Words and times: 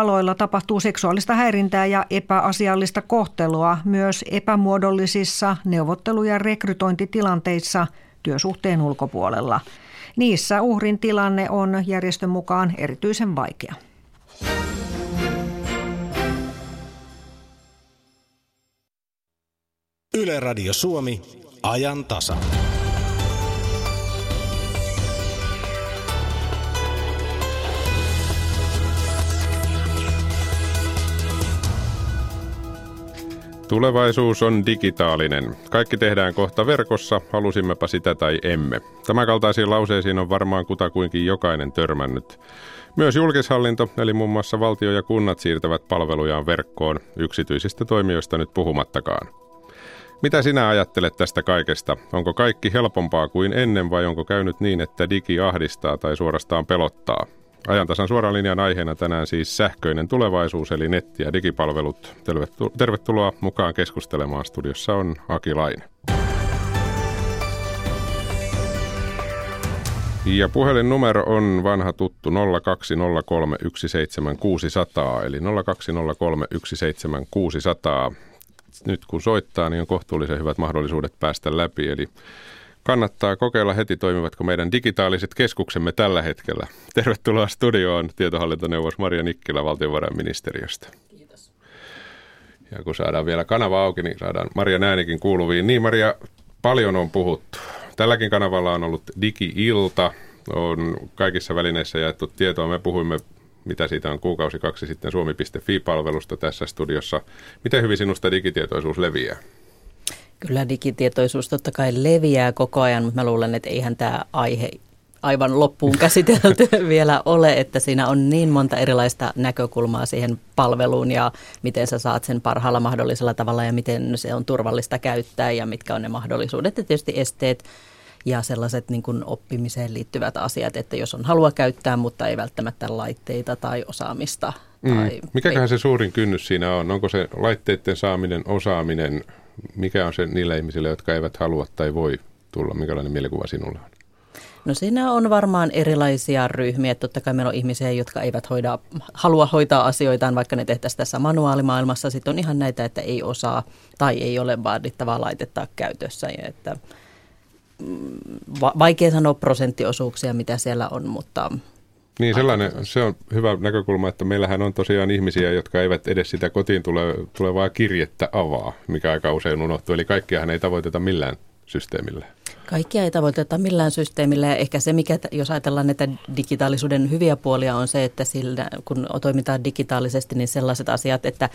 työaloilla 0.00 0.34
tapahtuu 0.34 0.80
seksuaalista 0.80 1.34
häirintää 1.34 1.86
ja 1.86 2.06
epäasiallista 2.10 3.02
kohtelua 3.02 3.78
myös 3.84 4.24
epämuodollisissa 4.30 5.56
neuvottelu- 5.64 6.22
ja 6.22 6.38
rekrytointitilanteissa 6.38 7.86
työsuhteen 8.22 8.80
ulkopuolella. 8.80 9.60
Niissä 10.16 10.62
uhrin 10.62 10.98
tilanne 10.98 11.50
on 11.50 11.84
järjestön 11.86 12.30
mukaan 12.30 12.74
erityisen 12.78 13.36
vaikea. 13.36 13.74
Yle 20.14 20.40
Radio 20.40 20.72
Suomi, 20.72 21.22
ajan 21.62 22.04
tasa. 22.04 22.36
Tulevaisuus 33.70 34.42
on 34.42 34.66
digitaalinen. 34.66 35.56
Kaikki 35.70 35.96
tehdään 35.96 36.34
kohta 36.34 36.66
verkossa, 36.66 37.20
halusimmepa 37.32 37.86
sitä 37.86 38.14
tai 38.14 38.38
emme. 38.42 38.80
Tämänkaltaisiin 39.06 39.70
lauseisiin 39.70 40.18
on 40.18 40.28
varmaan 40.28 40.66
kutakuinkin 40.66 41.26
jokainen 41.26 41.72
törmännyt. 41.72 42.40
Myös 42.96 43.16
julkishallinto, 43.16 43.88
eli 43.98 44.12
muun 44.12 44.30
muassa 44.30 44.60
valtio 44.60 44.92
ja 44.92 45.02
kunnat 45.02 45.38
siirtävät 45.38 45.88
palvelujaan 45.88 46.46
verkkoon, 46.46 47.00
yksityisistä 47.16 47.84
toimijoista 47.84 48.38
nyt 48.38 48.54
puhumattakaan. 48.54 49.28
Mitä 50.22 50.42
sinä 50.42 50.68
ajattelet 50.68 51.16
tästä 51.16 51.42
kaikesta? 51.42 51.96
Onko 52.12 52.34
kaikki 52.34 52.72
helpompaa 52.72 53.28
kuin 53.28 53.52
ennen 53.52 53.90
vai 53.90 54.06
onko 54.06 54.24
käynyt 54.24 54.60
niin, 54.60 54.80
että 54.80 55.10
digi 55.10 55.40
ahdistaa 55.40 55.98
tai 55.98 56.16
suorastaan 56.16 56.66
pelottaa? 56.66 57.26
Ajantasan 57.68 58.08
suoran 58.08 58.34
linjan 58.34 58.60
aiheena 58.60 58.94
tänään 58.94 59.26
siis 59.26 59.56
sähköinen 59.56 60.08
tulevaisuus 60.08 60.72
eli 60.72 60.88
netti- 60.88 61.22
ja 61.22 61.32
digipalvelut. 61.32 62.14
Tervetuloa 62.78 63.32
mukaan 63.40 63.74
keskustelemaan. 63.74 64.44
Studiossa 64.44 64.94
on 64.94 65.16
Aki 65.28 65.54
Laine. 65.54 65.82
Ja 70.24 70.48
puhelinnumero 70.48 71.22
on 71.26 71.60
vanha 71.64 71.92
tuttu 71.92 72.30
020317600 72.30 72.34
eli 75.24 75.38
020317600. 75.38 75.42
Nyt 78.86 79.00
kun 79.06 79.22
soittaa, 79.22 79.70
niin 79.70 79.80
on 79.80 79.86
kohtuullisen 79.86 80.38
hyvät 80.38 80.58
mahdollisuudet 80.58 81.12
päästä 81.20 81.56
läpi. 81.56 81.88
Eli 81.88 82.08
kannattaa 82.82 83.36
kokeilla 83.36 83.74
heti, 83.74 83.96
toimivatko 83.96 84.44
meidän 84.44 84.72
digitaaliset 84.72 85.34
keskuksemme 85.34 85.92
tällä 85.92 86.22
hetkellä. 86.22 86.66
Tervetuloa 86.94 87.48
studioon 87.48 88.08
tietohallintoneuvos 88.16 88.98
Maria 88.98 89.22
Nikkilä 89.22 89.64
valtiovarainministeriöstä. 89.64 90.88
Kiitos. 91.08 91.52
Ja 92.70 92.82
kun 92.84 92.94
saadaan 92.94 93.26
vielä 93.26 93.44
kanava 93.44 93.84
auki, 93.84 94.02
niin 94.02 94.18
saadaan 94.18 94.48
Maria 94.54 94.78
äänikin 94.82 95.20
kuuluviin. 95.20 95.66
Niin 95.66 95.82
Maria, 95.82 96.14
paljon 96.62 96.96
on 96.96 97.10
puhuttu. 97.10 97.58
Tälläkin 97.96 98.30
kanavalla 98.30 98.72
on 98.72 98.84
ollut 98.84 99.02
digi-ilta, 99.20 100.12
on 100.54 100.96
kaikissa 101.14 101.54
välineissä 101.54 101.98
jaettu 101.98 102.26
tietoa. 102.26 102.68
Me 102.68 102.78
puhuimme, 102.78 103.16
mitä 103.64 103.88
siitä 103.88 104.10
on 104.10 104.20
kuukausi 104.20 104.58
kaksi 104.58 104.86
sitten 104.86 105.12
suomi.fi-palvelusta 105.12 106.36
tässä 106.36 106.66
studiossa. 106.66 107.20
Miten 107.64 107.82
hyvin 107.82 107.96
sinusta 107.96 108.30
digitietoisuus 108.30 108.98
leviää? 108.98 109.36
Kyllä 110.40 110.68
digitietoisuus 110.68 111.48
totta 111.48 111.72
kai 111.72 111.92
leviää 111.94 112.52
koko 112.52 112.80
ajan, 112.80 113.04
mutta 113.04 113.20
mä 113.20 113.26
luulen, 113.26 113.54
että 113.54 113.68
eihän 113.68 113.96
tämä 113.96 114.24
aihe 114.32 114.70
aivan 115.22 115.60
loppuun 115.60 115.98
käsitelty 115.98 116.68
vielä 116.88 117.22
ole, 117.24 117.60
että 117.60 117.80
siinä 117.80 118.08
on 118.08 118.30
niin 118.30 118.48
monta 118.48 118.76
erilaista 118.76 119.32
näkökulmaa 119.36 120.06
siihen 120.06 120.40
palveluun 120.56 121.10
ja 121.10 121.32
miten 121.62 121.86
sä 121.86 121.98
saat 121.98 122.24
sen 122.24 122.40
parhaalla 122.40 122.80
mahdollisella 122.80 123.34
tavalla 123.34 123.64
ja 123.64 123.72
miten 123.72 124.18
se 124.18 124.34
on 124.34 124.44
turvallista 124.44 124.98
käyttää 124.98 125.50
ja 125.50 125.66
mitkä 125.66 125.94
on 125.94 126.02
ne 126.02 126.08
mahdollisuudet 126.08 126.78
ja 126.78 126.84
tietysti 126.84 127.12
esteet 127.16 127.64
ja 128.24 128.42
sellaiset 128.42 128.90
niin 128.90 129.02
kuin 129.02 129.24
oppimiseen 129.24 129.94
liittyvät 129.94 130.36
asiat, 130.36 130.76
että 130.76 130.96
jos 130.96 131.14
on 131.14 131.24
halua 131.24 131.52
käyttää, 131.52 131.96
mutta 131.96 132.28
ei 132.28 132.36
välttämättä 132.36 132.96
laitteita 132.96 133.56
tai 133.56 133.84
osaamista. 133.88 134.52
Mm. 134.82 134.96
Tai 134.96 135.20
Mikäköhän 135.32 135.68
se 135.68 135.78
suurin 135.78 136.12
kynnys 136.12 136.46
siinä 136.46 136.74
on? 136.74 136.90
Onko 136.90 137.08
se 137.08 137.28
laitteiden 137.36 137.96
saaminen, 137.96 138.42
osaaminen, 138.48 139.24
mikä 139.76 140.06
on 140.06 140.12
se 140.12 140.26
niille 140.26 140.56
ihmisille, 140.56 140.88
jotka 140.88 141.14
eivät 141.14 141.36
halua 141.36 141.66
tai 141.76 141.94
voi 141.94 142.18
tulla? 142.52 142.74
Minkälainen 142.74 143.12
mielikuva 143.12 143.46
sinulla 143.46 143.78
on? 143.84 143.90
No 144.64 144.74
siinä 144.74 145.12
on 145.12 145.30
varmaan 145.30 145.70
erilaisia 145.70 146.48
ryhmiä. 146.48 146.94
Totta 146.94 147.20
kai 147.20 147.34
meillä 147.34 147.48
on 147.48 147.54
ihmisiä, 147.54 147.90
jotka 147.90 148.20
eivät 148.20 148.50
hoida, 148.50 148.78
halua 149.14 149.46
hoitaa 149.46 149.86
asioitaan, 149.86 150.34
vaikka 150.34 150.56
ne 150.56 150.64
tehtäisiin 150.64 150.98
tässä 150.98 151.18
manuaalimaailmassa. 151.18 152.10
Sitten 152.10 152.32
on 152.32 152.38
ihan 152.38 152.58
näitä, 152.58 152.84
että 152.84 153.00
ei 153.00 153.22
osaa 153.22 153.62
tai 153.98 154.18
ei 154.18 154.38
ole 154.38 154.62
vaadittavaa 154.62 155.20
laitetta 155.20 155.66
käytössä. 155.76 156.26
Ja 156.26 156.48
että, 156.48 156.76
mm, 157.78 158.18
vaikea 158.78 159.10
sanoa 159.10 159.34
prosenttiosuuksia, 159.34 160.34
mitä 160.34 160.58
siellä 160.58 160.88
on, 160.88 161.08
mutta 161.08 161.50
niin 162.20 162.34
sellainen, 162.34 162.72
se 162.82 163.02
on 163.02 163.14
hyvä 163.34 163.56
näkökulma, 163.60 164.08
että 164.08 164.24
meillähän 164.24 164.62
on 164.62 164.74
tosiaan 164.74 165.10
ihmisiä, 165.10 165.52
jotka 165.52 165.82
eivät 165.82 166.08
edes 166.08 166.30
sitä 166.30 166.50
kotiin 166.50 166.82
tule, 166.82 167.14
tulevaa 167.32 167.70
kirjettä 167.70 168.28
avaa, 168.32 168.72
mikä 168.88 169.12
aika 169.12 169.32
usein 169.32 169.62
unohtuu. 169.62 169.94
Eli 169.94 170.04
kaikkiahan 170.04 170.50
ei 170.50 170.58
tavoiteta 170.58 171.00
millään 171.00 171.36
systeemillä. 171.66 172.26
Kaikkia 172.66 173.04
ei 173.04 173.10
tavoiteta 173.10 173.58
millään 173.58 173.90
systeemillä 173.90 174.46
ja 174.46 174.56
ehkä 174.56 174.80
se, 174.80 174.92
mikä, 174.92 175.18
jos 175.32 175.50
ajatellaan 175.50 175.86
näitä 175.86 176.08
digitaalisuuden 176.36 177.10
hyviä 177.10 177.36
puolia, 177.36 177.76
on 177.76 177.88
se, 177.88 178.04
että 178.04 178.24
sillä, 178.24 178.68
kun 178.84 179.06
toimitaan 179.20 179.64
digitaalisesti, 179.64 180.34
niin 180.34 180.48
sellaiset 180.48 180.88
asiat, 180.88 181.26
että 181.26 181.48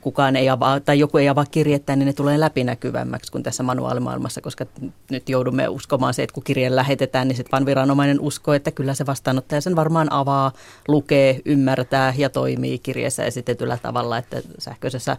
kukaan 0.00 0.36
ei 0.36 0.48
avaa, 0.48 0.80
tai 0.80 0.98
joku 0.98 1.18
ei 1.18 1.28
avaa 1.28 1.44
kirjettä, 1.50 1.96
niin 1.96 2.06
ne 2.06 2.12
tulee 2.12 2.40
läpinäkyvämmäksi 2.40 3.32
kuin 3.32 3.42
tässä 3.42 3.62
manuaalimaailmassa, 3.62 4.40
koska 4.40 4.66
nyt 5.10 5.28
joudumme 5.28 5.68
uskomaan 5.68 6.14
se, 6.14 6.22
että 6.22 6.34
kun 6.34 6.42
kirje 6.42 6.76
lähetetään, 6.76 7.28
niin 7.28 7.36
sitten 7.36 7.52
vaan 7.52 7.66
viranomainen 7.66 8.20
uskoo, 8.20 8.54
että 8.54 8.70
kyllä 8.70 8.94
se 8.94 9.06
vastaanottaja 9.06 9.60
sen 9.60 9.76
varmaan 9.76 10.12
avaa, 10.12 10.52
lukee, 10.88 11.40
ymmärtää 11.44 12.14
ja 12.16 12.30
toimii 12.30 12.78
kirjeessä 12.78 13.24
esitetyllä 13.24 13.78
tavalla, 13.82 14.18
että 14.18 14.42
sähköisessä 14.58 15.16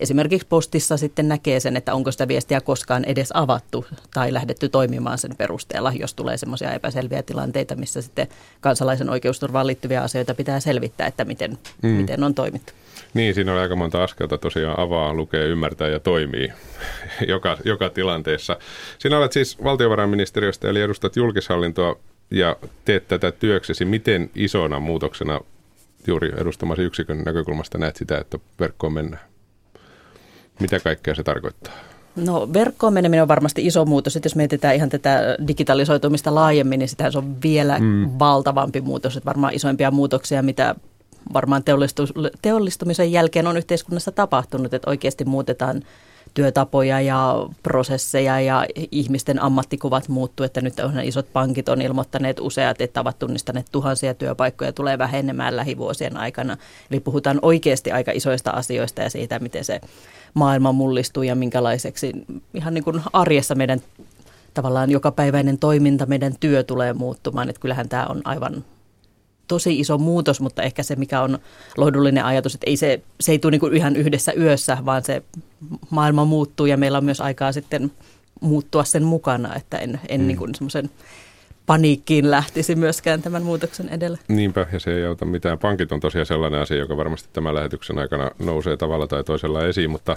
esimerkiksi 0.00 0.46
postissa 0.48 0.96
sitten 0.96 1.28
näkee 1.28 1.60
sen, 1.60 1.76
että 1.76 1.94
onko 1.94 2.12
sitä 2.12 2.28
viestiä 2.28 2.60
koskaan 2.60 3.04
edes 3.04 3.30
avattu 3.34 3.84
tai 4.14 4.32
lähdetty 4.32 4.68
toimimaan 4.68 5.18
sen 5.18 5.36
perusteella, 5.36 5.92
jos 5.92 6.14
tulee 6.14 6.36
semmoisia 6.36 6.72
epäselviä 6.72 7.22
tilanteita, 7.22 7.76
missä 7.76 8.02
sitten 8.02 8.28
kansalaisen 8.60 9.10
oikeusturvaan 9.10 9.66
liittyviä 9.66 10.02
asioita 10.02 10.34
pitää 10.34 10.60
selvittää, 10.60 11.06
että 11.06 11.24
miten, 11.24 11.58
mm. 11.82 11.88
miten 11.88 12.24
on 12.24 12.34
toimittu. 12.34 12.72
Niin, 13.14 13.34
siinä 13.34 13.52
on 13.52 13.58
aika 13.58 13.76
monta 13.76 14.04
askelta 14.04 14.38
tosiaan 14.38 14.80
avaa, 14.80 15.14
lukee, 15.14 15.46
ymmärtää 15.46 15.88
ja 15.88 16.00
toimii 16.00 16.52
joka, 17.28 17.56
joka 17.64 17.90
tilanteessa. 17.90 18.58
Sinä 18.98 19.18
olet 19.18 19.32
siis 19.32 19.64
valtiovarainministeriöstä 19.64 20.68
eli 20.68 20.80
edustat 20.80 21.16
julkishallintoa 21.16 21.96
ja 22.30 22.56
teet 22.84 23.08
tätä 23.08 23.32
työksesi. 23.32 23.84
Miten 23.84 24.30
isona 24.34 24.80
muutoksena 24.80 25.40
juuri 26.06 26.32
edustamasi 26.36 26.82
yksikön 26.82 27.22
näkökulmasta 27.22 27.78
näet 27.78 27.96
sitä, 27.96 28.18
että 28.18 28.38
verkkoon 28.60 28.92
mennään? 28.92 29.24
Mitä 30.60 30.80
kaikkea 30.80 31.14
se 31.14 31.22
tarkoittaa? 31.22 31.72
No 32.16 32.48
verkkoon 32.52 32.92
meneminen 32.92 33.22
on 33.22 33.28
varmasti 33.28 33.66
iso 33.66 33.84
muutos. 33.84 34.16
Että 34.16 34.26
jos 34.26 34.36
mietitään 34.36 34.74
ihan 34.74 34.88
tätä 34.88 35.36
digitalisoitumista 35.46 36.34
laajemmin, 36.34 36.78
niin 36.78 36.88
sitä 36.88 37.10
on 37.14 37.42
vielä 37.42 37.78
mm. 37.78 38.10
valtavampi 38.18 38.80
muutos. 38.80 39.16
Että 39.16 39.24
varmaan 39.24 39.54
isoimpia 39.54 39.90
muutoksia, 39.90 40.42
mitä 40.42 40.74
varmaan 41.32 41.62
teollistumisen 42.42 43.12
jälkeen 43.12 43.46
on 43.46 43.56
yhteiskunnassa 43.56 44.12
tapahtunut, 44.12 44.74
että 44.74 44.90
oikeasti 44.90 45.24
muutetaan 45.24 45.82
työtapoja 46.34 47.00
ja 47.00 47.48
prosesseja 47.62 48.40
ja 48.40 48.66
ihmisten 48.92 49.42
ammattikuvat 49.42 50.08
muuttuu, 50.08 50.46
että 50.46 50.60
nyt 50.60 50.80
on 50.80 51.00
isot 51.00 51.32
pankit 51.32 51.68
on 51.68 51.82
ilmoittaneet 51.82 52.40
useat, 52.40 52.80
että 52.80 53.00
ovat 53.00 53.18
tunnistaneet 53.18 53.66
tuhansia 53.72 54.14
työpaikkoja 54.14 54.72
tulee 54.72 54.98
vähenemään 54.98 55.56
lähivuosien 55.56 56.16
aikana. 56.16 56.56
Eli 56.90 57.00
puhutaan 57.00 57.38
oikeasti 57.42 57.92
aika 57.92 58.12
isoista 58.12 58.50
asioista 58.50 59.02
ja 59.02 59.10
siitä, 59.10 59.38
miten 59.38 59.64
se 59.64 59.80
maailma 60.34 60.72
mullistuu 60.72 61.22
ja 61.22 61.34
minkälaiseksi 61.34 62.12
ihan 62.54 62.74
niin 62.74 62.84
kuin 62.84 63.02
arjessa 63.12 63.54
meidän 63.54 63.80
tavallaan 64.54 64.90
jokapäiväinen 64.90 65.58
toiminta, 65.58 66.06
meidän 66.06 66.34
työ 66.40 66.62
tulee 66.62 66.92
muuttumaan. 66.92 67.48
Että 67.48 67.60
kyllähän 67.60 67.88
tämä 67.88 68.06
on 68.06 68.20
aivan 68.24 68.64
tosi 69.50 69.80
iso 69.80 69.98
muutos, 69.98 70.40
mutta 70.40 70.62
ehkä 70.62 70.82
se, 70.82 70.96
mikä 70.96 71.22
on 71.22 71.38
lohdullinen 71.76 72.24
ajatus, 72.24 72.54
että 72.54 72.70
ei 72.70 72.76
se, 72.76 73.02
se 73.20 73.32
ei 73.32 73.38
tule 73.38 73.50
niin 73.50 73.60
kuin 73.60 73.76
ihan 73.76 73.96
yhdessä 73.96 74.32
yössä, 74.32 74.78
vaan 74.84 75.04
se 75.04 75.22
maailma 75.90 76.24
muuttuu 76.24 76.66
ja 76.66 76.76
meillä 76.76 76.98
on 76.98 77.04
myös 77.04 77.20
aikaa 77.20 77.52
sitten 77.52 77.92
muuttua 78.40 78.84
sen 78.84 79.02
mukana, 79.02 79.54
että 79.56 79.78
en, 79.78 80.00
en 80.08 80.20
mm. 80.20 80.26
niin 80.26 80.36
kuin 80.36 80.54
semmoisen 80.54 80.90
paniikkiin 81.70 82.30
lähtisi 82.30 82.74
myöskään 82.74 83.22
tämän 83.22 83.42
muutoksen 83.42 83.88
edellä. 83.88 84.18
Niinpä, 84.28 84.66
ja 84.72 84.80
se 84.80 84.94
ei 84.94 85.04
auta 85.04 85.24
mitään. 85.24 85.58
Pankit 85.58 85.92
on 85.92 86.00
tosiaan 86.00 86.26
sellainen 86.26 86.60
asia, 86.60 86.76
joka 86.76 86.96
varmasti 86.96 87.28
tämän 87.32 87.54
lähetyksen 87.54 87.98
aikana 87.98 88.30
nousee 88.38 88.76
tavalla 88.76 89.06
tai 89.06 89.24
toisella 89.24 89.66
esiin, 89.66 89.90
mutta 89.90 90.16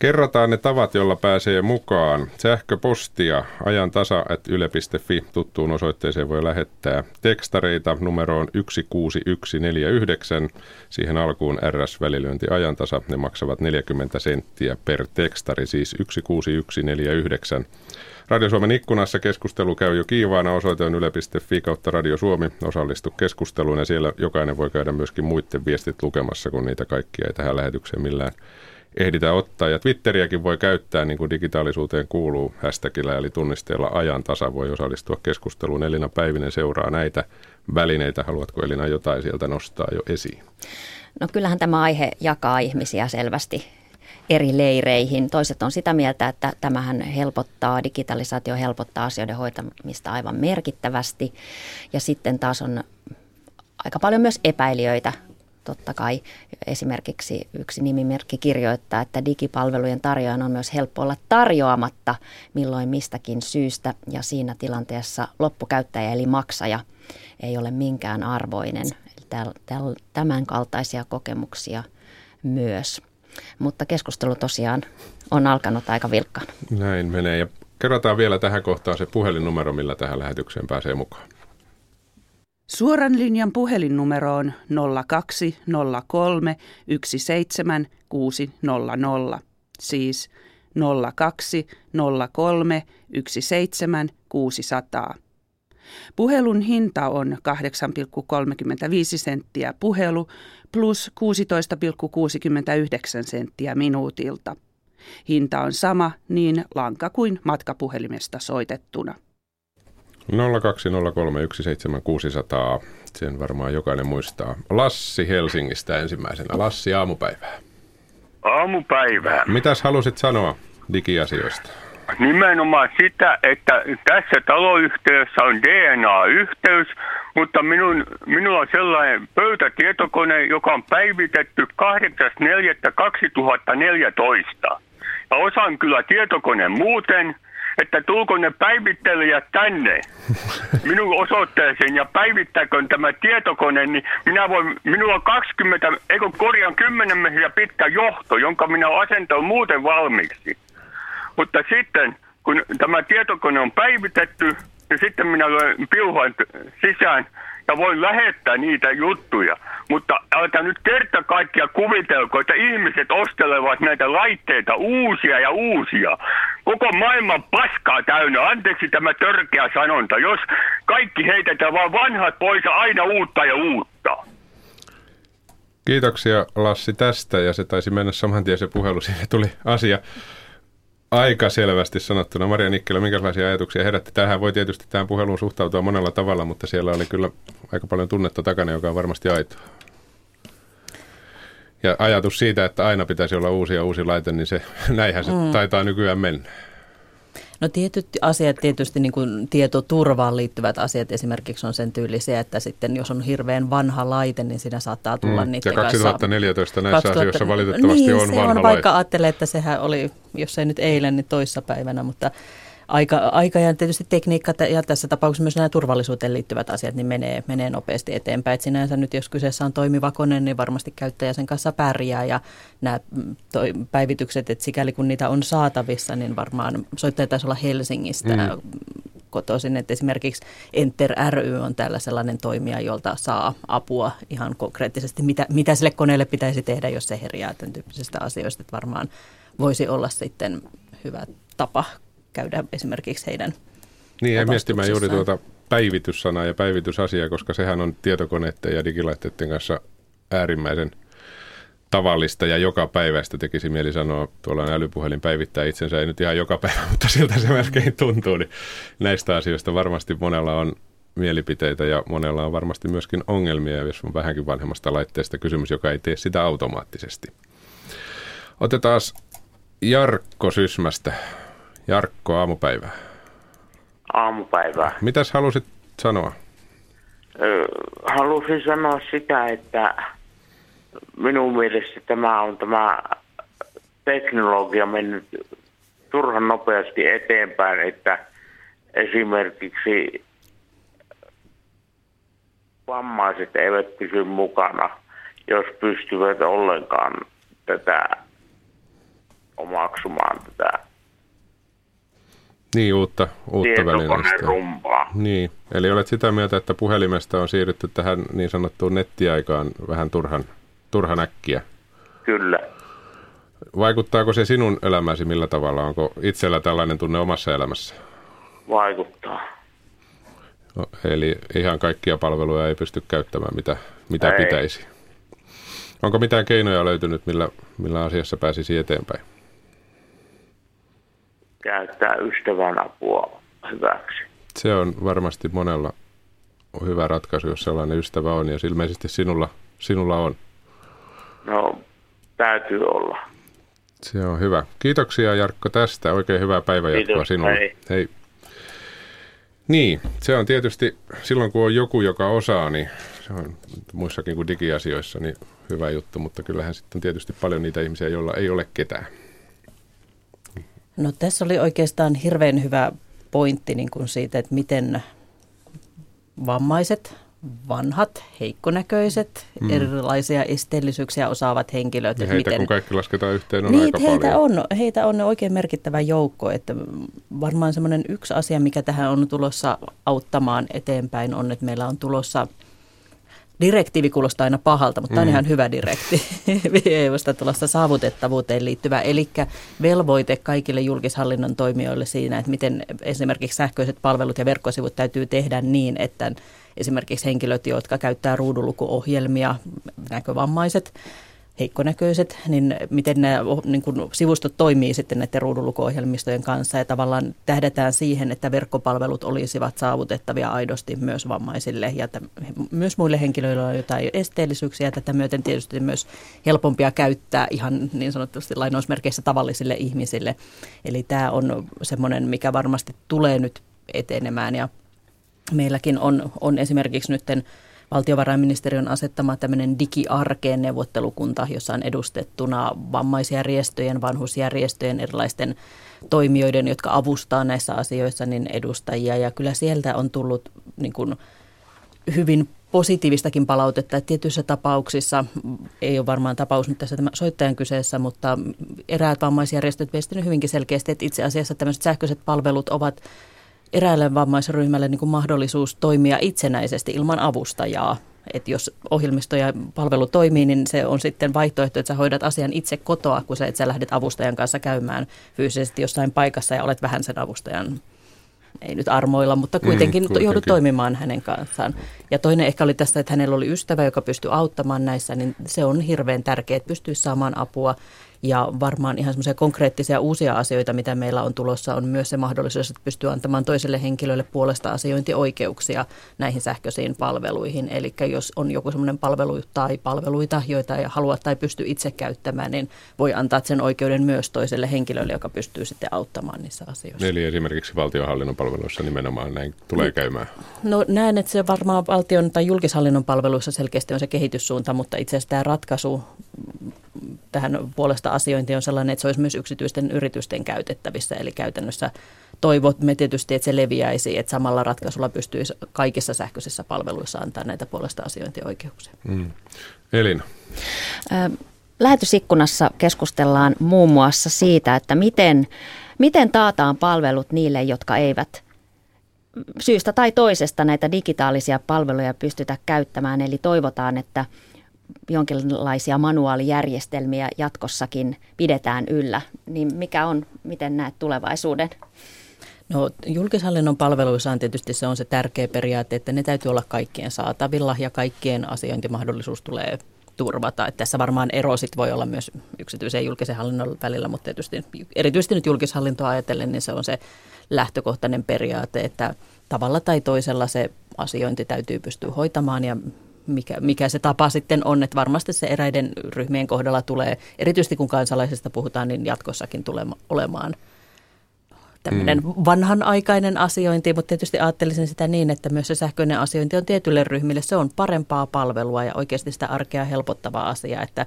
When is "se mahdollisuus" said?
482.08-482.70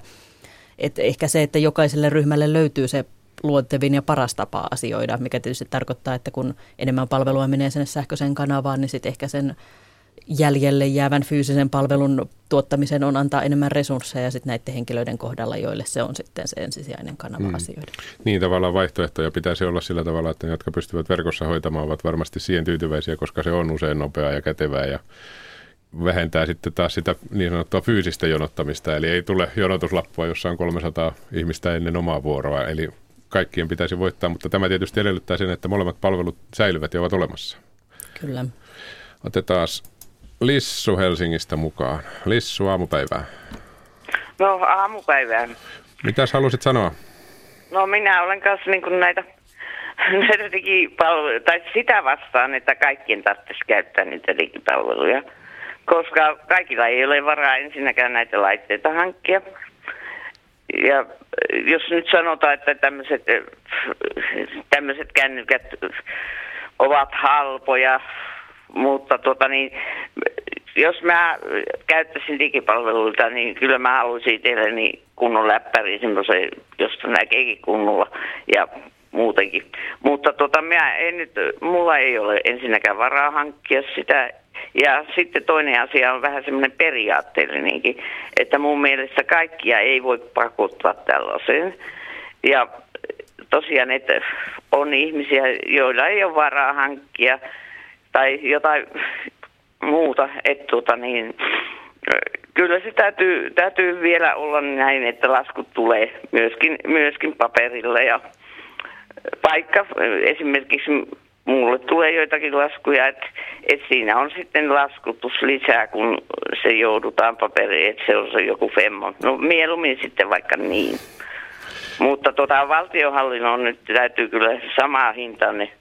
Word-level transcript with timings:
että 0.78 1.02
ehkä 1.02 1.28
se, 1.28 1.42
että 1.42 1.58
jokaiselle 1.58 2.10
ryhmälle 2.10 2.52
löytyy 2.52 2.88
se 2.88 3.04
luontevin 3.42 3.94
ja 3.94 4.02
paras 4.02 4.34
tapa 4.34 4.68
asioida, 4.70 5.16
mikä 5.16 5.40
tietysti 5.40 5.66
tarkoittaa, 5.70 6.14
että 6.14 6.30
kun 6.30 6.54
enemmän 6.78 7.08
palvelua 7.08 7.48
menee 7.48 7.70
sinne 7.70 7.86
sähköiseen 7.86 8.34
kanavaan, 8.34 8.80
niin 8.80 8.88
sitten 8.88 9.10
ehkä 9.10 9.28
sen 9.28 9.56
jäljelle 10.26 10.86
jäävän 10.86 11.22
fyysisen 11.22 11.70
palvelun 11.70 12.28
tuottamiseen 12.48 13.04
on 13.04 13.16
antaa 13.16 13.42
enemmän 13.42 13.72
resursseja 13.72 14.30
sitten 14.30 14.50
näiden 14.50 14.74
henkilöiden 14.74 15.18
kohdalla, 15.18 15.56
joille 15.56 15.84
se 15.86 16.02
on 16.02 16.16
sitten 16.16 16.48
se 16.48 16.60
ensisijainen 16.60 17.16
kanava 17.16 17.48
mm. 17.48 17.54
asioida. 17.54 17.92
Niin 18.24 18.40
tavallaan 18.40 18.74
vaihtoehtoja 18.74 19.30
pitäisi 19.30 19.64
olla 19.64 19.80
sillä 19.80 20.04
tavalla, 20.04 20.30
että 20.30 20.46
ne, 20.46 20.50
jotka 20.50 20.70
pystyvät 20.70 21.08
verkossa 21.08 21.46
hoitamaan, 21.46 21.84
ovat 21.84 22.04
varmasti 22.04 22.40
siihen 22.40 22.64
tyytyväisiä, 22.64 23.16
koska 23.16 23.42
se 23.42 23.52
on 23.52 23.70
usein 23.70 23.98
nopeaa 23.98 24.32
ja 24.32 24.42
kätevää 24.42 24.86
ja 24.86 24.98
vähentää 26.04 26.46
sitten 26.46 26.72
taas 26.72 26.94
sitä 26.94 27.14
niin 27.30 27.50
sanottua 27.50 27.80
fyysistä 27.80 28.26
jonottamista, 28.26 28.96
eli 28.96 29.08
ei 29.08 29.22
tule 29.22 29.50
jonotuslappua, 29.56 30.26
jossa 30.26 30.50
on 30.50 30.56
300 30.56 31.14
ihmistä 31.32 31.76
ennen 31.76 31.96
omaa 31.96 32.22
vuoroa, 32.22 32.64
eli 32.64 32.88
kaikkien 33.28 33.68
pitäisi 33.68 33.98
voittaa, 33.98 34.30
mutta 34.30 34.48
tämä 34.48 34.68
tietysti 34.68 35.00
edellyttää 35.00 35.36
sen, 35.36 35.50
että 35.50 35.68
molemmat 35.68 36.00
palvelut 36.00 36.36
säilyvät 36.56 36.94
ja 36.94 37.00
ovat 37.00 37.12
olemassa. 37.12 37.58
Kyllä. 38.20 38.44
Otetaan 39.24 39.68
Lissu 40.40 40.96
Helsingistä 40.96 41.56
mukaan. 41.56 42.00
Lissu, 42.24 42.68
aamupäivää. 42.68 43.24
No, 44.38 44.58
aamupäivää. 44.58 45.48
Mitäs 46.04 46.32
halusit 46.32 46.62
sanoa? 46.62 46.90
No 47.70 47.86
minä 47.86 48.22
olen 48.22 48.40
kanssa 48.40 48.70
niin 48.70 48.82
kuin 48.82 49.00
näitä, 49.00 49.24
näitä 50.28 50.52
digipalveluja, 50.52 51.40
tai 51.40 51.62
sitä 51.74 52.04
vastaan, 52.04 52.54
että 52.54 52.74
kaikkien 52.74 53.22
tarvitsisi 53.22 53.60
käyttää 53.66 54.04
niitä 54.04 54.38
digipalveluja 54.38 55.22
koska 55.90 56.36
kaikilla 56.48 56.86
ei 56.86 57.04
ole 57.04 57.24
varaa 57.24 57.56
ensinnäkään 57.56 58.12
näitä 58.12 58.42
laitteita 58.42 58.92
hankkia. 58.92 59.40
Ja 60.84 61.06
jos 61.64 61.82
nyt 61.90 62.06
sanotaan, 62.10 62.54
että 62.54 62.74
tämmöiset, 62.74 63.22
tämmöiset 64.70 65.12
kännykät 65.12 65.62
ovat 66.78 67.08
halpoja, 67.12 68.00
mutta 68.74 69.18
tuota 69.18 69.48
niin, 69.48 69.72
jos 70.76 71.02
mä 71.02 71.38
käyttäisin 71.86 72.38
digipalveluita, 72.38 73.30
niin 73.30 73.54
kyllä 73.54 73.78
mä 73.78 73.98
haluaisin 73.98 74.34
itselleni 74.34 75.02
kunnon 75.16 75.48
läppäri, 75.48 75.98
semmoisen, 75.98 76.48
josta 76.78 77.08
näkeekin 77.08 77.58
kunnolla 77.62 78.10
ja 78.54 78.68
muutenkin. 79.10 79.62
Mutta 80.04 80.32
tuota, 80.32 80.62
mä 80.62 80.94
en 80.94 81.16
nyt, 81.16 81.30
mulla 81.60 81.98
ei 81.98 82.18
ole 82.18 82.40
ensinnäkään 82.44 82.98
varaa 82.98 83.30
hankkia 83.30 83.82
sitä, 83.94 84.30
ja 84.84 85.04
sitten 85.14 85.44
toinen 85.44 85.80
asia 85.80 86.12
on 86.12 86.22
vähän 86.22 86.44
semmoinen 86.44 86.72
periaatteellinenkin, 86.72 88.02
että 88.40 88.58
mun 88.58 88.80
mielestä 88.80 89.24
kaikkia 89.24 89.80
ei 89.80 90.02
voi 90.02 90.18
pakottaa 90.34 90.94
tällaiseen. 90.94 91.74
Ja 92.42 92.66
tosiaan, 93.50 93.90
että 93.90 94.20
on 94.72 94.94
ihmisiä, 94.94 95.42
joilla 95.66 96.06
ei 96.06 96.24
ole 96.24 96.34
varaa 96.34 96.72
hankkia 96.72 97.38
tai 98.12 98.38
jotain 98.42 98.86
muuta, 99.82 100.28
että 100.44 100.64
tuota 100.66 100.96
niin, 100.96 101.34
kyllä 102.54 102.80
se 102.80 102.92
täytyy, 102.92 103.50
täytyy 103.50 104.00
vielä 104.00 104.34
olla 104.34 104.60
näin, 104.60 105.06
että 105.06 105.32
laskut 105.32 105.68
tulee 105.74 106.20
myöskin, 106.32 106.76
myöskin 106.86 107.36
paperille 107.36 108.04
ja 108.04 108.20
vaikka 109.50 109.86
esimerkiksi 110.26 110.90
mulle 111.44 111.78
tulee 111.78 112.10
joitakin 112.12 112.58
laskuja, 112.58 113.06
että 113.06 113.26
et 113.72 113.80
siinä 113.88 114.18
on 114.18 114.30
sitten 114.36 114.74
laskutus 114.74 115.42
lisää, 115.42 115.86
kun 115.86 116.18
se 116.62 116.68
joudutaan 116.68 117.36
paperiin, 117.36 117.90
että 117.90 118.02
se 118.06 118.16
on 118.16 118.46
joku 118.46 118.70
femmo. 118.74 119.14
No 119.24 119.36
mieluummin 119.36 119.98
sitten 120.02 120.30
vaikka 120.30 120.56
niin. 120.56 120.98
Mutta 121.98 122.32
tota, 122.32 122.68
valtiohallinnon 122.68 123.64
nyt 123.64 123.78
täytyy 123.84 124.28
kyllä 124.28 124.60
samaa 124.80 125.12
hintaa 125.12 125.52
ne 125.52 125.72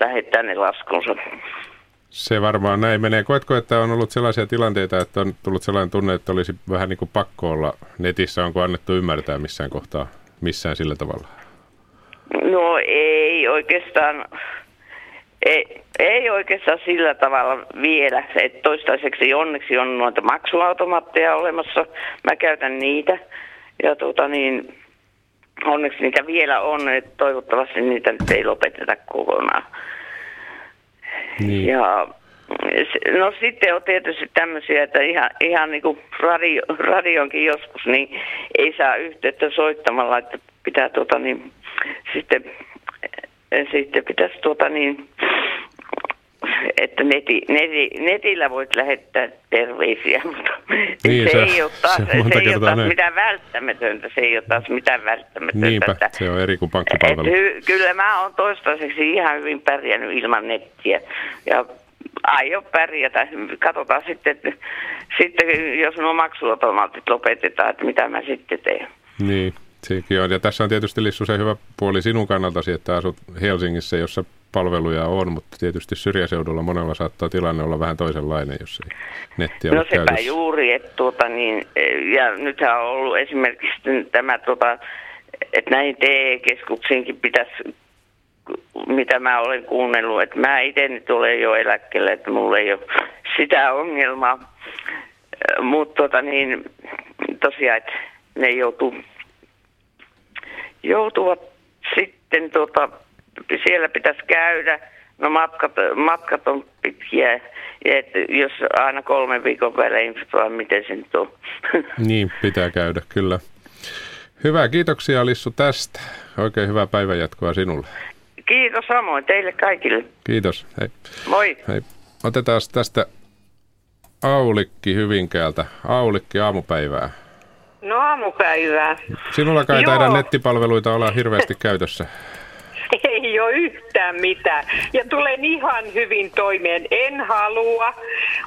lähettää 0.00 0.42
ne 0.42 0.54
laskunsa. 0.54 1.14
Se 2.10 2.42
varmaan 2.42 2.80
näin 2.80 3.00
menee. 3.00 3.24
Koetko, 3.24 3.56
että 3.56 3.78
on 3.78 3.90
ollut 3.90 4.10
sellaisia 4.10 4.46
tilanteita, 4.46 4.98
että 4.98 5.20
on 5.20 5.32
tullut 5.42 5.62
sellainen 5.62 5.90
tunne, 5.90 6.14
että 6.14 6.32
olisi 6.32 6.52
vähän 6.70 6.88
niin 6.88 6.96
kuin 6.96 7.10
pakko 7.12 7.50
olla 7.50 7.74
netissä? 7.98 8.44
Onko 8.44 8.60
annettu 8.62 8.92
ymmärtää 8.92 9.38
missään 9.38 9.70
kohtaa, 9.70 10.06
missään 10.40 10.76
sillä 10.76 10.96
tavalla? 10.96 11.28
No 12.42 12.78
ei 12.86 13.48
oikeastaan 13.48 14.24
ei, 15.46 15.82
ei 15.98 16.30
oikeastaan 16.30 16.78
sillä 16.84 17.14
tavalla 17.14 17.66
vielä. 17.82 18.24
että 18.34 18.58
toistaiseksi 18.62 19.34
onneksi 19.34 19.78
on 19.78 19.98
noita 19.98 20.20
maksuautomaatteja 20.20 21.36
olemassa. 21.36 21.86
Mä 22.30 22.36
käytän 22.36 22.78
niitä. 22.78 23.18
Ja 23.82 23.96
tuota 23.96 24.28
niin, 24.28 24.74
onneksi 25.64 26.02
niitä 26.02 26.26
vielä 26.26 26.60
on, 26.60 26.88
että 26.88 27.10
toivottavasti 27.16 27.80
niitä 27.80 28.12
nyt 28.12 28.30
ei 28.30 28.44
lopeteta 28.44 28.96
kokonaan. 28.96 29.62
Niin. 31.40 31.66
Ja 31.66 32.08
No 33.18 33.32
sitten 33.40 33.74
on 33.74 33.82
tietysti 33.82 34.30
tämmöisiä, 34.34 34.82
että 34.82 35.02
ihan, 35.02 35.30
ihan 35.40 35.70
niin 35.70 35.82
kuin 35.82 35.98
radio, 36.20 36.62
radionkin 36.78 37.44
joskus, 37.44 37.86
niin 37.86 38.20
ei 38.58 38.74
saa 38.76 38.96
yhteyttä 38.96 39.50
soittamalla, 39.50 40.18
että 40.18 40.38
pitää 40.64 40.88
tuota 40.88 41.18
niin, 41.18 41.52
sitten 42.12 42.44
sitten 43.72 44.04
pitäisi 44.04 44.38
tuota 44.42 44.68
niin, 44.68 45.08
että 46.76 47.04
neti, 47.04 47.42
neti, 47.48 47.90
netillä 47.98 48.50
voit 48.50 48.76
lähettää 48.76 49.28
terveisiä, 49.50 50.20
mutta 50.24 50.50
niin, 51.04 51.24
se, 51.24 51.30
se, 51.30 51.42
ei 51.42 51.62
ole 51.62 51.70
taas, 51.82 51.96
se, 51.96 52.04
se 52.32 52.38
ei 52.38 52.54
ole 52.54 52.60
taas 52.60 52.88
mitään 52.88 53.14
välttämätöntä, 53.14 54.10
se 54.14 54.20
ei 54.20 54.36
ole 54.36 54.44
taas 54.48 54.68
mitään 54.68 55.04
välttämätöntä. 55.04 55.66
Niinpä, 55.66 55.92
että, 55.92 56.10
se 56.12 56.30
on 56.30 56.40
eri 56.40 56.56
kuin 56.56 56.70
pankkipalvelu. 56.70 57.30
Hy, 57.30 57.60
kyllä 57.66 57.94
mä 57.94 58.22
oon 58.22 58.34
toistaiseksi 58.34 59.12
ihan 59.12 59.38
hyvin 59.38 59.60
pärjännyt 59.60 60.12
ilman 60.12 60.48
nettiä 60.48 61.00
ja 61.46 61.64
aion 62.22 62.64
pärjätä. 62.72 63.28
Katsotaan 63.58 64.02
sitten, 64.06 64.30
että 64.30 64.52
sitten 65.18 65.78
jos 65.78 65.96
nuo 65.96 66.12
maksuautomaatit 66.12 67.08
lopetetaan, 67.08 67.70
että 67.70 67.84
mitä 67.84 68.08
mä 68.08 68.22
sitten 68.22 68.58
teen. 68.58 68.88
Niin. 69.20 69.54
Sekin 69.82 70.20
on. 70.20 70.30
Ja 70.30 70.38
tässä 70.38 70.64
on 70.64 70.70
tietysti 70.70 71.02
Lissu 71.02 71.26
se 71.26 71.38
hyvä 71.38 71.56
puoli 71.76 72.02
sinun 72.02 72.26
kannaltasi, 72.26 72.72
että 72.72 72.96
asut 72.96 73.16
Helsingissä, 73.40 73.96
jossa 73.96 74.24
palveluja 74.52 75.04
on, 75.04 75.32
mutta 75.32 75.56
tietysti 75.60 75.96
syrjäseudulla 75.96 76.62
monella 76.62 76.94
saattaa 76.94 77.28
tilanne 77.28 77.62
olla 77.62 77.80
vähän 77.80 77.96
toisenlainen, 77.96 78.56
jos 78.60 78.80
ei 78.84 78.98
netti 79.36 79.68
ole 79.68 79.76
No 79.76 79.84
sepä 79.84 79.96
käytössä. 79.96 80.26
juuri, 80.26 80.72
että 80.72 80.90
tuota 80.96 81.28
niin, 81.28 81.66
ja 82.14 82.36
nythän 82.36 82.80
on 82.80 82.86
ollut 82.86 83.16
esimerkiksi 83.18 83.80
tämä, 84.12 84.38
tuota, 84.38 84.78
että 85.52 85.70
näihin 85.70 85.96
TE-keskuksiinkin 85.96 87.16
pitäisi 87.16 87.52
mitä 88.86 89.18
mä 89.18 89.40
olen 89.40 89.64
kuunnellut, 89.64 90.22
että 90.22 90.38
mä 90.38 90.60
itse 90.60 90.88
nyt 90.88 91.10
olen 91.10 91.40
jo 91.40 91.54
eläkkeellä, 91.54 92.12
että 92.12 92.30
mulla 92.30 92.58
ei 92.58 92.72
ole 92.72 92.80
sitä 93.36 93.72
ongelmaa. 93.72 94.52
Mutta 95.60 96.02
tota 96.02 96.22
niin, 96.22 96.64
tosiaan, 97.40 97.76
että 97.78 97.92
ne 98.38 98.50
joutuu 98.50 98.94
joutuvat 100.82 101.40
sitten, 101.94 102.50
tota, 102.50 102.88
siellä 103.66 103.88
pitäisi 103.88 104.20
käydä, 104.26 104.78
no 105.18 105.30
matkat, 105.30 105.72
matkat 105.96 106.48
on 106.48 106.64
pitkiä, 106.82 107.32
ja 107.32 107.40
et 107.84 108.06
jos 108.28 108.52
aina 108.78 109.02
kolme 109.02 109.44
viikon 109.44 109.76
välein, 109.76 110.14
vai 110.32 110.50
miten 110.50 110.84
se 110.88 110.96
nyt 110.96 111.14
on. 111.14 111.32
Niin, 112.08 112.32
pitää 112.42 112.70
käydä, 112.70 113.00
kyllä. 113.08 113.38
Hyvä, 114.44 114.68
kiitoksia 114.68 115.26
Lissu 115.26 115.50
tästä. 115.50 116.00
Oikein 116.38 116.68
hyvää 116.68 116.86
päivänjatkoa 116.86 117.54
sinulle. 117.54 117.86
Kiitos 118.46 118.84
samoin 118.86 119.24
teille 119.24 119.52
kaikille. 119.52 120.04
Kiitos, 120.24 120.66
hei. 120.80 120.88
Moi. 121.28 121.56
Hei. 121.68 121.80
Otetaan 122.24 122.60
tästä 122.72 123.06
Aulikki 124.22 124.94
Hyvinkäältä. 124.94 125.64
Aulikki, 125.88 126.38
aamupäivää. 126.38 127.10
No 127.82 127.96
aamupäivää. 127.96 128.96
Sinulla 129.30 129.64
kai 129.64 129.82
taida 129.82 130.08
nettipalveluita 130.08 130.94
olla 130.94 131.10
hirveästi 131.10 131.54
käytössä. 131.54 132.06
Ei 133.08 133.40
ole 133.40 133.52
yhtään 133.52 134.20
mitään. 134.20 134.64
Ja 134.92 135.04
tulen 135.04 135.44
ihan 135.44 135.94
hyvin 135.94 136.30
toimeen. 136.30 136.86
En 136.90 137.20
halua. 137.20 137.94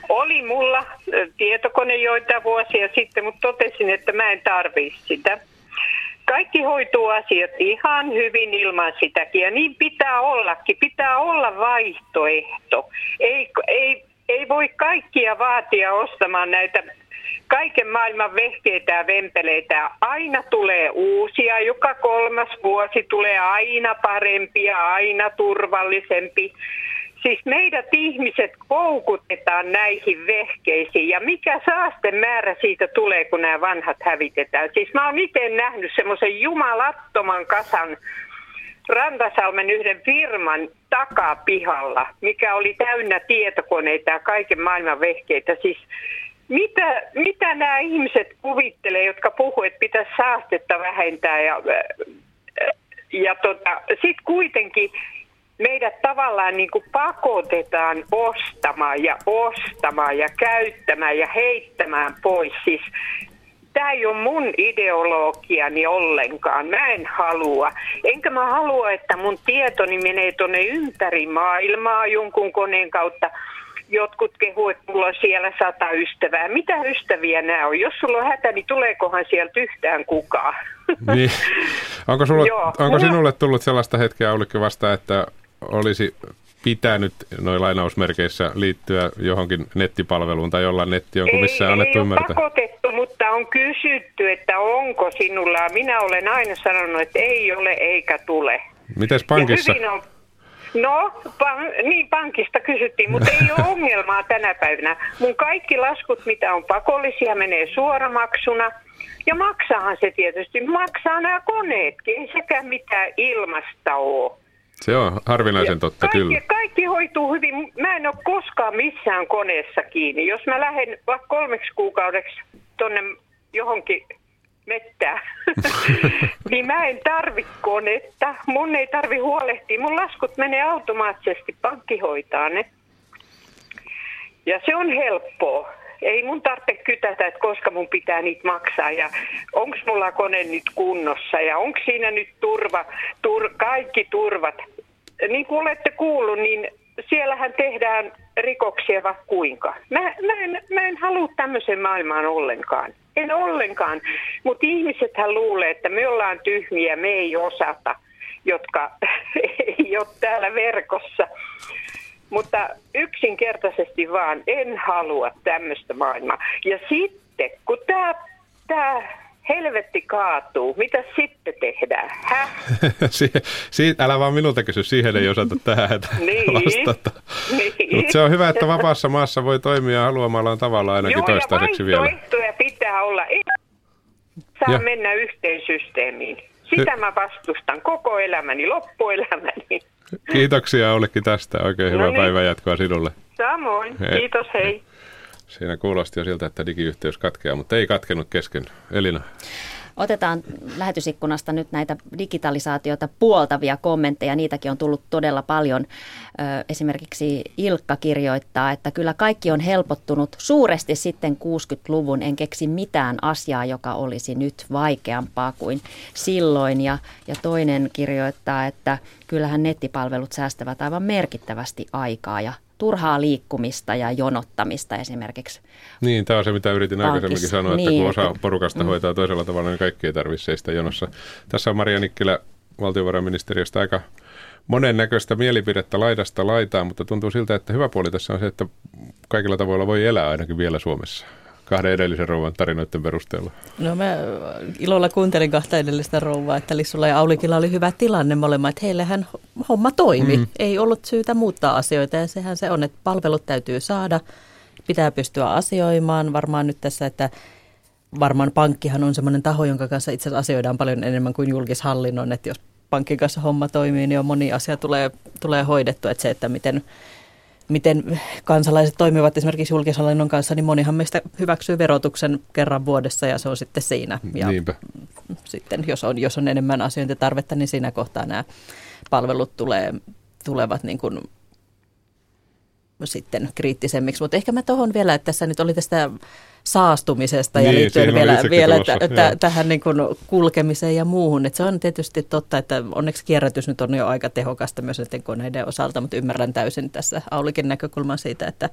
Oli 0.10 0.41
mulla 0.41 0.86
tietokone 1.38 1.95
joita 1.95 2.43
vuosia 2.43 2.89
sitten, 2.95 3.23
mutta 3.23 3.47
totesin, 3.47 3.89
että 3.89 4.12
mä 4.12 4.32
en 4.32 4.41
tarvitse 4.43 4.99
sitä. 5.06 5.39
Kaikki 6.25 6.62
hoituu 6.62 7.08
asiat 7.08 7.51
ihan 7.60 8.13
hyvin 8.13 8.54
ilman 8.54 8.93
sitäkin 8.99 9.41
ja 9.41 9.51
niin 9.51 9.75
pitää 9.75 10.21
ollakin. 10.21 10.77
Pitää 10.80 11.17
olla 11.17 11.58
vaihtoehto. 11.58 12.89
Ei, 13.19 13.49
ei, 13.67 14.04
ei 14.30 14.49
voi 14.49 14.69
kaikkia 14.69 15.39
vaatia 15.39 15.93
ostamaan 15.93 16.51
näitä 16.51 16.84
kaiken 17.52 17.88
maailman 17.88 18.36
vehkeitä 18.36 18.92
ja 18.94 19.08
vempeleitä. 19.08 19.90
Aina 20.02 20.44
tulee 20.44 20.90
uusia, 20.90 21.60
joka 21.60 21.94
kolmas 21.94 22.50
vuosi 22.64 23.06
tulee 23.10 23.40
aina 23.40 23.96
parempi 23.96 24.64
ja 24.64 24.94
aina 24.94 25.30
turvallisempi. 25.30 26.54
Siis 27.24 27.40
meidät 27.46 27.86
ihmiset 27.92 28.52
koukutetaan 28.68 29.72
näihin 29.72 30.28
vehkeisiin 30.28 31.10
ja 31.10 31.20
mikä 31.20 31.62
saasten 31.66 32.16
määrä 32.16 32.56
siitä 32.62 32.88
tulee, 32.88 33.26
kun 33.26 33.42
nämä 33.42 33.62
vanhat 33.62 33.98
hävitetään. 34.04 34.70
Siis 34.74 34.94
mä 34.94 35.06
oon 35.06 35.20
itse 35.20 35.50
nähnyt 35.50 35.92
semmoisen 35.96 36.42
jumalattoman 36.42 37.46
kasan 37.46 37.98
Rantasalmen 38.90 39.70
yhden 39.70 40.02
firman 40.06 40.70
takapihalla, 40.90 42.08
mikä 42.22 42.56
oli 42.56 42.74
täynnä 42.74 43.20
tietokoneita 43.20 44.12
ja 44.12 44.20
kaiken 44.20 44.62
maailman 44.62 45.00
vehkeitä. 45.00 45.56
Siis 45.62 45.78
mitä, 46.52 47.02
mitä 47.16 47.56
nämä 47.56 47.80
ihmiset 47.80 48.28
kuvittelee, 48.42 49.06
jotka 49.06 49.32
puhuvat, 49.32 49.66
että 49.66 49.80
pitäisi 49.80 50.12
saastetta 50.18 50.80
vähentää 50.80 51.42
ja, 51.42 51.62
ja 53.14 53.36
tota, 53.36 53.82
sitten 53.90 54.26
kuitenkin 54.26 54.92
meidät 55.60 56.02
tavallaan 56.02 56.58
niin 56.58 56.72
kuin 56.72 56.84
pakotetaan 56.92 58.04
ostamaan 58.12 59.04
ja 59.04 59.18
ostamaan 59.26 60.18
ja 60.18 60.28
käyttämään 60.40 61.18
ja 61.18 61.28
heittämään 61.36 62.16
pois. 62.22 62.54
Siis 62.64 62.82
tämä 63.74 63.92
ei 63.92 64.06
ole 64.06 64.24
mun 64.24 64.54
ideologiani 64.58 65.88
ollenkaan. 65.88 66.68
Mä 66.68 66.88
en 66.88 67.06
halua. 67.06 67.72
Enkä 68.04 68.30
mä 68.30 68.46
halua, 68.52 68.92
että 68.92 69.18
mun 69.18 69.38
tietoni 69.46 69.98
menee 69.98 70.32
tuonne 70.32 70.62
ympäri 70.62 71.28
maailmaa 71.28 72.08
jonkun 72.08 72.52
koneen 72.52 72.90
kautta. 72.90 73.30
Jotkut 73.91 74.32
kehuu, 74.39 74.69
että 74.69 74.84
mulla 74.91 75.06
on 75.06 75.13
siellä 75.21 75.54
sata 75.60 75.91
ystävää. 75.91 76.47
Mitä 76.47 76.84
ystäviä 76.84 77.41
nämä 77.41 77.67
on? 77.67 77.80
Jos 77.80 77.93
sulla 77.99 78.17
on 78.17 78.27
hätä, 78.27 78.51
niin 78.51 78.65
tuleekohan 78.65 79.25
sieltä 79.30 79.60
yhtään 79.60 80.06
kukaan? 80.06 80.56
Niin. 81.13 81.32
Onko, 82.08 82.25
sulla, 82.25 82.45
Joo, 82.45 82.65
onko 82.65 82.84
mulla... 82.84 82.99
sinulle 82.99 83.32
tullut 83.32 83.62
sellaista 83.62 83.97
hetkeä, 83.97 84.32
Aulikki, 84.32 84.60
vasta, 84.60 84.93
että 84.93 85.25
olisi 85.62 86.15
pitänyt 86.63 87.13
noin 87.41 87.62
lainausmerkeissä 87.62 88.51
liittyä 88.56 89.12
johonkin 89.17 89.65
nettipalveluun 89.75 90.49
tai 90.49 90.63
jollain 90.63 90.89
netti, 90.89 91.21
onko 91.21 91.38
missään 91.38 91.69
ei, 91.69 91.73
annettu 91.73 91.97
ei 91.97 92.01
ymmärtää? 92.01 92.36
pakotettu, 92.36 92.91
mutta 92.91 93.30
on 93.30 93.47
kysytty, 93.47 94.32
että 94.32 94.60
onko 94.60 95.12
sinulla. 95.17 95.69
Minä 95.73 95.99
olen 95.99 96.27
aina 96.27 96.56
sanonut, 96.56 97.01
että 97.01 97.19
ei 97.19 97.51
ole 97.51 97.71
eikä 97.71 98.19
tule. 98.25 98.62
Mites 98.95 99.23
pankissa? 99.23 99.73
on, 99.91 100.01
No, 100.73 101.12
pan, 101.38 101.57
niin 101.84 102.10
pankista 102.10 102.60
kysyttiin, 102.60 103.12
mutta 103.12 103.31
ei 103.31 103.51
ole 103.51 103.67
ongelmaa 103.73 104.23
tänä 104.23 104.55
päivänä. 104.55 104.95
Mun 105.19 105.36
kaikki 105.36 105.77
laskut, 105.77 106.25
mitä 106.25 106.53
on 106.53 106.63
pakollisia, 106.63 107.36
menee 107.36 107.67
suoramaksuna. 107.73 108.71
Ja 109.25 109.36
maksahan 109.36 109.97
se 109.99 110.12
tietysti. 110.12 110.62
Maksaa 110.62 111.21
nämä 111.21 111.41
koneetkin. 111.45 112.21
Ei 112.21 112.31
sekään 112.34 112.65
mitään 112.65 113.12
ilmasta 113.17 113.95
ole. 113.95 114.31
Se 114.75 114.97
on 114.97 115.19
harvinaisen 115.25 115.79
totta, 115.79 115.99
kaikki, 115.99 116.17
kyllä. 116.17 116.41
Kaikki 116.47 116.86
hoituu 116.86 117.34
hyvin. 117.34 117.73
Mä 117.79 117.95
en 117.95 118.07
ole 118.07 118.15
koskaan 118.23 118.75
missään 118.75 119.27
koneessa 119.27 119.81
kiinni. 119.81 120.27
Jos 120.27 120.41
mä 120.47 120.60
lähden 120.60 120.97
vaikka 121.07 121.27
kolmeksi 121.27 121.71
kuukaudeksi 121.75 122.41
tonne 122.77 123.01
johonkin 123.53 124.05
mettää, 124.65 125.21
niin 126.52 126.65
mä 126.65 126.88
en 126.88 127.00
tarvi 127.04 127.45
konetta. 127.62 128.36
Mun 128.47 128.76
ei 128.76 128.88
tarvi 128.88 129.17
huolehtia. 129.17 129.80
Mun 129.80 129.95
laskut 129.95 130.38
menee 130.38 130.62
automaattisesti, 130.62 131.56
pankki 131.62 132.00
hoitaa 132.00 132.50
ne. 132.50 132.65
Ja 134.45 134.62
se 134.65 134.76
on 134.76 134.91
helppoa 134.91 135.82
ei 136.02 136.24
mun 136.24 136.41
tarvitse 136.41 136.84
kytätä, 136.84 137.28
että 137.28 137.39
koska 137.39 137.71
mun 137.71 137.88
pitää 137.88 138.21
niitä 138.21 138.47
maksaa 138.47 138.91
ja 138.91 139.10
onko 139.54 139.78
mulla 139.88 140.12
kone 140.12 140.43
nyt 140.43 140.63
kunnossa 140.76 141.41
ja 141.41 141.58
onko 141.58 141.80
siinä 141.86 142.12
nyt 142.12 142.30
turva, 142.39 142.86
tur, 143.21 143.50
kaikki 143.58 144.08
turvat. 144.12 144.56
Niin 145.30 145.45
kuin 145.45 145.62
olette 145.62 145.89
kuullut, 145.89 146.39
niin 146.39 146.67
siellähän 147.10 147.54
tehdään 147.58 148.12
rikoksia 148.41 149.04
vaikka 149.04 149.23
kuinka. 149.27 149.75
Mä, 149.89 150.01
mä, 150.01 150.34
en, 150.43 150.62
mä 150.73 150.88
en 150.88 150.97
halua 150.97 151.27
tämmöisen 151.36 151.80
maailmaan 151.80 152.25
ollenkaan. 152.25 152.93
En 153.15 153.36
ollenkaan. 153.36 154.01
Mutta 154.43 154.67
ihmisethän 154.67 155.34
luulee, 155.34 155.69
että 155.69 155.89
me 155.89 156.08
ollaan 156.08 156.39
tyhmiä, 156.43 156.95
me 156.95 157.08
ei 157.08 157.36
osata, 157.36 157.95
jotka 158.45 158.91
ei 159.77 159.97
ole 159.97 160.08
täällä 160.19 160.54
verkossa. 160.54 161.27
Mutta 162.30 162.69
yksinkertaisesti 162.95 164.12
vaan 164.12 164.43
en 164.47 164.77
halua 164.77 165.32
tämmöistä 165.43 165.93
maailmaa. 165.93 166.38
Ja 166.65 166.80
sitten, 166.89 167.49
kun 167.65 167.77
tämä 167.88 168.13
helvetti 169.49 170.01
kaatuu, 170.01 170.75
mitä 170.77 171.04
sitten 171.15 171.54
tehdään? 171.60 172.10
Häh? 172.23 172.49
si- 173.71 173.95
älä 173.99 174.19
vaan 174.19 174.34
minulta 174.34 174.63
kysy, 174.63 174.84
siihen 174.84 175.15
ei 175.15 175.27
osata 175.30 175.56
tähän 175.63 175.99
niin. 176.25 176.54
vastata. 176.54 177.21
Niin. 177.51 177.95
Mutta 177.95 178.12
se 178.12 178.19
on 178.19 178.32
hyvä, 178.32 178.49
että 178.49 178.67
vapaassa 178.67 179.10
maassa 179.10 179.43
voi 179.43 179.60
toimia 179.60 180.01
haluamallaan 180.01 180.58
tavalla 180.58 180.95
ainakin 180.95 181.17
Joo, 181.17 181.25
toistaiseksi 181.25 181.86
vielä. 181.86 182.06
Joo, 182.06 182.54
pitää 182.58 183.04
olla. 183.04 183.25
Ei 183.25 183.41
saa 184.60 184.73
ja. 184.73 184.80
mennä 184.80 185.13
yhteen 185.13 185.62
systeemiin. 185.67 186.38
Sitä 186.63 186.97
mä 186.97 187.13
vastustan 187.15 187.82
koko 187.82 188.19
elämäni, 188.19 188.67
loppuelämäni. 188.67 189.80
Kiitoksia 190.32 190.93
Ollekin 190.93 191.23
tästä. 191.23 191.58
Oikein 191.63 191.91
hyvää 191.91 192.06
no 192.06 192.12
niin. 192.12 192.21
päivän 192.21 192.45
jatkoa 192.45 192.77
sinulle. 192.77 193.12
Samoin. 193.38 193.97
Hei. 193.99 194.19
Kiitos, 194.19 194.47
hei. 194.54 194.84
Siinä 195.58 195.78
kuulosti 195.78 196.20
jo 196.20 196.24
siltä, 196.24 196.46
että 196.46 196.66
digiyhteys 196.66 197.18
katkeaa, 197.18 197.56
mutta 197.56 197.76
ei 197.76 197.88
katkenut 197.88 198.28
kesken. 198.30 198.66
Elina. 198.92 199.22
Otetaan 199.98 200.44
lähetysikkunasta 200.78 201.54
nyt 201.54 201.68
näitä 201.72 201.98
digitalisaatiota 202.18 203.10
puoltavia 203.20 203.78
kommentteja. 203.78 204.36
Niitäkin 204.36 204.72
on 204.72 204.78
tullut 204.78 205.02
todella 205.10 205.42
paljon. 205.42 205.86
Esimerkiksi 206.70 207.44
Ilkka 207.58 207.96
kirjoittaa, 207.96 208.72
että 208.72 208.92
kyllä 208.92 209.14
kaikki 209.14 209.52
on 209.52 209.60
helpottunut 209.60 210.36
suuresti 210.38 210.96
sitten 210.96 211.38
60-luvun. 211.44 212.22
En 212.22 212.36
keksi 212.36 212.68
mitään 212.68 213.18
asiaa, 213.22 213.66
joka 213.66 213.94
olisi 213.94 214.36
nyt 214.36 214.66
vaikeampaa 214.72 215.54
kuin 215.60 215.82
silloin. 216.14 216.82
Ja, 216.82 216.98
ja 217.28 217.36
toinen 217.42 217.90
kirjoittaa, 217.94 218.66
että 218.66 218.98
kyllähän 219.28 219.64
nettipalvelut 219.64 220.32
säästävät 220.32 220.82
aivan 220.82 221.04
merkittävästi 221.04 221.88
aikaa 221.94 222.42
ja 222.42 222.54
turhaa 222.82 223.22
liikkumista 223.22 223.96
ja 223.96 224.12
jonottamista 224.12 224.96
esimerkiksi. 224.96 225.62
Niin, 226.02 226.26
tämä 226.26 226.38
on 226.39 226.44
se, 226.44 226.52
mitä 226.52 226.72
yritin 226.72 226.98
Pankis. 226.98 227.13
aikaisemminkin 227.13 227.50
sanoa, 227.50 227.74
että 227.74 227.89
niin, 227.89 228.02
kun 228.02 228.10
osa 228.10 228.36
porukasta 228.41 228.80
mm. 228.80 228.86
hoitaa 228.86 229.13
toisella 229.13 229.44
tavalla, 229.44 229.70
niin 229.70 229.80
kaikki 229.80 230.08
ei 230.08 230.13
tarvitse 230.13 230.44
seistä 230.44 230.72
jonossa. 230.72 231.08
Tässä 231.50 231.70
on 231.70 231.76
Maria 231.76 232.00
Nikkilä 232.00 232.39
valtiovarainministeriöstä 232.82 233.80
aika 233.80 234.02
monennäköistä 234.67 235.36
mielipidettä 235.36 236.00
laidasta 236.00 236.48
laitaan, 236.48 236.88
mutta 236.88 237.06
tuntuu 237.06 237.32
siltä, 237.32 237.56
että 237.56 237.74
hyvä 237.74 237.89
puoli 237.89 238.12
tässä 238.12 238.34
on 238.34 238.39
se, 238.39 238.48
että 238.48 238.65
kaikilla 239.28 239.58
tavoilla 239.58 239.88
voi 239.88 240.06
elää 240.06 240.30
ainakin 240.30 240.58
vielä 240.58 240.80
Suomessa 240.80 241.26
kahden 241.71 241.91
edellisen 241.91 242.29
rouvan 242.29 242.53
tarinoiden 242.53 243.03
perusteella? 243.03 243.51
No 243.79 243.95
mä 243.95 244.17
ilolla 244.79 245.10
kuuntelin 245.10 245.51
kahta 245.51 245.77
edellistä 245.77 246.19
rouvaa, 246.19 246.57
että 246.57 246.77
Lissulla 246.77 247.07
ja 247.07 247.19
Aulikilla 247.19 247.57
oli 247.57 247.71
hyvä 247.71 247.91
tilanne 247.91 248.36
molemmat, 248.36 248.69
että 248.69 248.86
heillähän 248.86 249.27
homma 249.69 249.91
toimi. 249.91 250.38
Mm. 250.38 250.47
Ei 250.60 250.77
ollut 250.77 251.05
syytä 251.05 251.34
muuttaa 251.34 251.75
asioita 251.75 252.15
ja 252.15 252.27
sehän 252.27 252.57
se 252.57 252.71
on, 252.71 252.84
että 252.84 252.97
palvelut 253.03 253.45
täytyy 253.45 253.79
saada, 253.79 254.19
pitää 254.88 255.12
pystyä 255.12 255.49
asioimaan. 255.49 256.34
Varmaan 256.34 256.67
nyt 256.67 256.77
tässä, 256.81 257.05
että 257.05 257.29
varmaan 258.19 258.51
pankkihan 258.51 259.03
on 259.03 259.15
semmoinen 259.15 259.43
taho, 259.43 259.65
jonka 259.65 259.88
kanssa 259.88 260.12
itse 260.12 260.29
asiassa 260.29 260.39
asioidaan 260.39 260.77
paljon 260.77 261.03
enemmän 261.03 261.34
kuin 261.34 261.49
julkishallinnon, 261.49 262.31
että 262.31 262.49
jos 262.49 262.60
pankin 262.89 263.17
kanssa 263.17 263.41
homma 263.41 263.67
toimii, 263.67 264.07
niin 264.07 264.19
on 264.19 264.25
moni 264.25 264.53
asia 264.53 264.77
tulee, 264.77 265.12
tulee 265.39 265.63
hoidettu, 265.63 266.07
että 266.07 266.21
se, 266.21 266.29
että 266.29 266.49
miten 266.49 266.84
miten 267.67 268.21
kansalaiset 268.43 268.95
toimivat 268.97 269.38
esimerkiksi 269.38 269.74
julkishallinnon 269.74 270.30
kanssa, 270.30 270.56
niin 270.56 270.65
monihan 270.65 270.95
meistä 270.95 271.21
hyväksyy 271.39 271.78
verotuksen 271.78 272.39
kerran 272.54 272.86
vuodessa 272.86 273.28
ja 273.28 273.38
se 273.38 273.50
on 273.50 273.58
sitten 273.58 273.84
siinä. 273.84 274.19
Ja 274.34 274.47
Niinpä. 274.47 274.76
sitten 275.45 275.84
jos 275.88 276.04
on, 276.04 276.17
jos 276.17 276.38
on 276.38 276.47
enemmän 276.47 276.82
asiointitarvetta, 276.82 277.56
niin 277.56 277.67
siinä 277.67 277.91
kohtaa 277.91 278.26
nämä 278.26 278.43
palvelut 279.10 279.58
tulee, 279.58 279.93
tulevat 280.45 280.84
niin 280.84 280.97
kuin 280.97 281.19
sitten 283.04 283.50
kriittisemmiksi. 283.56 284.24
Mutta 284.24 284.38
ehkä 284.38 284.52
mä 284.52 284.63
tuohon 284.63 284.93
vielä, 284.93 285.13
että 285.13 285.26
tässä 285.26 285.47
nyt 285.47 285.60
oli 285.60 285.74
tästä 285.74 286.10
saastumisesta 286.63 287.60
niin, 287.60 287.67
ja 287.67 287.74
liittyen 287.74 288.13
vielä, 288.13 288.39
vielä 288.50 288.80
t- 288.80 288.84
t- 288.84 289.39
tähän 289.39 289.69
niin 289.69 289.82
kuin 289.82 289.97
kulkemiseen 290.28 290.95
ja 290.95 291.06
muuhun. 291.06 291.45
Et 291.45 291.56
se 291.56 291.63
on 291.63 291.80
tietysti 291.80 292.24
totta, 292.24 292.58
että 292.58 292.84
onneksi 292.95 293.26
kierrätys 293.26 293.67
nyt 293.67 293.82
on 293.82 293.93
jo 293.93 294.08
aika 294.08 294.30
tehokasta 294.30 294.82
myös 294.82 295.00
näiden 295.00 295.24
koneiden 295.24 295.67
osalta, 295.67 296.02
mutta 296.02 296.17
ymmärrän 296.17 296.54
täysin 296.54 296.89
tässä 296.89 297.21
Aulikin 297.32 297.67
näkökulman 297.67 298.17
siitä, 298.17 298.47
että 298.47 298.69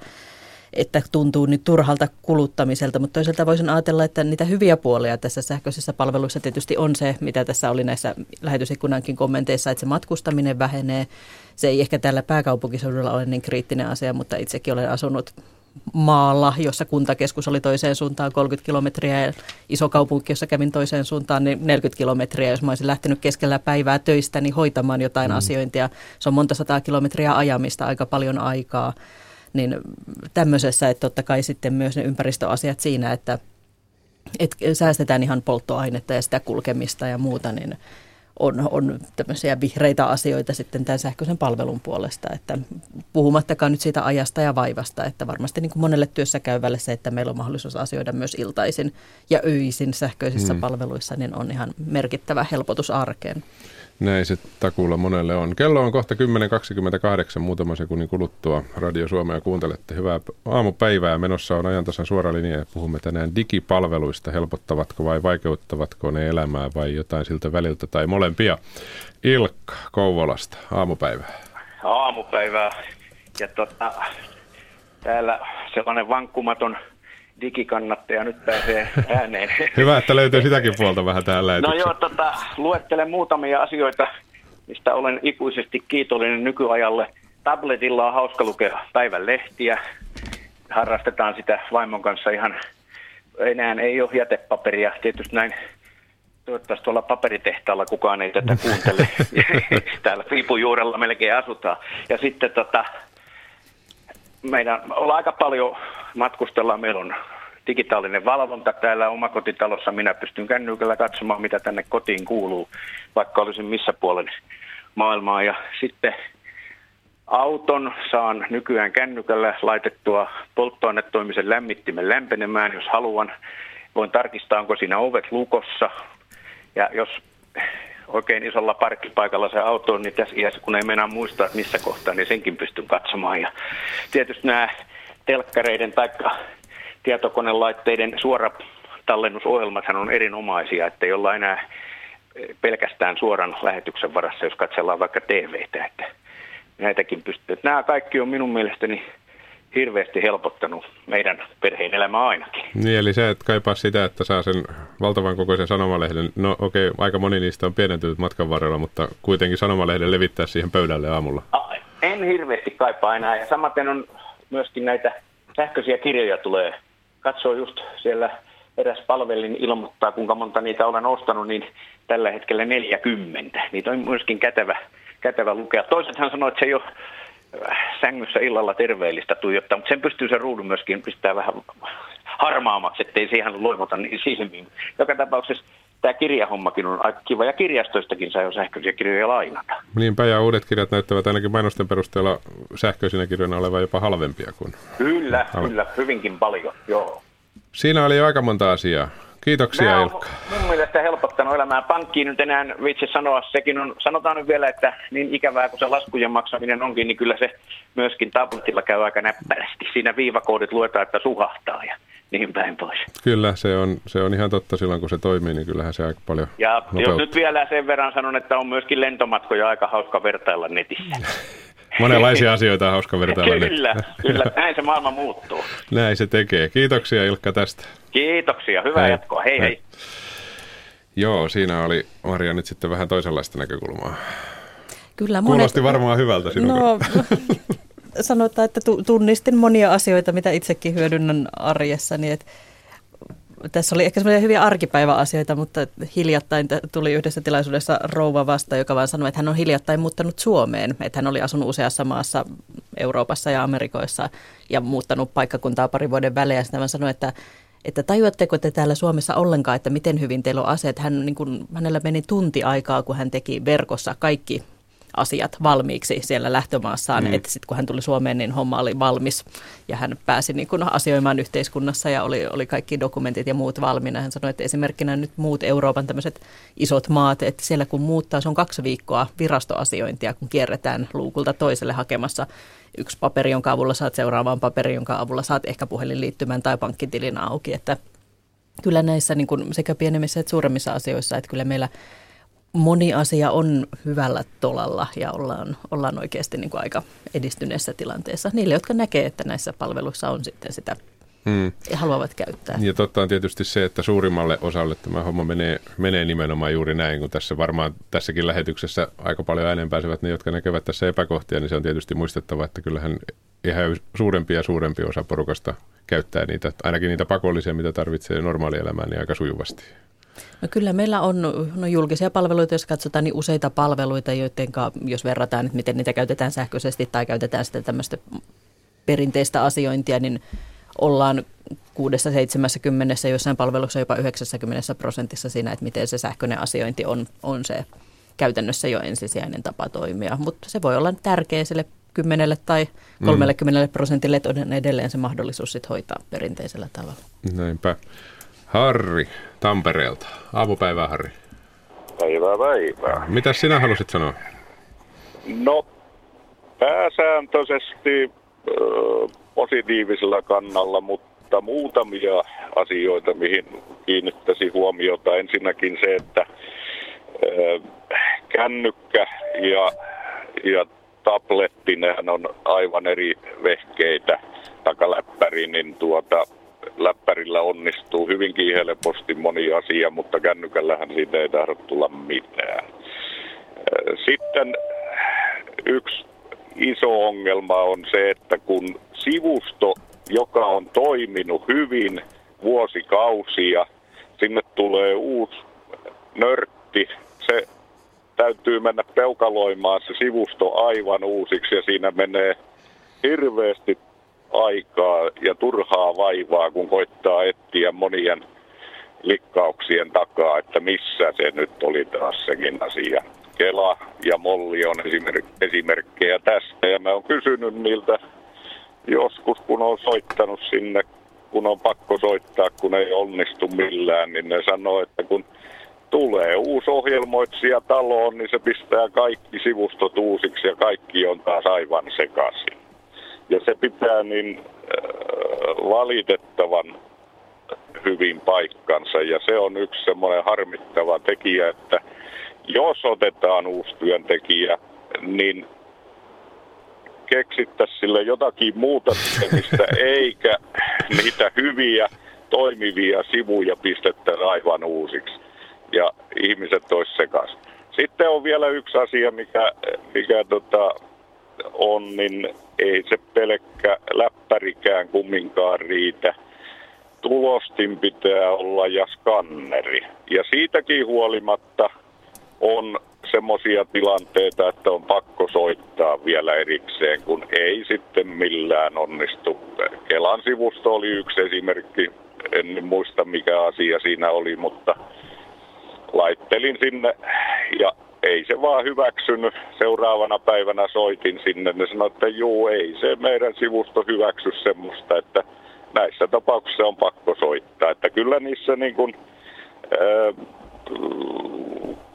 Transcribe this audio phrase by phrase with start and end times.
[0.72, 5.92] että tuntuu nyt turhalta kuluttamiselta, mutta toisaalta voisin ajatella, että niitä hyviä puolia tässä sähköisessä
[5.92, 11.06] palveluissa tietysti on se, mitä tässä oli näissä lähetysikkunankin kommenteissa, että se matkustaminen vähenee.
[11.56, 15.34] Se ei ehkä tällä pääkaupunkiseudulla ole niin kriittinen asia, mutta itsekin olen asunut
[15.92, 19.32] maalla, jossa kuntakeskus oli toiseen suuntaan 30 kilometriä ja
[19.68, 22.50] iso kaupunki, jossa kävin toiseen suuntaan, niin 40 kilometriä.
[22.50, 25.36] Jos mä olisin lähtenyt keskellä päivää töistä, niin hoitamaan jotain mm.
[25.36, 25.90] asiointia.
[26.18, 28.92] Se on monta sataa kilometriä ajamista, aika paljon aikaa.
[29.52, 29.76] Niin
[30.34, 33.38] tämmöisessä, että totta kai sitten myös ne ympäristöasiat siinä, että,
[34.38, 37.78] että säästetään ihan polttoainetta ja sitä kulkemista ja muuta, niin
[38.38, 42.58] on, on tämmöisiä vihreitä asioita sitten tämän sähköisen palvelun puolesta, että
[43.12, 47.10] puhumattakaan nyt siitä ajasta ja vaivasta, että varmasti niin kuin monelle työssä käyvälle se, että
[47.10, 48.94] meillä on mahdollisuus asioida myös iltaisin
[49.30, 50.60] ja öisin sähköisissä hmm.
[50.60, 53.44] palveluissa, niin on ihan merkittävä helpotus arkeen.
[54.00, 55.56] Näin se takuulla monelle on.
[55.56, 58.62] Kello on kohta 10.28 muutama sekunnin kuluttua.
[58.76, 59.94] Radio Suomea kuuntelette.
[59.94, 61.18] Hyvää aamupäivää.
[61.18, 64.30] Menossa on ajantasan suora linja ja puhumme tänään digipalveluista.
[64.30, 68.58] Helpottavatko vai vaikeuttavatko ne elämää vai jotain siltä väliltä tai molempia.
[69.24, 71.32] Ilkka Kouvolasta, aamupäivää.
[71.84, 72.70] Aamupäivää.
[73.40, 73.92] Ja tota,
[75.00, 75.40] täällä
[75.74, 76.76] sellainen vankkumaton
[77.40, 79.48] digikannattaja nyt pääsee ääneen.
[79.76, 81.60] Hyvä, että löytyy sitäkin puolta vähän täällä.
[81.60, 84.06] No joo, tota, luettelen muutamia asioita,
[84.66, 87.06] mistä olen ikuisesti kiitollinen nykyajalle.
[87.44, 89.78] Tabletilla on hauska lukea päivän lehtiä.
[90.70, 92.54] Harrastetaan sitä vaimon kanssa ihan,
[93.38, 94.92] enää ei ole jätepaperia.
[95.02, 95.54] Tietysti näin
[96.48, 99.08] toivottavasti tuolla paperitehtaalla kukaan ei tätä kuuntele.
[100.02, 101.76] Täällä Fiipujuurella melkein asutaan.
[102.08, 102.84] Ja sitten tota,
[104.42, 105.76] meidän ollaan aika paljon
[106.14, 106.80] matkustellaan.
[106.80, 107.14] Meillä on
[107.66, 109.92] digitaalinen valvonta täällä omakotitalossa.
[109.92, 112.68] Minä pystyn kännykällä katsomaan, mitä tänne kotiin kuuluu,
[113.16, 114.30] vaikka olisin missä puolen
[114.94, 115.42] maailmaa.
[115.42, 116.14] Ja sitten
[117.26, 123.32] auton saan nykyään kännykällä laitettua polttoainetoimisen lämmittimen lämpenemään, jos haluan.
[123.94, 125.90] Voin tarkistaa, onko siinä ovet lukossa.
[126.76, 127.08] Ja jos
[128.08, 131.78] oikein isolla parkkipaikalla se auto on, niin tässä iässä, kun ei mennä muistaa, että missä
[131.78, 133.40] kohtaa, niin senkin pystyn katsomaan.
[133.40, 133.52] Ja
[134.10, 134.68] tietysti nämä
[135.26, 136.08] telkkareiden tai
[137.02, 138.50] tietokonelaitteiden suora
[139.06, 141.68] tallennusohjelmathan on erinomaisia, että ei olla enää
[142.60, 146.04] pelkästään suoran lähetyksen varassa, jos katsellaan vaikka TVtä, että
[146.78, 147.58] näitäkin pystyy.
[147.62, 149.04] Nämä kaikki on minun mielestäni
[149.74, 152.64] hirveästi helpottanut meidän perheen elämää ainakin.
[152.74, 154.64] Niin, eli se, että kaipaa sitä, että saa sen
[155.00, 156.30] valtavan kokoisen sanomalehden.
[156.36, 160.70] No okei, okay, aika moni niistä on pienentynyt matkan varrella, mutta kuitenkin sanomalehden levittää siihen
[160.70, 161.42] pöydälle aamulla.
[162.02, 163.36] En hirveästi kaipaa enää.
[163.36, 164.04] Ja samaten on
[164.50, 165.12] myöskin näitä
[165.56, 166.74] sähköisiä kirjoja tulee.
[167.20, 168.30] Katsoo just siellä
[168.78, 171.64] eräs palvelin ilmoittaa, kuinka monta niitä olen ostanut, niin
[172.06, 173.60] tällä hetkellä 40.
[173.72, 174.78] Niitä on myöskin kätevä,
[175.20, 175.82] kätevä lukea.
[175.82, 176.82] Toisethan sanoo, että se ei ole
[178.00, 181.54] sängyssä illalla terveellistä tuijottaa, mutta sen pystyy se ruudun myöskin pistää vähän
[182.24, 184.66] harmaamaksi, ettei siihen loimota niin silmiin.
[184.98, 185.64] Joka tapauksessa
[186.00, 189.74] tämä kirjahommakin on aika kiva, ja kirjastoistakin saa jo sähköisiä kirjoja lainata.
[189.94, 192.38] Niinpä, ja uudet kirjat näyttävät ainakin mainosten perusteella
[192.74, 194.72] sähköisinä kirjoina olevan jopa halvempia kuin...
[194.98, 197.22] Kyllä, Hal- kyllä, hyvinkin paljon, joo.
[197.72, 199.08] Siinä oli jo aika monta asiaa.
[199.40, 200.26] Kiitoksia Nämä Ilkka.
[200.50, 201.82] mun mielestä helpottanut elämää.
[201.82, 205.86] Pankkiin nyt enää vitsi sanoa, sekin on, sanotaan nyt vielä, että niin ikävää kuin se
[205.86, 207.50] laskujen maksaminen onkin, niin kyllä se
[207.94, 209.84] myöskin tabletilla käy aika näppärästi.
[209.92, 211.96] Siinä viivakoodit luetaan, että suhahtaa ja
[212.30, 212.98] niin päin pois.
[213.24, 216.20] Kyllä, se on, se on ihan totta silloin, kun se toimii, niin kyllähän se aika
[216.26, 217.00] paljon Ja nopeuttaa.
[217.12, 221.16] jos nyt vielä sen verran sanon, että on myöskin lentomatkoja aika hauska vertailla netissä.
[222.00, 223.66] Monenlaisia asioita on hauska vertailla.
[223.68, 225.64] kyllä, kyllä, näin se maailma muuttuu.
[225.90, 226.68] Näin se tekee.
[226.68, 227.84] Kiitoksia Ilkka tästä.
[228.10, 229.10] Kiitoksia, hyvää hei.
[229.10, 229.42] jatkoa.
[229.42, 229.68] Hei hei.
[229.68, 229.80] hei.
[231.16, 234.14] Joo, siinä oli Maria nyt sitten vähän toisenlaista näkökulmaa.
[235.16, 235.56] Kyllä, monet...
[235.56, 236.68] Kuulosti varmaan hyvältä sinun.
[236.68, 236.98] No,
[238.20, 242.46] sanotaan, että tunnistin monia asioita, mitä itsekin hyödynnän arjessa, niin että
[243.72, 249.08] tässä oli ehkä semmoisia hyviä arkipäiväasioita, mutta hiljattain tuli yhdessä tilaisuudessa rouva vasta, joka vaan
[249.08, 250.96] sanoi, että hän on hiljattain muuttanut Suomeen.
[251.00, 252.44] Että hän oli asunut useassa maassa
[252.96, 254.30] Euroopassa ja Amerikoissa
[254.70, 256.64] ja muuttanut paikkakuntaa pari vuoden välein.
[256.64, 257.32] Sitten hän sanoi, että
[257.84, 260.98] että tajuatteko te täällä Suomessa ollenkaan, että miten hyvin teillä on aseet.
[260.98, 264.62] Hän, niin kuin, hänellä meni tunti aikaa, kun hän teki verkossa kaikki
[265.18, 267.24] asiat valmiiksi siellä lähtömaassaan.
[267.24, 267.34] Mm.
[267.34, 269.44] Että sitten kun hän tuli Suomeen, niin homma oli valmis
[269.88, 274.20] ja hän pääsi niin kuin asioimaan yhteiskunnassa ja oli, oli kaikki dokumentit ja muut valmiina.
[274.20, 276.40] Hän sanoi, että esimerkkinä nyt muut Euroopan tämmöiset
[276.76, 281.92] isot maat, että siellä kun muuttaa, se on kaksi viikkoa virastoasiointia, kun kierretään luukulta toiselle
[281.92, 282.46] hakemassa
[282.98, 287.74] yksi paperi, jonka avulla saat seuraavaan paperi, jonka avulla saat ehkä puhelinliittymän tai pankkitilin auki.
[287.74, 287.96] Että
[288.82, 291.88] kyllä näissä niin kuin sekä pienemmissä että suuremmissa asioissa, että kyllä meillä
[292.72, 297.02] moni asia on hyvällä tolalla ja ollaan, ollaan oikeasti niin kuin aika
[297.34, 298.50] edistyneessä tilanteessa.
[298.52, 300.96] Niille, jotka näkee, että näissä palveluissa on sitten sitä
[301.44, 301.72] hmm.
[301.90, 302.78] ja haluavat käyttää.
[302.80, 307.20] Ja totta on tietysti se, että suurimmalle osalle tämä homma menee, menee nimenomaan juuri näin,
[307.20, 311.68] kun tässä varmaan tässäkin lähetyksessä aika paljon ääneen pääsevät ne, jotka näkevät tässä epäkohtia, niin
[311.68, 313.16] se on tietysti muistettava, että kyllähän
[313.64, 315.74] ihan suurempi ja suurempi osa porukasta
[316.06, 319.84] käyttää niitä, ainakin niitä pakollisia, mitä tarvitsee normaalielämään, niin aika sujuvasti.
[320.62, 321.42] No kyllä meillä on
[321.74, 324.68] no julkisia palveluita, jos katsotaan, niin useita palveluita, joiden
[325.04, 328.18] jos verrataan, että miten niitä käytetään sähköisesti tai käytetään sitten tämmöistä
[329.06, 330.42] perinteistä asiointia, niin
[331.00, 331.74] ollaan 6-70,
[333.30, 337.84] jossain palvelussa jopa 90 prosentissa siinä, että miten se sähköinen asiointi on, on se
[338.36, 340.36] käytännössä jo ensisijainen tapa toimia.
[340.40, 342.88] Mutta se voi olla tärkeä sille 10 tai
[343.24, 343.92] 30 mm.
[343.92, 347.18] prosentille, että on edelleen se mahdollisuus sit hoitaa perinteisellä tavalla.
[347.52, 347.96] Näinpä.
[348.66, 349.28] Harri
[349.60, 350.26] Tampereelta.
[350.54, 351.30] Aamupäivää, Harri.
[352.20, 353.26] Päivää, päivää.
[353.28, 354.32] Mitä sinä halusit sanoa?
[355.46, 355.86] No,
[356.78, 358.30] pääsääntöisesti
[358.68, 358.72] ö,
[359.54, 362.42] positiivisella kannalla, mutta muutamia
[362.76, 363.64] asioita, mihin
[364.06, 365.36] kiinnittäisi huomiota.
[365.36, 366.46] Ensinnäkin se, että
[367.42, 367.80] ö,
[368.48, 369.92] kännykkä ja,
[370.64, 370.86] ja
[371.24, 374.38] tabletti, nehän on aivan eri vehkeitä
[374.84, 376.44] takaläppäri, niin tuota,
[376.96, 382.84] läppärillä onnistuu hyvinkin helposti moni asia, mutta kännykällähän siitä ei tahdo tulla mitään.
[384.24, 384.74] Sitten
[385.86, 386.24] yksi
[386.76, 389.94] iso ongelma on se, että kun sivusto,
[390.30, 392.20] joka on toiminut hyvin
[392.62, 393.86] vuosikausia,
[394.40, 395.56] sinne tulee uusi
[396.34, 397.08] nörtti,
[397.46, 397.68] se
[398.36, 402.56] täytyy mennä peukaloimaan se sivusto aivan uusiksi ja siinä menee
[403.22, 403.98] hirveästi
[404.52, 408.44] aikaa ja turhaa vaivaa, kun koittaa etsiä monien
[409.22, 413.24] likkauksien takaa, että missä se nyt oli taas sekin asia.
[413.58, 418.18] Kela ja Molli on esimerk- esimerkkejä tästä ja mä oon kysynyt niiltä
[419.06, 421.02] joskus, kun on soittanut sinne,
[421.50, 425.44] kun on pakko soittaa, kun ei onnistu millään, niin ne sanoo, että kun
[426.10, 432.04] tulee uusi ohjelmoitsija taloon, niin se pistää kaikki sivustot uusiksi ja kaikki on taas aivan
[432.16, 432.87] sekaisin.
[433.48, 434.64] Ja se pitää niin äh,
[435.76, 436.96] valitettavan
[438.04, 442.00] hyvin paikkansa ja se on yksi semmoinen harmittava tekijä, että
[442.68, 444.78] jos otetaan uusi työntekijä,
[445.22, 445.66] niin
[447.26, 449.84] keksittäisiin sille jotakin muuta tekemistä,
[450.18, 450.56] eikä
[451.22, 452.08] niitä hyviä
[452.50, 455.34] toimivia sivuja pistettäisiin aivan uusiksi
[455.92, 456.10] ja
[456.42, 457.58] ihmiset olisi sekas.
[457.90, 459.72] Sitten on vielä yksi asia, mikä,
[460.14, 460.94] mikä tota,
[461.72, 466.34] on, niin ei se pelkkä läppärikään kumminkaan riitä.
[467.20, 470.00] Tulostin pitää olla ja skanneri.
[470.30, 471.90] Ja siitäkin huolimatta
[472.60, 479.56] on semmoisia tilanteita, että on pakko soittaa vielä erikseen, kun ei sitten millään onnistu.
[480.08, 482.10] Kelan sivusto oli yksi esimerkki,
[482.52, 484.94] en muista mikä asia siinä oli, mutta
[486.12, 487.14] laittelin sinne
[487.80, 489.54] ja ei se vaan hyväksynyt.
[489.78, 495.44] Seuraavana päivänä soitin sinne, ne sanoi, että juu, ei se meidän sivusto hyväksy semmoista, että
[495.94, 497.90] näissä tapauksissa on pakko soittaa.
[497.90, 499.16] Että kyllä niissä niin kuin,
[500.00, 500.32] ää,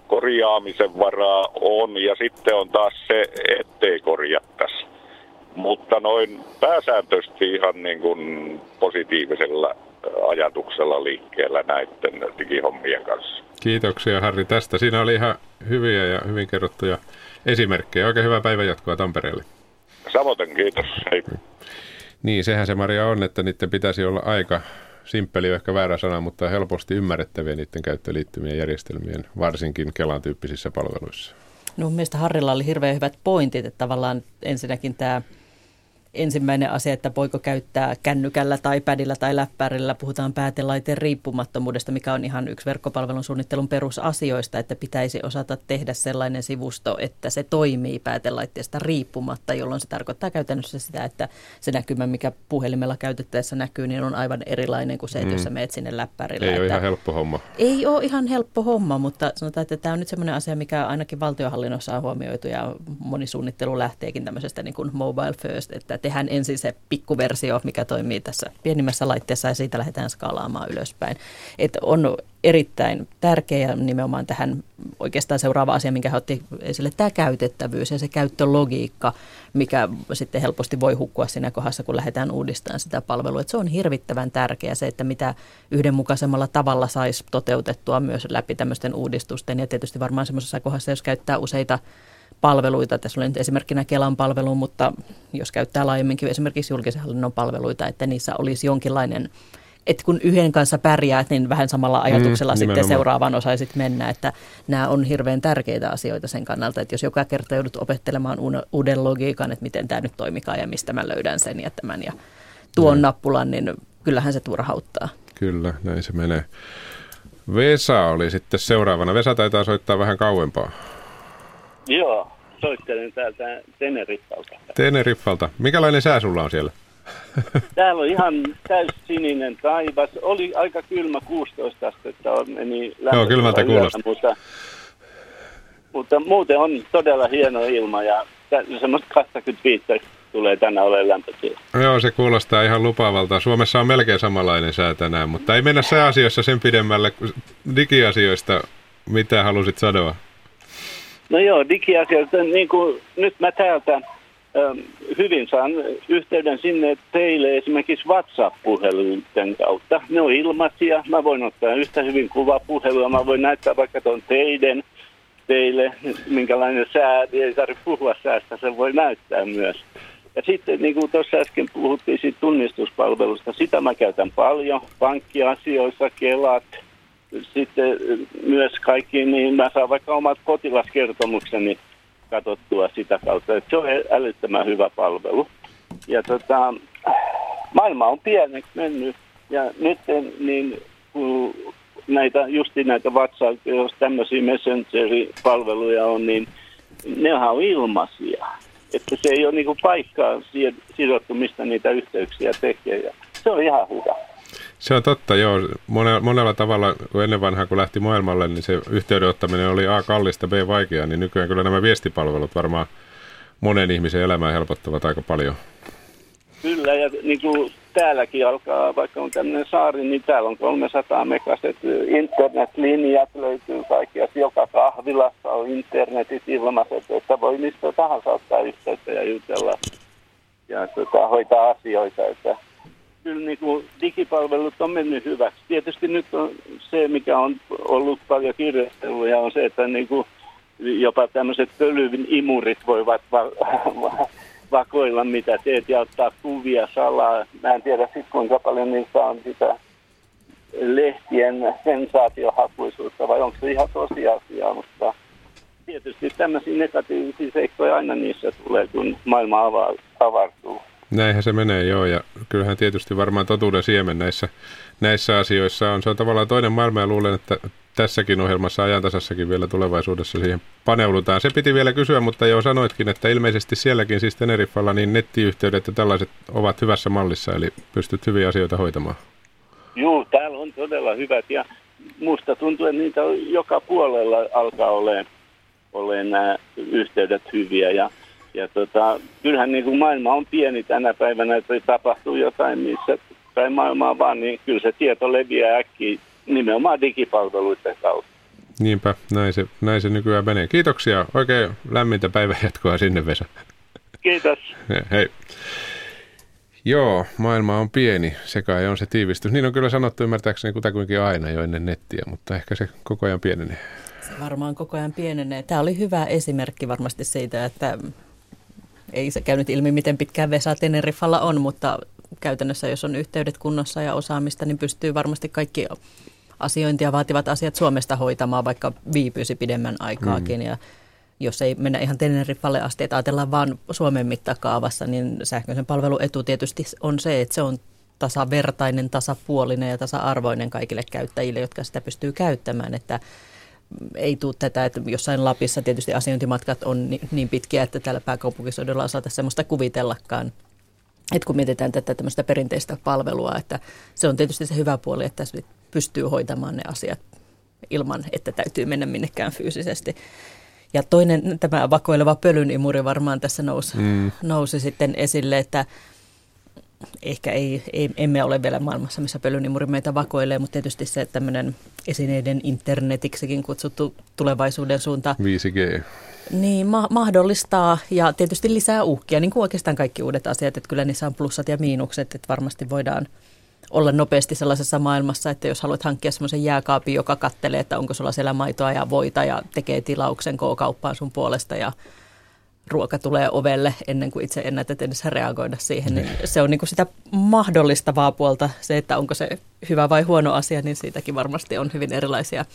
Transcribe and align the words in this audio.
korjaamisen 0.08 1.00
varaa 1.00 1.48
on 1.62 2.04
ja 2.04 2.16
sitten 2.16 2.56
on 2.56 2.70
taas 2.70 2.94
se, 3.08 3.24
ettei 3.60 4.00
korjattaisi. 4.00 4.86
Mutta 5.56 6.00
noin 6.00 6.40
pääsääntöisesti 6.60 7.52
ihan 7.52 7.84
niin 7.84 8.00
kuin 8.00 8.62
positiivisella 8.80 9.76
ajatuksella 10.28 11.04
liikkeellä 11.04 11.64
näiden 11.68 12.26
digihommien 12.40 13.04
kanssa. 13.04 13.44
Kiitoksia 13.64 14.22
Harri 14.22 14.46
tästä. 14.46 14.78
Siinä 14.78 15.02
oli 15.02 15.16
ihan 15.16 15.36
hyviä 15.70 16.06
ja 16.06 16.22
hyvin 16.28 16.48
kerrottuja 16.48 16.98
esimerkkejä. 17.46 18.08
Oikein 18.08 18.26
hyvää 18.26 18.42
päivän 18.42 18.68
jatkoa 18.68 18.96
Tampereelle. 18.96 19.44
Samoin, 20.14 20.56
kiitos. 20.56 20.86
Hei. 21.12 21.24
Niin, 22.24 22.44
sehän 22.44 22.68
se 22.68 22.76
Maria 22.76 23.08
on, 23.08 23.24
että 23.24 23.44
niiden 23.44 23.70
pitäisi 23.70 24.06
olla 24.06 24.20
aika 24.20 24.62
simppeli, 25.06 25.48
ehkä 25.48 25.74
väärä 25.74 25.98
sana, 25.98 26.22
mutta 26.22 26.50
helposti 26.50 26.94
ymmärrettäviä 26.96 27.56
niiden 27.56 27.82
käyttöliittymien 27.82 28.58
järjestelmien, 28.58 29.26
varsinkin 29.40 29.94
Kelan 29.94 30.22
tyyppisissä 30.22 30.72
palveluissa. 30.72 31.36
No 31.78 31.90
mielestäni 31.90 32.22
Harrilla 32.22 32.52
oli 32.52 32.66
hirveän 32.66 32.96
hyvät 32.96 33.20
pointit, 33.24 33.66
että 33.66 33.78
tavallaan 33.78 34.24
ensinnäkin 34.42 34.96
tämä 34.96 35.22
ensimmäinen 36.14 36.72
asia, 36.72 36.94
että 36.94 37.12
voiko 37.16 37.40
käyttää 37.40 37.96
kännykällä 38.04 38.58
tai 38.58 38.82
pädillä 38.82 39.16
tai 39.16 39.36
läppärillä. 39.36 39.96
Puhutaan 39.96 40.34
päätelaiteen 40.34 40.98
riippumattomuudesta, 40.98 41.92
mikä 41.92 42.14
on 42.14 42.26
ihan 42.26 42.48
yksi 42.48 42.66
verkkopalvelun 42.66 43.24
suunnittelun 43.24 43.68
perusasioista, 43.68 44.60
että 44.60 44.76
pitäisi 44.76 45.20
osata 45.24 45.58
tehdä 45.68 45.94
sellainen 45.94 46.44
sivusto, 46.44 46.98
että 47.00 47.30
se 47.30 47.44
toimii 47.44 48.00
päätelaitteesta 48.00 48.80
riippumatta, 48.80 49.54
jolloin 49.54 49.82
se 49.82 49.88
tarkoittaa 49.88 50.32
käytännössä 50.32 50.80
sitä, 50.80 51.04
että 51.04 51.30
se 51.62 51.72
näkymä, 51.72 52.08
mikä 52.08 52.32
puhelimella 52.50 52.98
käytettäessä 52.98 53.56
näkyy, 53.56 53.88
niin 53.88 54.04
on 54.04 54.16
aivan 54.16 54.44
erilainen 54.46 54.98
kuin 54.98 55.10
se, 55.10 55.20
että 55.20 55.28
mm. 55.28 55.34
jos 55.34 55.44
sä 55.44 55.50
meet 55.50 55.72
sinne 55.72 55.98
läppärillä. 55.98 56.46
Ei 56.46 56.52
että 56.52 56.62
ole 56.62 56.68
ihan 56.68 56.82
helppo 56.82 57.14
homma. 57.14 57.40
Ei 57.58 57.86
ole 57.86 58.06
ihan 58.06 58.28
helppo 58.28 58.64
homma, 58.64 58.98
mutta 58.98 59.32
sanotaan, 59.36 59.62
että 59.62 59.78
tämä 59.78 59.94
on 59.94 60.00
nyt 60.00 60.08
sellainen 60.08 60.36
asia, 60.36 60.56
mikä 60.56 60.88
ainakin 60.88 61.20
valtiohallinnossa 61.20 61.96
on 61.96 62.02
huomioitu 62.02 62.48
ja 62.48 62.76
moni 63.00 63.28
suunnittelu 63.28 63.80
lähteekin 63.80 64.26
tämmöisestä 64.26 64.64
niin 64.64 64.74
kuin 64.74 64.90
mobile 64.94 65.34
first, 65.42 65.72
että 65.72 65.98
tehdään 66.04 66.28
ensin 66.30 66.58
se 66.58 66.76
pikkuversio, 66.90 67.62
mikä 67.64 67.86
toimii 67.86 68.20
tässä 68.20 68.52
pienimmässä 68.64 69.08
laitteessa 69.08 69.48
ja 69.48 69.54
siitä 69.54 69.78
lähdetään 69.78 70.10
skaalaamaan 70.10 70.72
ylöspäin. 70.72 71.18
Että 71.60 71.80
on 71.82 72.18
erittäin 72.44 73.08
tärkeä 73.22 73.76
nimenomaan 73.76 74.26
tähän 74.26 74.64
oikeastaan 75.00 75.40
seuraava 75.40 75.74
asia, 75.74 75.92
minkä 75.92 76.10
hän 76.10 76.18
otti 76.18 76.44
esille, 76.60 76.92
tämä 76.98 77.12
käytettävyys 77.12 77.92
ja 77.92 78.00
se 78.00 78.08
käyttölogiikka, 78.08 79.14
mikä 79.54 79.90
sitten 80.14 80.42
helposti 80.42 80.80
voi 80.80 80.94
hukkua 80.94 81.28
siinä 81.28 81.52
kohdassa, 81.52 81.84
kun 81.84 81.96
lähdetään 81.96 82.32
uudistamaan 82.32 82.80
sitä 82.80 83.02
palvelua. 83.02 83.42
Että 83.42 83.52
se 83.52 83.58
on 83.58 83.68
hirvittävän 83.68 84.32
tärkeä 84.32 84.76
se, 84.76 84.88
että 84.88 85.04
mitä 85.04 85.36
yhdenmukaisemmalla 85.72 86.48
tavalla 86.48 86.88
saisi 86.88 87.24
toteutettua 87.32 88.00
myös 88.00 88.28
läpi 88.30 88.56
tämmöisten 88.56 88.96
uudistusten 88.96 89.60
ja 89.60 89.68
tietysti 89.68 90.00
varmaan 90.00 90.26
semmoisessa 90.26 90.60
kohdassa, 90.60 90.92
jos 90.92 91.02
käyttää 91.02 91.38
useita 91.38 91.80
palveluita. 92.44 92.98
Tässä 92.98 93.20
oli 93.20 93.28
nyt 93.28 93.38
esimerkkinä 93.38 93.86
Kelan 93.86 94.16
palvelu, 94.16 94.56
mutta 94.56 94.94
jos 95.34 95.52
käyttää 95.52 95.86
laajemminkin 95.86 96.30
esimerkiksi 96.30 96.74
julkisen 96.74 97.02
hallinnon 97.02 97.32
palveluita, 97.32 97.88
että 97.88 98.08
niissä 98.08 98.34
olisi 98.38 98.68
jonkinlainen 98.68 99.30
että 99.88 100.04
kun 100.04 100.20
yhden 100.24 100.52
kanssa 100.52 100.78
pärjäät, 100.78 101.30
niin 101.30 101.50
vähän 101.50 101.70
samalla 101.70 102.00
mm, 102.00 102.06
ajatuksella 102.06 102.54
mm, 102.54 102.58
sitten 102.58 102.88
seuraavaan 102.88 103.36
osaisit 103.36 103.76
mennä, 103.76 104.10
että 104.10 104.34
nämä 104.68 104.88
on 104.88 105.04
hirveän 105.04 105.42
tärkeitä 105.42 105.90
asioita 105.90 106.28
sen 106.28 106.46
kannalta, 106.46 106.82
että 106.82 106.94
jos 106.94 107.04
joka 107.04 107.26
kerta 107.26 107.56
joudut 107.56 107.76
opettelemaan 107.76 108.38
uuden 108.72 109.04
logiikan, 109.04 109.52
että 109.52 109.64
miten 109.64 109.88
tämä 109.88 110.02
nyt 110.02 110.14
toimikaan 110.18 110.60
ja 110.60 110.68
mistä 110.68 110.94
mä 110.94 111.08
löydän 111.08 111.40
sen 111.40 111.60
ja 111.60 111.70
tämän 111.70 112.04
ja 112.04 112.14
tuon 112.76 112.98
mm. 112.98 113.02
nappulan, 113.02 113.52
niin 113.52 113.74
kyllähän 114.04 114.34
se 114.34 114.40
turhauttaa. 114.40 115.10
Kyllä, 115.36 115.74
näin 115.84 116.04
se 116.04 116.14
menee. 116.14 116.46
Vesa 117.56 118.06
oli 118.06 118.32
sitten 118.32 118.60
seuraavana. 118.60 119.14
Vesa 119.14 119.36
taitaa 119.36 119.64
soittaa 119.64 120.00
vähän 120.00 120.18
kauempaa. 120.18 120.72
Joo, 121.88 122.32
soittelen 122.64 123.14
täältä 123.14 123.62
Teneriffalta. 123.80 124.56
Teneriffalta. 124.76 125.50
Mikälainen 125.60 126.02
sää 126.02 126.20
sulla 126.20 126.44
on 126.44 126.52
siellä? 126.52 126.72
Täällä 127.76 128.02
on 128.02 128.08
ihan 128.08 128.34
täys 128.68 128.92
sininen 129.08 129.58
taivas. 129.62 130.10
Oli 130.22 130.54
aika 130.56 130.82
kylmä 130.82 131.20
16 131.26 131.88
astetta, 131.88 132.30
meni 132.46 132.96
Joo, 133.14 133.26
kylmältä 133.26 133.66
kuulosti. 133.66 134.02
Mutta 134.06 134.36
Mutta 135.94 136.20
muuten 136.20 136.58
on 136.58 136.72
todella 136.92 137.28
hieno 137.28 137.64
ilma 137.64 138.04
ja 138.04 138.26
semmoista 138.80 139.14
25 139.14 139.84
tulee 140.32 140.58
tänä 140.58 140.84
olemaan 140.84 141.08
lämpötila. 141.08 141.60
Joo, 141.82 142.00
se 142.00 142.12
kuulostaa 142.12 142.64
ihan 142.64 142.84
lupaavalta. 142.84 143.40
Suomessa 143.40 143.80
on 143.80 143.88
melkein 143.88 144.20
samanlainen 144.20 144.74
sää 144.74 144.94
tänään, 144.94 145.30
mutta 145.30 145.56
ei 145.56 145.62
mennä 145.62 145.82
sääasioissa 145.82 146.44
sen 146.44 146.60
pidemmälle 146.60 147.12
kuin 147.12 147.34
digiasioista. 147.76 148.62
Mitä 149.10 149.44
halusit 149.44 149.78
sanoa? 149.78 150.16
No 151.34 151.40
joo, 151.40 151.70
digiasioista, 151.70 152.38
niin 152.38 152.68
kuin 152.68 153.02
nyt 153.18 153.36
mä 153.40 153.52
täältä 153.52 153.94
ähm, 153.94 154.80
hyvin 155.18 155.48
saan 155.48 155.72
yhteyden 156.10 156.58
sinne 156.58 156.98
teille 157.12 157.58
esimerkiksi 157.58 158.08
WhatsApp-puheluiden 158.08 159.56
kautta. 159.58 160.02
Ne 160.10 160.22
on 160.22 160.34
ilmaisia, 160.34 161.04
mä 161.10 161.24
voin 161.24 161.44
ottaa 161.44 161.74
yhtä 161.74 162.02
hyvin 162.04 162.30
kuvapuhelua, 162.30 163.10
mä 163.10 163.26
voin 163.26 163.42
näyttää 163.42 163.76
vaikka 163.76 164.02
tuon 164.02 164.22
teidän 164.28 164.84
teille, 165.48 165.92
minkälainen 166.28 166.86
sää, 166.94 167.24
ei 167.34 167.54
tarvitse 167.54 167.84
puhua 167.86 168.16
säästä, 168.24 168.58
se 168.58 168.78
voi 168.78 168.94
näyttää 168.94 169.46
myös. 169.46 169.78
Ja 170.36 170.42
sitten 170.46 170.82
niin 170.82 170.94
kuin 170.94 171.12
tuossa 171.12 171.38
äsken 171.38 171.66
puhuttiin 171.74 172.20
siitä 172.22 172.38
tunnistuspalvelusta, 172.42 173.54
sitä 173.54 173.82
mä 173.82 173.96
käytän 173.96 174.32
paljon, 174.32 174.82
pankkiasioissa, 175.00 176.10
kelat, 176.10 176.64
sitten 177.54 177.98
myös 178.44 178.72
kaikki, 178.82 179.26
niin 179.26 179.56
mä 179.56 179.70
saan 179.74 179.90
vaikka 179.90 180.14
omat 180.14 180.40
potilaskertomukseni 180.46 181.78
katsottua 182.30 182.90
sitä 182.96 183.20
kautta, 183.26 183.56
että 183.56 183.70
se 183.70 183.78
on 183.78 183.86
älyttömän 184.12 184.66
hyvä 184.66 184.90
palvelu. 184.96 185.48
Ja 186.08 186.24
tota, 186.24 186.74
maailma 187.74 188.08
on 188.08 188.20
pieneksi 188.20 188.72
mennyt 188.76 189.16
ja 189.50 189.64
nyt 189.80 190.00
niin 190.40 190.82
kun 191.14 191.56
näitä, 192.08 192.46
justi 192.48 192.84
näitä 192.84 193.10
WhatsApp, 193.10 193.60
jos 193.66 193.92
tämmöisiä 194.00 194.42
Messenger-palveluja 194.42 196.06
on, 196.06 196.26
niin 196.26 196.48
ne 197.16 197.34
on 197.34 197.62
ilmaisia. 197.62 198.46
Että 198.94 199.16
se 199.22 199.30
ei 199.30 199.46
ole 199.46 199.56
niin 199.56 199.78
paikkaa 199.82 200.42
sidottu, 200.96 201.34
mistä 201.34 201.66
niitä 201.66 201.92
yhteyksiä 201.92 202.52
tekee. 202.62 202.98
Ja 202.98 203.14
se 203.44 203.50
on 203.50 203.64
ihan 203.64 203.90
hyvä. 203.90 204.33
Se 204.84 204.94
on 204.94 205.04
totta, 205.04 205.36
joo. 205.36 205.60
Monella, 205.88 206.20
monella 206.20 206.54
tavalla, 206.54 206.96
kun 207.12 207.24
ennen 207.24 207.42
vanhaa 207.42 207.66
kun 207.66 207.78
lähti 207.78 208.00
maailmalle, 208.00 208.48
niin 208.48 208.64
se 208.64 208.82
yhteyden 208.90 209.30
ottaminen 209.30 209.70
oli 209.70 209.88
A 209.88 210.04
kallista, 210.04 210.48
B 210.48 210.52
vaikeaa, 210.68 211.06
niin 211.06 211.20
nykyään 211.20 211.48
kyllä 211.48 211.64
nämä 211.64 211.82
viestipalvelut 211.82 212.56
varmaan 212.56 212.86
monen 213.62 213.92
ihmisen 213.92 214.22
elämää 214.22 214.52
helpottavat 214.52 215.06
aika 215.06 215.22
paljon. 215.22 215.56
Kyllä, 216.62 216.94
ja 216.94 217.10
niin 217.24 217.42
kuin 217.42 217.72
täälläkin 217.94 218.48
alkaa, 218.48 218.96
vaikka 218.96 219.22
on 219.22 219.32
tämmöinen 219.32 219.66
saari, 219.70 220.04
niin 220.04 220.24
täällä 220.24 220.50
on 220.50 220.58
300 220.58 221.26
megaset 221.26 221.78
internetlinjat 222.08 223.30
löytyy 223.36 223.84
kaikkiasta. 223.90 224.40
Joka 224.40 224.68
kahvilassa 224.68 225.50
on 225.50 225.68
internetit 225.68 226.44
ilmaiset, 226.48 227.04
että 227.10 227.42
voi 227.42 227.58
mistä 227.58 227.92
tahansa 227.92 228.30
ottaa 228.30 228.60
yhteyttä 228.60 229.12
ja 229.12 229.24
jutella 229.24 229.74
ja 230.70 230.88
tota, 230.88 231.28
hoitaa 231.28 231.70
asioita. 231.70 232.26
Että 232.26 232.56
kyllä 233.24 233.46
niin 233.46 233.58
kuin 233.58 233.86
digipalvelut 234.02 234.74
on 234.80 234.92
mennyt 234.92 235.26
hyväksi. 235.26 235.60
Tietysti 235.68 236.08
nyt 236.08 236.34
on 236.34 236.52
se, 236.80 237.08
mikä 237.08 237.38
on 237.38 237.56
ollut 237.80 238.20
paljon 238.28 238.54
kirjasteluja, 238.58 239.40
on 239.40 239.52
se, 239.52 239.66
että 239.66 239.88
niin 239.88 240.08
kuin 240.08 240.28
jopa 240.80 241.28
tämmöiset 241.28 241.70
pölyvin 241.78 242.26
imurit 242.30 242.78
voivat 242.88 243.22
va- 243.32 243.52
va- 244.02 244.28
vakoilla, 244.72 245.24
mitä 245.24 245.58
teet 245.64 245.90
ja 245.90 246.00
ottaa 246.00 246.32
kuvia 246.42 246.88
salaa. 246.96 247.46
Mä 247.64 247.74
en 247.74 247.82
tiedä 247.82 248.06
sitten 248.06 248.26
kuinka 248.32 248.60
paljon 248.60 248.92
niistä 248.92 249.20
on 249.20 249.40
sitä 249.44 249.76
lehtien 250.82 251.74
sensaatiohakuisuutta 251.84 253.28
vai 253.28 253.42
onko 253.42 253.58
se 253.60 253.72
ihan 253.72 253.90
tosiasia, 253.94 254.74
mutta 254.74 255.14
tietysti 255.86 256.30
tämmöisiä 256.38 256.78
negatiivisia 256.78 257.52
seikkoja 257.54 257.96
aina 257.96 258.16
niissä 258.16 258.52
tulee, 258.64 258.88
kun 258.88 259.18
maailma 259.26 259.70
ava- 259.70 260.02
avartuu. 260.20 260.82
Näinhän 261.16 261.44
se 261.44 261.54
menee, 261.54 261.84
joo, 261.84 262.06
ja 262.06 262.22
kyllähän 262.50 262.78
tietysti 262.78 263.18
varmaan 263.18 263.46
totuuden 263.46 263.84
siemen 263.84 264.20
näissä, 264.20 264.50
näissä 265.02 265.38
asioissa 265.38 265.92
on. 265.92 266.04
Se 266.04 266.10
on 266.10 266.16
tavallaan 266.16 266.48
toinen 266.48 266.72
maailma, 266.72 267.00
ja 267.00 267.08
luulen, 267.08 267.34
että 267.34 267.58
tässäkin 267.96 268.42
ohjelmassa 268.42 268.84
ajantasassakin 268.84 269.50
vielä 269.50 269.68
tulevaisuudessa 269.68 270.40
siihen 270.40 270.62
paneudutaan. 270.86 271.42
Se 271.42 271.50
piti 271.56 271.74
vielä 271.74 271.94
kysyä, 271.94 272.20
mutta 272.20 272.48
jo 272.48 272.62
sanoitkin, 272.62 273.10
että 273.10 273.30
ilmeisesti 273.30 273.76
sielläkin 273.76 274.20
siis 274.20 274.36
Teneriffalla 274.36 274.94
niin 274.94 275.14
nettiyhteydet 275.14 275.88
ja 275.88 275.94
tällaiset 275.94 276.30
ovat 276.52 276.82
hyvässä 276.82 277.10
mallissa, 277.10 277.56
eli 277.56 277.70
pystyt 277.94 278.28
hyviä 278.28 278.48
asioita 278.48 278.78
hoitamaan. 278.78 279.16
Joo, 279.96 280.26
täällä 280.32 280.58
on 280.58 280.74
todella 280.74 281.16
hyvät 281.16 281.46
ja 281.50 281.66
musta 282.20 282.56
tuntuu, 282.56 282.86
että 282.86 283.02
niitä 283.02 283.22
joka 283.48 283.82
puolella 283.82 284.38
alkaa 284.54 284.92
olemaan, 284.92 285.26
olemaan 285.94 286.30
nämä 286.30 286.56
yhteydet 286.78 287.42
hyviä 287.54 287.92
ja 287.92 288.10
ja 288.54 288.68
tota, 288.68 289.20
kyllähän 289.44 289.72
niin 289.72 289.84
kuin 289.84 289.98
maailma 289.98 290.34
on 290.34 290.46
pieni 290.46 290.84
tänä 290.84 291.14
päivänä, 291.14 291.56
että 291.56 291.74
tapahtuu 291.86 292.36
jotain 292.36 292.80
missä 292.80 293.18
päin 293.56 293.74
maailmaa 293.74 294.18
vaan, 294.18 294.40
niin 294.40 294.60
kyllä 294.66 294.80
se 294.80 294.92
tieto 294.92 295.34
leviää 295.34 295.78
äkkiä 295.78 296.20
nimenomaan 296.46 297.02
digipalveluiden 297.02 297.96
kautta. 298.02 298.30
Niinpä, 298.80 299.16
näin 299.32 299.54
se, 299.54 299.66
näin 299.82 300.02
se 300.02 300.10
nykyään 300.10 300.46
menee. 300.46 300.68
Kiitoksia, 300.68 301.26
oikein 301.34 301.70
lämmintä 301.92 302.30
päivänjatkoa 302.30 302.98
sinne 302.98 303.26
Vesa. 303.26 303.46
Kiitos. 304.22 304.60
Hei. 305.12 305.28
Joo, 306.86 307.26
maailma 307.38 307.78
on 307.78 307.90
pieni, 307.90 308.36
se 308.46 308.62
kai 308.62 308.88
on 308.88 308.98
se 308.98 309.06
tiivistys. 309.06 309.52
Niin 309.52 309.66
on 309.66 309.74
kyllä 309.74 309.90
sanottu 309.90 310.24
ymmärtääkseni 310.24 310.74
kutakuinkin 310.74 311.20
aina 311.20 311.50
jo 311.50 311.64
ennen 311.64 311.86
nettiä, 311.86 312.24
mutta 312.28 312.56
ehkä 312.56 312.76
se 312.76 312.90
koko 313.04 313.26
ajan 313.26 313.40
pienenee. 313.40 313.78
Se 314.22 314.32
varmaan 314.40 314.76
koko 314.76 314.98
ajan 314.98 315.14
pienenee. 315.14 315.64
Tämä 315.64 315.82
oli 315.82 315.98
hyvä 315.98 316.26
esimerkki 316.26 316.88
varmasti 316.88 317.24
siitä, 317.24 317.66
että 317.66 317.98
ei 319.14 319.32
se 319.32 319.42
käynyt 319.42 319.70
ilmi, 319.70 319.92
miten 319.92 320.18
pitkään 320.18 320.50
Vesa 320.50 320.76
Teneriffalla 320.76 321.40
on, 321.40 321.62
mutta 321.62 322.00
käytännössä 322.40 322.88
jos 322.88 323.04
on 323.04 323.16
yhteydet 323.16 323.58
kunnossa 323.58 324.02
ja 324.02 324.14
osaamista, 324.14 324.66
niin 324.66 324.78
pystyy 324.78 325.14
varmasti 325.14 325.50
kaikki 325.50 325.88
asiointia 326.60 327.12
vaativat 327.12 327.48
asiat 327.48 327.76
Suomesta 327.76 328.16
hoitamaan, 328.16 328.66
vaikka 328.66 328.94
viipyisi 329.14 329.56
pidemmän 329.56 329.96
aikaakin. 330.00 330.60
Mm. 330.60 330.66
Ja 330.66 330.78
jos 331.40 331.62
ei 331.62 331.76
mennä 331.76 332.00
ihan 332.00 332.18
Teneriffalle 332.18 332.82
asti, 332.82 333.04
että 333.04 333.16
ajatellaan 333.16 333.52
vain 333.52 333.80
Suomen 333.92 334.28
mittakaavassa, 334.28 335.08
niin 335.08 335.40
sähköisen 335.44 335.86
palvelun 335.86 336.22
etu 336.22 336.44
tietysti 336.44 336.86
on 337.02 337.20
se, 337.20 337.42
että 337.42 337.56
se 337.56 337.62
on 337.62 337.78
tasavertainen, 338.20 339.10
tasapuolinen 339.10 339.90
ja 339.90 339.98
tasa-arvoinen 339.98 340.70
kaikille 340.70 341.02
käyttäjille, 341.12 341.60
jotka 341.60 341.84
sitä 341.84 342.02
pystyy 342.02 342.32
käyttämään. 342.32 342.94
Että 342.94 343.20
ei 344.16 344.36
tule 344.36 344.54
tätä, 344.60 344.86
että 344.86 345.02
jossain 345.06 345.46
Lapissa 345.46 345.82
tietysti 345.82 346.14
asiointimatkat 346.14 346.84
on 346.84 347.10
niin 347.32 347.50
pitkiä, 347.50 347.84
että 347.84 348.00
täällä 348.00 348.22
pääkaupunkiseudulla 348.22 349.04
osata 349.04 349.30
semmoista 349.30 349.64
kuvitellakaan. 349.64 350.52
Että 351.36 351.46
kun 351.46 351.56
mietitään 351.56 351.92
tätä 351.92 352.16
tämmöistä 352.16 352.44
perinteistä 352.44 352.98
palvelua, 353.04 353.56
että 353.58 353.80
se 354.16 354.28
on 354.28 354.36
tietysti 354.36 354.66
se 354.66 354.76
hyvä 354.76 354.98
puoli, 354.98 355.26
että 355.26 355.44
pystyy 355.92 356.24
hoitamaan 356.24 356.76
ne 356.76 356.84
asiat 356.88 357.20
ilman, 357.90 358.26
että 358.32 358.52
täytyy 358.52 358.86
mennä 358.86 359.06
minnekään 359.06 359.52
fyysisesti. 359.52 360.16
Ja 360.94 361.04
toinen, 361.04 361.60
tämä 361.60 361.90
vakoileva 361.90 362.36
pölynimuri 362.36 363.04
varmaan 363.04 363.40
tässä 363.40 363.64
nousi, 363.64 363.98
mm. 363.98 364.32
nousi 364.44 364.80
sitten 364.80 365.14
esille, 365.18 365.58
että 365.58 365.86
ehkä 367.24 367.52
ei, 367.52 367.84
ei, 367.94 368.10
emme 368.18 368.44
ole 368.44 368.62
vielä 368.62 368.80
maailmassa, 368.80 369.22
missä 369.22 369.40
pölynimuri 369.40 369.86
meitä 369.86 370.14
vakoilee, 370.14 370.60
mutta 370.60 370.74
tietysti 370.74 371.06
se 371.06 371.26
tämmöinen 371.26 371.76
esineiden 372.08 372.62
internetiksikin 372.64 373.64
kutsuttu 373.64 374.16
tulevaisuuden 374.36 375.00
suunta. 375.00 375.36
5G. 375.42 376.04
Niin, 376.52 376.88
ma- 376.88 377.08
mahdollistaa 377.12 377.98
ja 378.12 378.34
tietysti 378.34 378.74
lisää 378.74 379.04
uhkia, 379.04 379.40
niin 379.40 379.52
kuin 379.52 379.62
oikeastaan 379.62 379.96
kaikki 379.96 380.24
uudet 380.24 380.48
asiat, 380.48 380.78
että 380.78 380.90
kyllä 380.90 381.06
niissä 381.06 381.28
on 381.28 381.34
plussat 381.34 381.70
ja 381.70 381.78
miinukset, 381.78 382.36
että 382.36 382.48
varmasti 382.48 382.90
voidaan 382.90 383.28
olla 383.92 384.12
nopeasti 384.12 384.56
sellaisessa 384.56 385.00
maailmassa, 385.00 385.50
että 385.50 385.68
jos 385.68 385.82
haluat 385.82 386.04
hankkia 386.04 386.32
semmoisen 386.32 386.64
jääkaapin, 386.64 387.14
joka 387.14 387.36
kattelee, 387.36 387.80
että 387.80 388.00
onko 388.00 388.14
sulla 388.14 388.32
siellä 388.32 388.54
maitoa 388.54 388.92
ja 388.92 389.10
voita 389.10 389.44
ja 389.44 389.62
tekee 389.74 390.02
tilauksen 390.02 390.58
K-kauppaan 390.58 391.16
sun 391.16 391.32
puolesta 391.32 391.76
ja 391.76 391.92
ruoka 392.88 393.20
tulee 393.20 393.50
ovelle 393.52 393.94
ennen 394.08 394.32
kuin 394.32 394.46
itse 394.46 394.62
ennätät 394.62 395.02
edes 395.02 395.26
reagoida 395.26 395.78
siihen. 395.80 396.16
Niin 396.16 396.30
se 396.46 396.62
on 396.62 396.70
niin 396.70 396.80
kuin 396.80 396.90
sitä 396.90 397.06
mahdollistavaa 397.32 398.32
puolta. 398.32 398.70
Se, 398.82 398.98
että 398.98 399.18
onko 399.18 399.34
se 399.34 399.50
hyvä 399.90 400.10
vai 400.10 400.22
huono 400.22 400.54
asia, 400.54 400.82
niin 400.82 400.96
siitäkin 400.96 401.36
varmasti 401.36 401.78
on 401.78 401.92
hyvin 401.94 402.14
erilaisia 402.14 402.66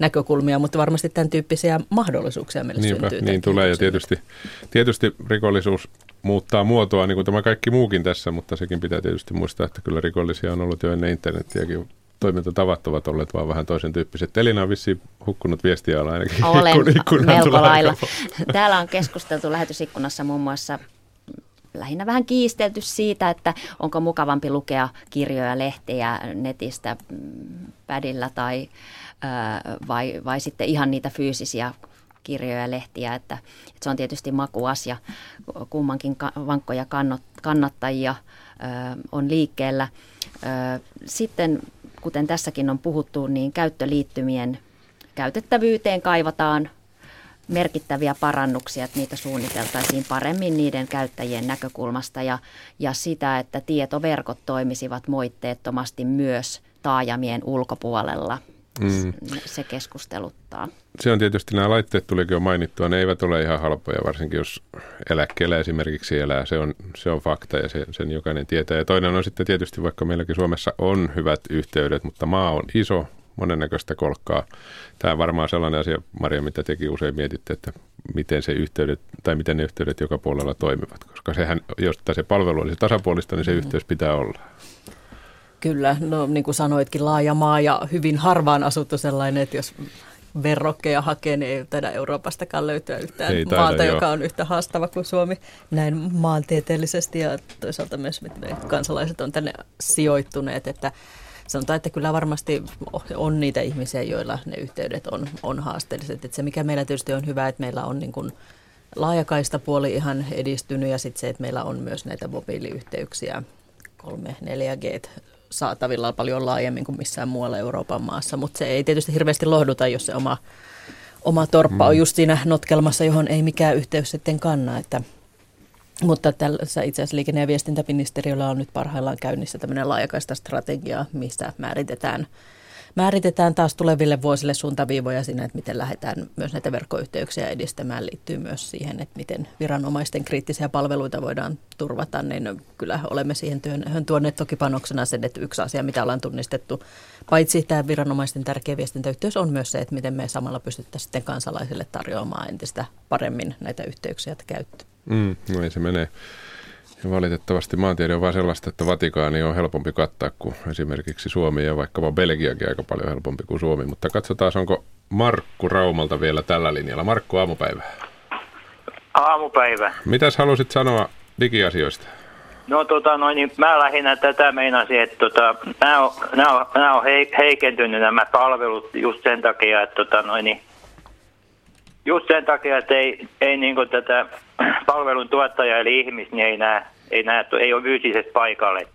näkökulmia, 0.00 0.58
mutta 0.58 0.78
varmasti 0.78 1.08
tämän 1.08 1.30
tyyppisiä 1.30 1.80
mahdollisuuksia 1.90 2.64
meille 2.64 2.82
Niinpä, 2.82 3.10
syntyy. 3.10 3.30
Niin 3.30 3.40
tulee 3.40 3.68
ja 3.68 3.76
tietysti, 3.76 4.18
tietysti 4.70 5.14
rikollisuus 5.30 5.88
muuttaa 6.22 6.64
muotoa 6.64 7.06
niin 7.06 7.16
kuin 7.16 7.24
tämä 7.24 7.42
kaikki 7.42 7.70
muukin 7.70 8.02
tässä, 8.02 8.30
mutta 8.30 8.56
sekin 8.56 8.80
pitää 8.80 9.00
tietysti 9.00 9.34
muistaa, 9.34 9.66
että 9.66 9.80
kyllä 9.84 10.00
rikollisia 10.00 10.52
on 10.52 10.60
ollut 10.60 10.82
jo 10.82 10.92
ennen 10.92 11.10
internettiäkin 11.10 11.88
toimintatavat 12.20 12.86
ovat 12.86 13.08
olleet 13.08 13.34
vaan 13.34 13.48
vähän 13.48 13.66
toisen 13.66 13.92
tyyppiset. 13.92 14.36
Elina 14.36 14.62
on 14.62 14.68
vissiin 14.68 15.00
hukkunut 15.26 15.64
viestiä 15.64 16.00
alla 16.00 16.12
ainakin. 16.12 16.44
Olen 16.44 16.76
melko 17.26 17.62
lailla. 17.62 17.94
Täällä 18.52 18.78
on 18.78 18.88
keskusteltu 18.88 19.52
lähetysikkunassa 19.52 20.24
muun 20.24 20.40
muassa 20.40 20.78
lähinnä 21.74 22.06
vähän 22.06 22.24
kiistelty 22.24 22.80
siitä, 22.80 23.30
että 23.30 23.54
onko 23.78 24.00
mukavampi 24.00 24.50
lukea 24.50 24.88
kirjoja, 25.10 25.58
lehtejä 25.58 26.20
netistä 26.34 26.96
mm, 27.10 27.72
pädillä 27.86 28.30
tai 28.34 28.68
vai, 29.88 30.20
vai 30.24 30.40
sitten 30.40 30.66
ihan 30.66 30.90
niitä 30.90 31.10
fyysisiä 31.10 31.74
kirjoja 32.24 32.58
ja 32.58 32.70
lehtiä, 32.70 33.14
että, 33.14 33.38
että 33.66 33.78
se 33.82 33.90
on 33.90 33.96
tietysti 33.96 34.32
makuasia. 34.32 34.96
Kummankin 35.70 36.16
vankkoja 36.46 36.86
kannattajia 37.42 38.14
on 39.12 39.30
liikkeellä. 39.30 39.88
Sitten, 41.06 41.60
kuten 42.00 42.26
tässäkin 42.26 42.70
on 42.70 42.78
puhuttu, 42.78 43.26
niin 43.26 43.52
käyttöliittymien 43.52 44.58
käytettävyyteen 45.14 46.02
kaivataan 46.02 46.70
merkittäviä 47.48 48.14
parannuksia, 48.20 48.84
että 48.84 48.98
niitä 48.98 49.16
suunniteltaisiin 49.16 50.04
paremmin 50.08 50.56
niiden 50.56 50.88
käyttäjien 50.88 51.46
näkökulmasta 51.46 52.22
ja, 52.22 52.38
ja 52.78 52.92
sitä, 52.92 53.38
että 53.38 53.60
tietoverkot 53.60 54.38
toimisivat 54.46 55.08
moitteettomasti 55.08 56.04
myös 56.04 56.60
taajamien 56.82 57.44
ulkopuolella. 57.44 58.38
Mm. 58.80 59.12
Se 59.44 59.64
keskusteluttaa. 59.64 60.68
Se 61.00 61.12
on 61.12 61.18
tietysti, 61.18 61.54
nämä 61.54 61.70
laitteet 61.70 62.06
tulikin 62.06 62.34
jo 62.34 62.40
mainittua, 62.40 62.88
ne 62.88 62.98
eivät 62.98 63.22
ole 63.22 63.42
ihan 63.42 63.60
halpoja, 63.60 63.98
varsinkin 64.04 64.38
jos 64.38 64.62
eläkkeellä 65.10 65.58
esimerkiksi 65.58 66.18
elää. 66.18 66.46
Se 66.46 66.58
on, 66.58 66.74
se 66.96 67.10
on 67.10 67.20
fakta 67.20 67.56
ja 67.56 67.68
se, 67.68 67.86
sen 67.90 68.10
jokainen 68.10 68.46
tietää. 68.46 68.78
Ja 68.78 68.84
toinen 68.84 69.14
on 69.14 69.24
sitten 69.24 69.46
tietysti, 69.46 69.82
vaikka 69.82 70.04
meilläkin 70.04 70.34
Suomessa 70.34 70.72
on 70.78 71.10
hyvät 71.16 71.40
yhteydet, 71.50 72.04
mutta 72.04 72.26
maa 72.26 72.50
on 72.50 72.62
iso, 72.74 73.06
monennäköistä 73.36 73.94
kolkkaa. 73.94 74.46
Tämä 74.98 75.12
on 75.12 75.18
varmaan 75.18 75.48
sellainen 75.48 75.80
asia, 75.80 75.98
Maria, 76.20 76.42
mitä 76.42 76.62
tekin 76.62 76.90
usein 76.90 77.14
mietitte, 77.14 77.52
että 77.52 77.72
miten, 78.14 78.42
se 78.42 78.52
yhteydet, 78.52 79.00
tai 79.22 79.34
miten 79.34 79.56
ne 79.56 79.62
yhteydet 79.62 80.00
joka 80.00 80.18
puolella 80.18 80.54
toimivat. 80.54 81.04
Koska 81.04 81.34
sehän, 81.34 81.60
jos 81.78 81.98
se 82.12 82.22
palvelu 82.22 82.60
olisi 82.60 82.76
tasapuolista, 82.76 83.36
niin 83.36 83.44
se 83.44 83.52
mm. 83.52 83.58
yhteys 83.58 83.84
pitää 83.84 84.14
olla. 84.14 84.38
Kyllä, 85.60 85.96
no 86.00 86.26
niin 86.26 86.44
kuin 86.44 86.54
sanoitkin, 86.54 87.04
laaja 87.04 87.34
maa 87.34 87.60
ja 87.60 87.82
hyvin 87.92 88.16
harvaan 88.16 88.64
asuttu 88.64 88.98
sellainen, 88.98 89.42
että 89.42 89.56
jos 89.56 89.74
verrokkeja 90.42 91.02
hakee, 91.02 91.36
niin 91.36 91.50
ei 91.50 91.64
taida 91.64 91.90
Euroopastakaan 91.90 92.66
löytyä 92.66 92.98
yhtään 92.98 93.34
ei 93.34 93.44
taida, 93.44 93.62
maata, 93.62 93.84
joo. 93.84 93.94
joka 93.94 94.08
on 94.08 94.22
yhtä 94.22 94.44
haastava 94.44 94.88
kuin 94.88 95.04
Suomi 95.04 95.38
näin 95.70 95.96
maantieteellisesti 96.14 97.18
ja 97.18 97.38
toisaalta 97.60 97.96
myös 97.96 98.22
miten 98.22 98.56
kansalaiset 98.56 99.20
on 99.20 99.32
tänne 99.32 99.52
sijoittuneet, 99.80 100.66
että 100.66 100.92
sanotaan, 101.48 101.76
että 101.76 101.90
kyllä 101.90 102.12
varmasti 102.12 102.62
on 103.14 103.40
niitä 103.40 103.60
ihmisiä, 103.60 104.02
joilla 104.02 104.38
ne 104.46 104.56
yhteydet 104.56 105.06
on, 105.06 105.28
on 105.42 105.60
haasteelliset. 105.60 106.24
Että 106.24 106.36
se 106.36 106.42
mikä 106.42 106.64
meillä 106.64 106.84
tietysti 106.84 107.12
on 107.12 107.26
hyvä, 107.26 107.48
että 107.48 107.60
meillä 107.60 107.84
on 107.84 107.98
niin 107.98 108.12
kuin 108.12 108.32
laajakaista 108.96 109.58
puoli 109.58 109.94
ihan 109.94 110.26
edistynyt 110.32 110.90
ja 110.90 110.98
sitten 110.98 111.20
se, 111.20 111.28
että 111.28 111.42
meillä 111.42 111.64
on 111.64 111.78
myös 111.78 112.04
näitä 112.04 112.28
mobiiliyhteyksiä 112.28 113.42
3-4G 114.02 115.08
saatavilla 115.50 116.12
paljon 116.12 116.46
laajemmin 116.46 116.84
kuin 116.84 116.98
missään 116.98 117.28
muualla 117.28 117.58
Euroopan 117.58 118.02
maassa, 118.02 118.36
mutta 118.36 118.58
se 118.58 118.66
ei 118.66 118.84
tietysti 118.84 119.14
hirveästi 119.14 119.46
lohduta, 119.46 119.88
jos 119.88 120.06
se 120.06 120.14
oma, 120.14 120.36
oma 121.24 121.46
torppa 121.46 121.86
on 121.86 121.94
mm. 121.94 121.98
just 121.98 122.16
siinä 122.16 122.38
notkelmassa, 122.44 123.04
johon 123.04 123.28
ei 123.28 123.42
mikään 123.42 123.76
yhteys 123.76 124.10
sitten 124.10 124.40
kanna, 124.40 124.78
että 124.78 125.00
mutta 126.02 126.32
tässä 126.32 126.82
itse 126.82 127.02
asiassa 127.02 127.16
liikenne- 127.16 127.40
ja 127.40 127.46
viestintäministeriöllä 127.46 128.50
on 128.50 128.58
nyt 128.58 128.68
parhaillaan 128.72 129.16
käynnissä 129.20 129.58
tämmöinen 129.58 129.88
laajakaista 129.88 130.34
strategia, 130.34 131.04
mistä 131.12 131.52
määritetään, 131.58 132.26
määritetään 132.98 133.54
taas 133.54 133.74
tuleville 133.74 134.22
vuosille 134.22 134.54
suuntaviivoja 134.54 135.24
siinä, 135.24 135.44
että 135.44 135.58
miten 135.58 135.78
lähdetään 135.78 136.30
myös 136.36 136.52
näitä 136.52 136.72
verkkoyhteyksiä 136.72 137.48
edistämään. 137.48 138.06
Liittyy 138.06 138.38
myös 138.38 138.70
siihen, 138.70 139.00
että 139.00 139.16
miten 139.16 139.48
viranomaisten 139.60 140.24
kriittisiä 140.24 140.68
palveluita 140.68 141.22
voidaan 141.22 141.58
turvata, 141.78 142.22
niin 142.22 142.62
kyllä 142.78 143.00
olemme 143.10 143.34
siihen 143.34 143.60
työhön 143.60 144.04
tuoneet 144.06 144.36
toki 144.36 144.56
panoksena 144.56 145.04
sen, 145.04 145.24
että 145.24 145.40
yksi 145.40 145.62
asia, 145.62 145.82
mitä 145.82 146.02
ollaan 146.02 146.20
tunnistettu, 146.20 146.82
paitsi 147.30 147.62
tämä 147.62 147.86
viranomaisten 147.86 148.44
tärkeä 148.44 148.76
viestintäyhteys 148.76 149.36
on 149.36 149.50
myös 149.50 149.70
se, 149.70 149.78
että 149.78 149.94
miten 149.94 150.14
me 150.14 150.28
samalla 150.28 150.60
pystyttäisiin 150.60 151.06
sitten 151.06 151.22
kansalaisille 151.22 151.86
tarjoamaan 151.92 152.48
entistä 152.48 152.84
paremmin 153.08 153.54
näitä 153.60 153.82
yhteyksiä 153.82 154.36
käyttöön. 154.46 154.90
Mm, 155.04 155.36
no 155.54 155.62
ei 155.62 155.70
se 155.70 155.80
menee. 155.80 156.08
Ja 157.04 157.10
valitettavasti 157.10 157.76
maantiede 157.76 158.14
on 158.14 158.20
vain 158.20 158.32
sellaista, 158.32 158.70
että 158.70 158.86
Vatikaani 158.86 159.42
on 159.42 159.54
helpompi 159.54 159.92
kattaa 159.92 160.30
kuin 160.38 160.54
esimerkiksi 160.70 161.28
Suomi 161.28 161.64
ja 161.64 161.76
vaikka 161.76 162.12
Belgiakin 162.12 162.68
aika 162.68 162.82
paljon 162.82 163.08
helpompi 163.08 163.44
kuin 163.46 163.60
Suomi. 163.60 163.84
Mutta 163.86 164.08
katsotaan, 164.08 164.52
onko 164.54 164.84
Markku 165.08 165.68
Raumalta 165.68 166.20
vielä 166.20 166.42
tällä 166.42 166.74
linjalla. 166.74 167.04
Markku, 167.04 167.36
aamupäivää. 167.36 167.92
Aamupäivä. 169.14 169.92
Mitäs 170.04 170.36
halusit 170.36 170.70
sanoa 170.70 171.08
digiasioista? 171.40 172.06
No 172.66 172.84
tota, 172.84 173.16
noin, 173.16 173.36
niin 173.36 173.52
mä 173.56 173.78
lähinnä 173.78 174.16
tätä 174.16 174.52
meinasin, 174.52 175.00
että 175.00 175.16
tota, 175.16 175.54
nämä 175.80 176.00
on, 176.00 176.10
nämä 176.36 176.60
on, 176.60 176.66
nämä 176.74 176.94
on 176.94 177.04
heikentynyt 177.38 178.00
nämä 178.00 178.26
palvelut 178.32 178.90
just 178.94 179.22
sen 179.22 179.42
takia, 179.42 179.82
että 179.82 179.94
tota, 179.94 180.22
noin, 180.22 180.44
niin, 180.44 180.60
just 182.04 182.26
sen 182.28 182.44
takia, 182.44 182.78
että 182.78 182.94
ei, 182.94 183.28
ei 183.40 183.56
niin 183.56 183.76
tätä 183.90 184.26
palvelun 184.86 185.28
tuottaja 185.28 185.78
eli 185.78 186.00
ihmis, 186.00 186.32
niin 186.32 186.46
ei, 186.46 186.56
näe, 186.56 186.82
ei, 187.10 187.22
näe, 187.22 187.44
ei 187.60 187.72
ole 187.72 187.82
fyysisesti 187.82 188.32
paikalle. 188.32 188.88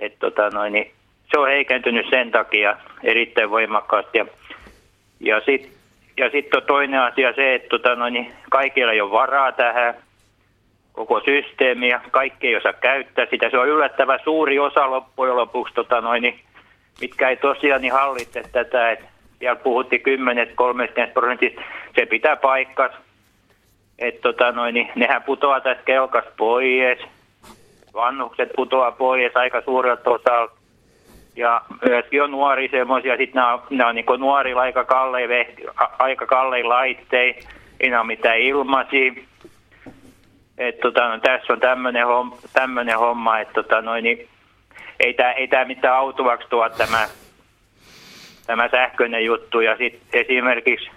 Et, 0.00 0.18
tota, 0.18 0.50
noin, 0.50 0.72
niin 0.72 0.90
se 1.30 1.38
on 1.38 1.48
heikentynyt 1.48 2.06
sen 2.10 2.30
takia 2.30 2.76
erittäin 3.02 3.50
voimakkaasti. 3.50 4.18
Ja, 4.18 4.26
ja 5.20 5.40
sitten 5.46 5.76
ja 6.18 6.30
sit 6.30 6.54
on 6.54 6.62
toinen 6.62 7.00
asia 7.00 7.32
se, 7.32 7.54
että 7.54 7.68
tota, 7.68 7.94
noin, 7.94 8.12
niin 8.12 8.32
kaikilla 8.50 8.92
ei 8.92 9.00
ole 9.00 9.10
varaa 9.10 9.52
tähän 9.52 9.94
koko 10.92 11.20
systeemiä, 11.20 12.00
kaikki 12.10 12.46
ei 12.46 12.56
osaa 12.56 12.72
käyttää 12.72 13.26
sitä. 13.30 13.50
Se 13.50 13.58
on 13.58 13.68
yllättävän 13.68 14.18
suuri 14.24 14.58
osa 14.58 14.90
loppujen 14.90 15.36
lopuksi, 15.36 15.74
tota, 15.74 16.00
noin, 16.00 16.22
niin, 16.22 16.40
mitkä 17.00 17.28
ei 17.28 17.36
tosiaan 17.36 17.80
niin 17.80 17.92
hallitse 17.92 18.42
tätä. 18.52 18.90
Et 18.90 19.00
siellä 19.38 19.56
puhuttiin 19.56 20.02
10-30 21.08 21.12
prosentista, 21.14 21.62
se 21.96 22.06
pitää 22.06 22.36
paikkas. 22.36 22.92
Että 23.98 24.20
tota 24.20 24.52
noin, 24.52 24.74
niin 24.74 24.92
nehän 24.94 25.22
putoaa 25.22 25.60
tästä 25.60 25.82
kelkasta 25.84 26.30
pois. 26.36 26.98
Vannukset 27.94 28.48
putoaa 28.56 28.92
pois 28.92 29.36
aika 29.36 29.60
suurelta 29.60 30.10
osalta. 30.10 30.54
Ja 31.36 31.62
myöskin 31.88 32.22
on 32.22 32.30
nuori 32.30 32.68
semmoisia, 32.68 33.16
sitten 33.16 33.34
nämä 33.34 33.54
on, 33.54 33.62
nämä 33.70 33.88
on 33.88 33.94
niin 33.94 34.06
nuorilla 34.18 34.60
aika 34.60 34.84
kallein, 34.84 35.30
aika 35.98 36.26
kallein 36.26 36.68
laittein, 36.68 37.34
ei 37.80 37.94
ole 37.94 38.06
mitään 38.06 38.38
ilmaisia. 38.38 39.12
Et 40.58 40.80
tota, 40.80 41.08
no, 41.08 41.18
tässä 41.18 41.52
on 41.52 41.60
tämmöinen 41.60 42.06
homma, 42.06 42.36
tämmönen 42.52 42.98
homma 42.98 43.38
että 43.38 43.54
tota, 43.54 43.82
noin, 43.82 44.04
niin, 44.04 44.28
ei 45.00 45.14
tämä 45.14 45.32
ei 45.32 45.48
tää 45.48 45.64
mitään 45.64 45.96
autuvaksi 45.96 46.48
tuo 46.48 46.68
tämä, 46.68 47.06
tämä 48.46 48.68
sähköinen 48.68 49.24
juttu. 49.24 49.60
Ja 49.60 49.76
sitten 49.76 50.20
esimerkiksi 50.28 50.90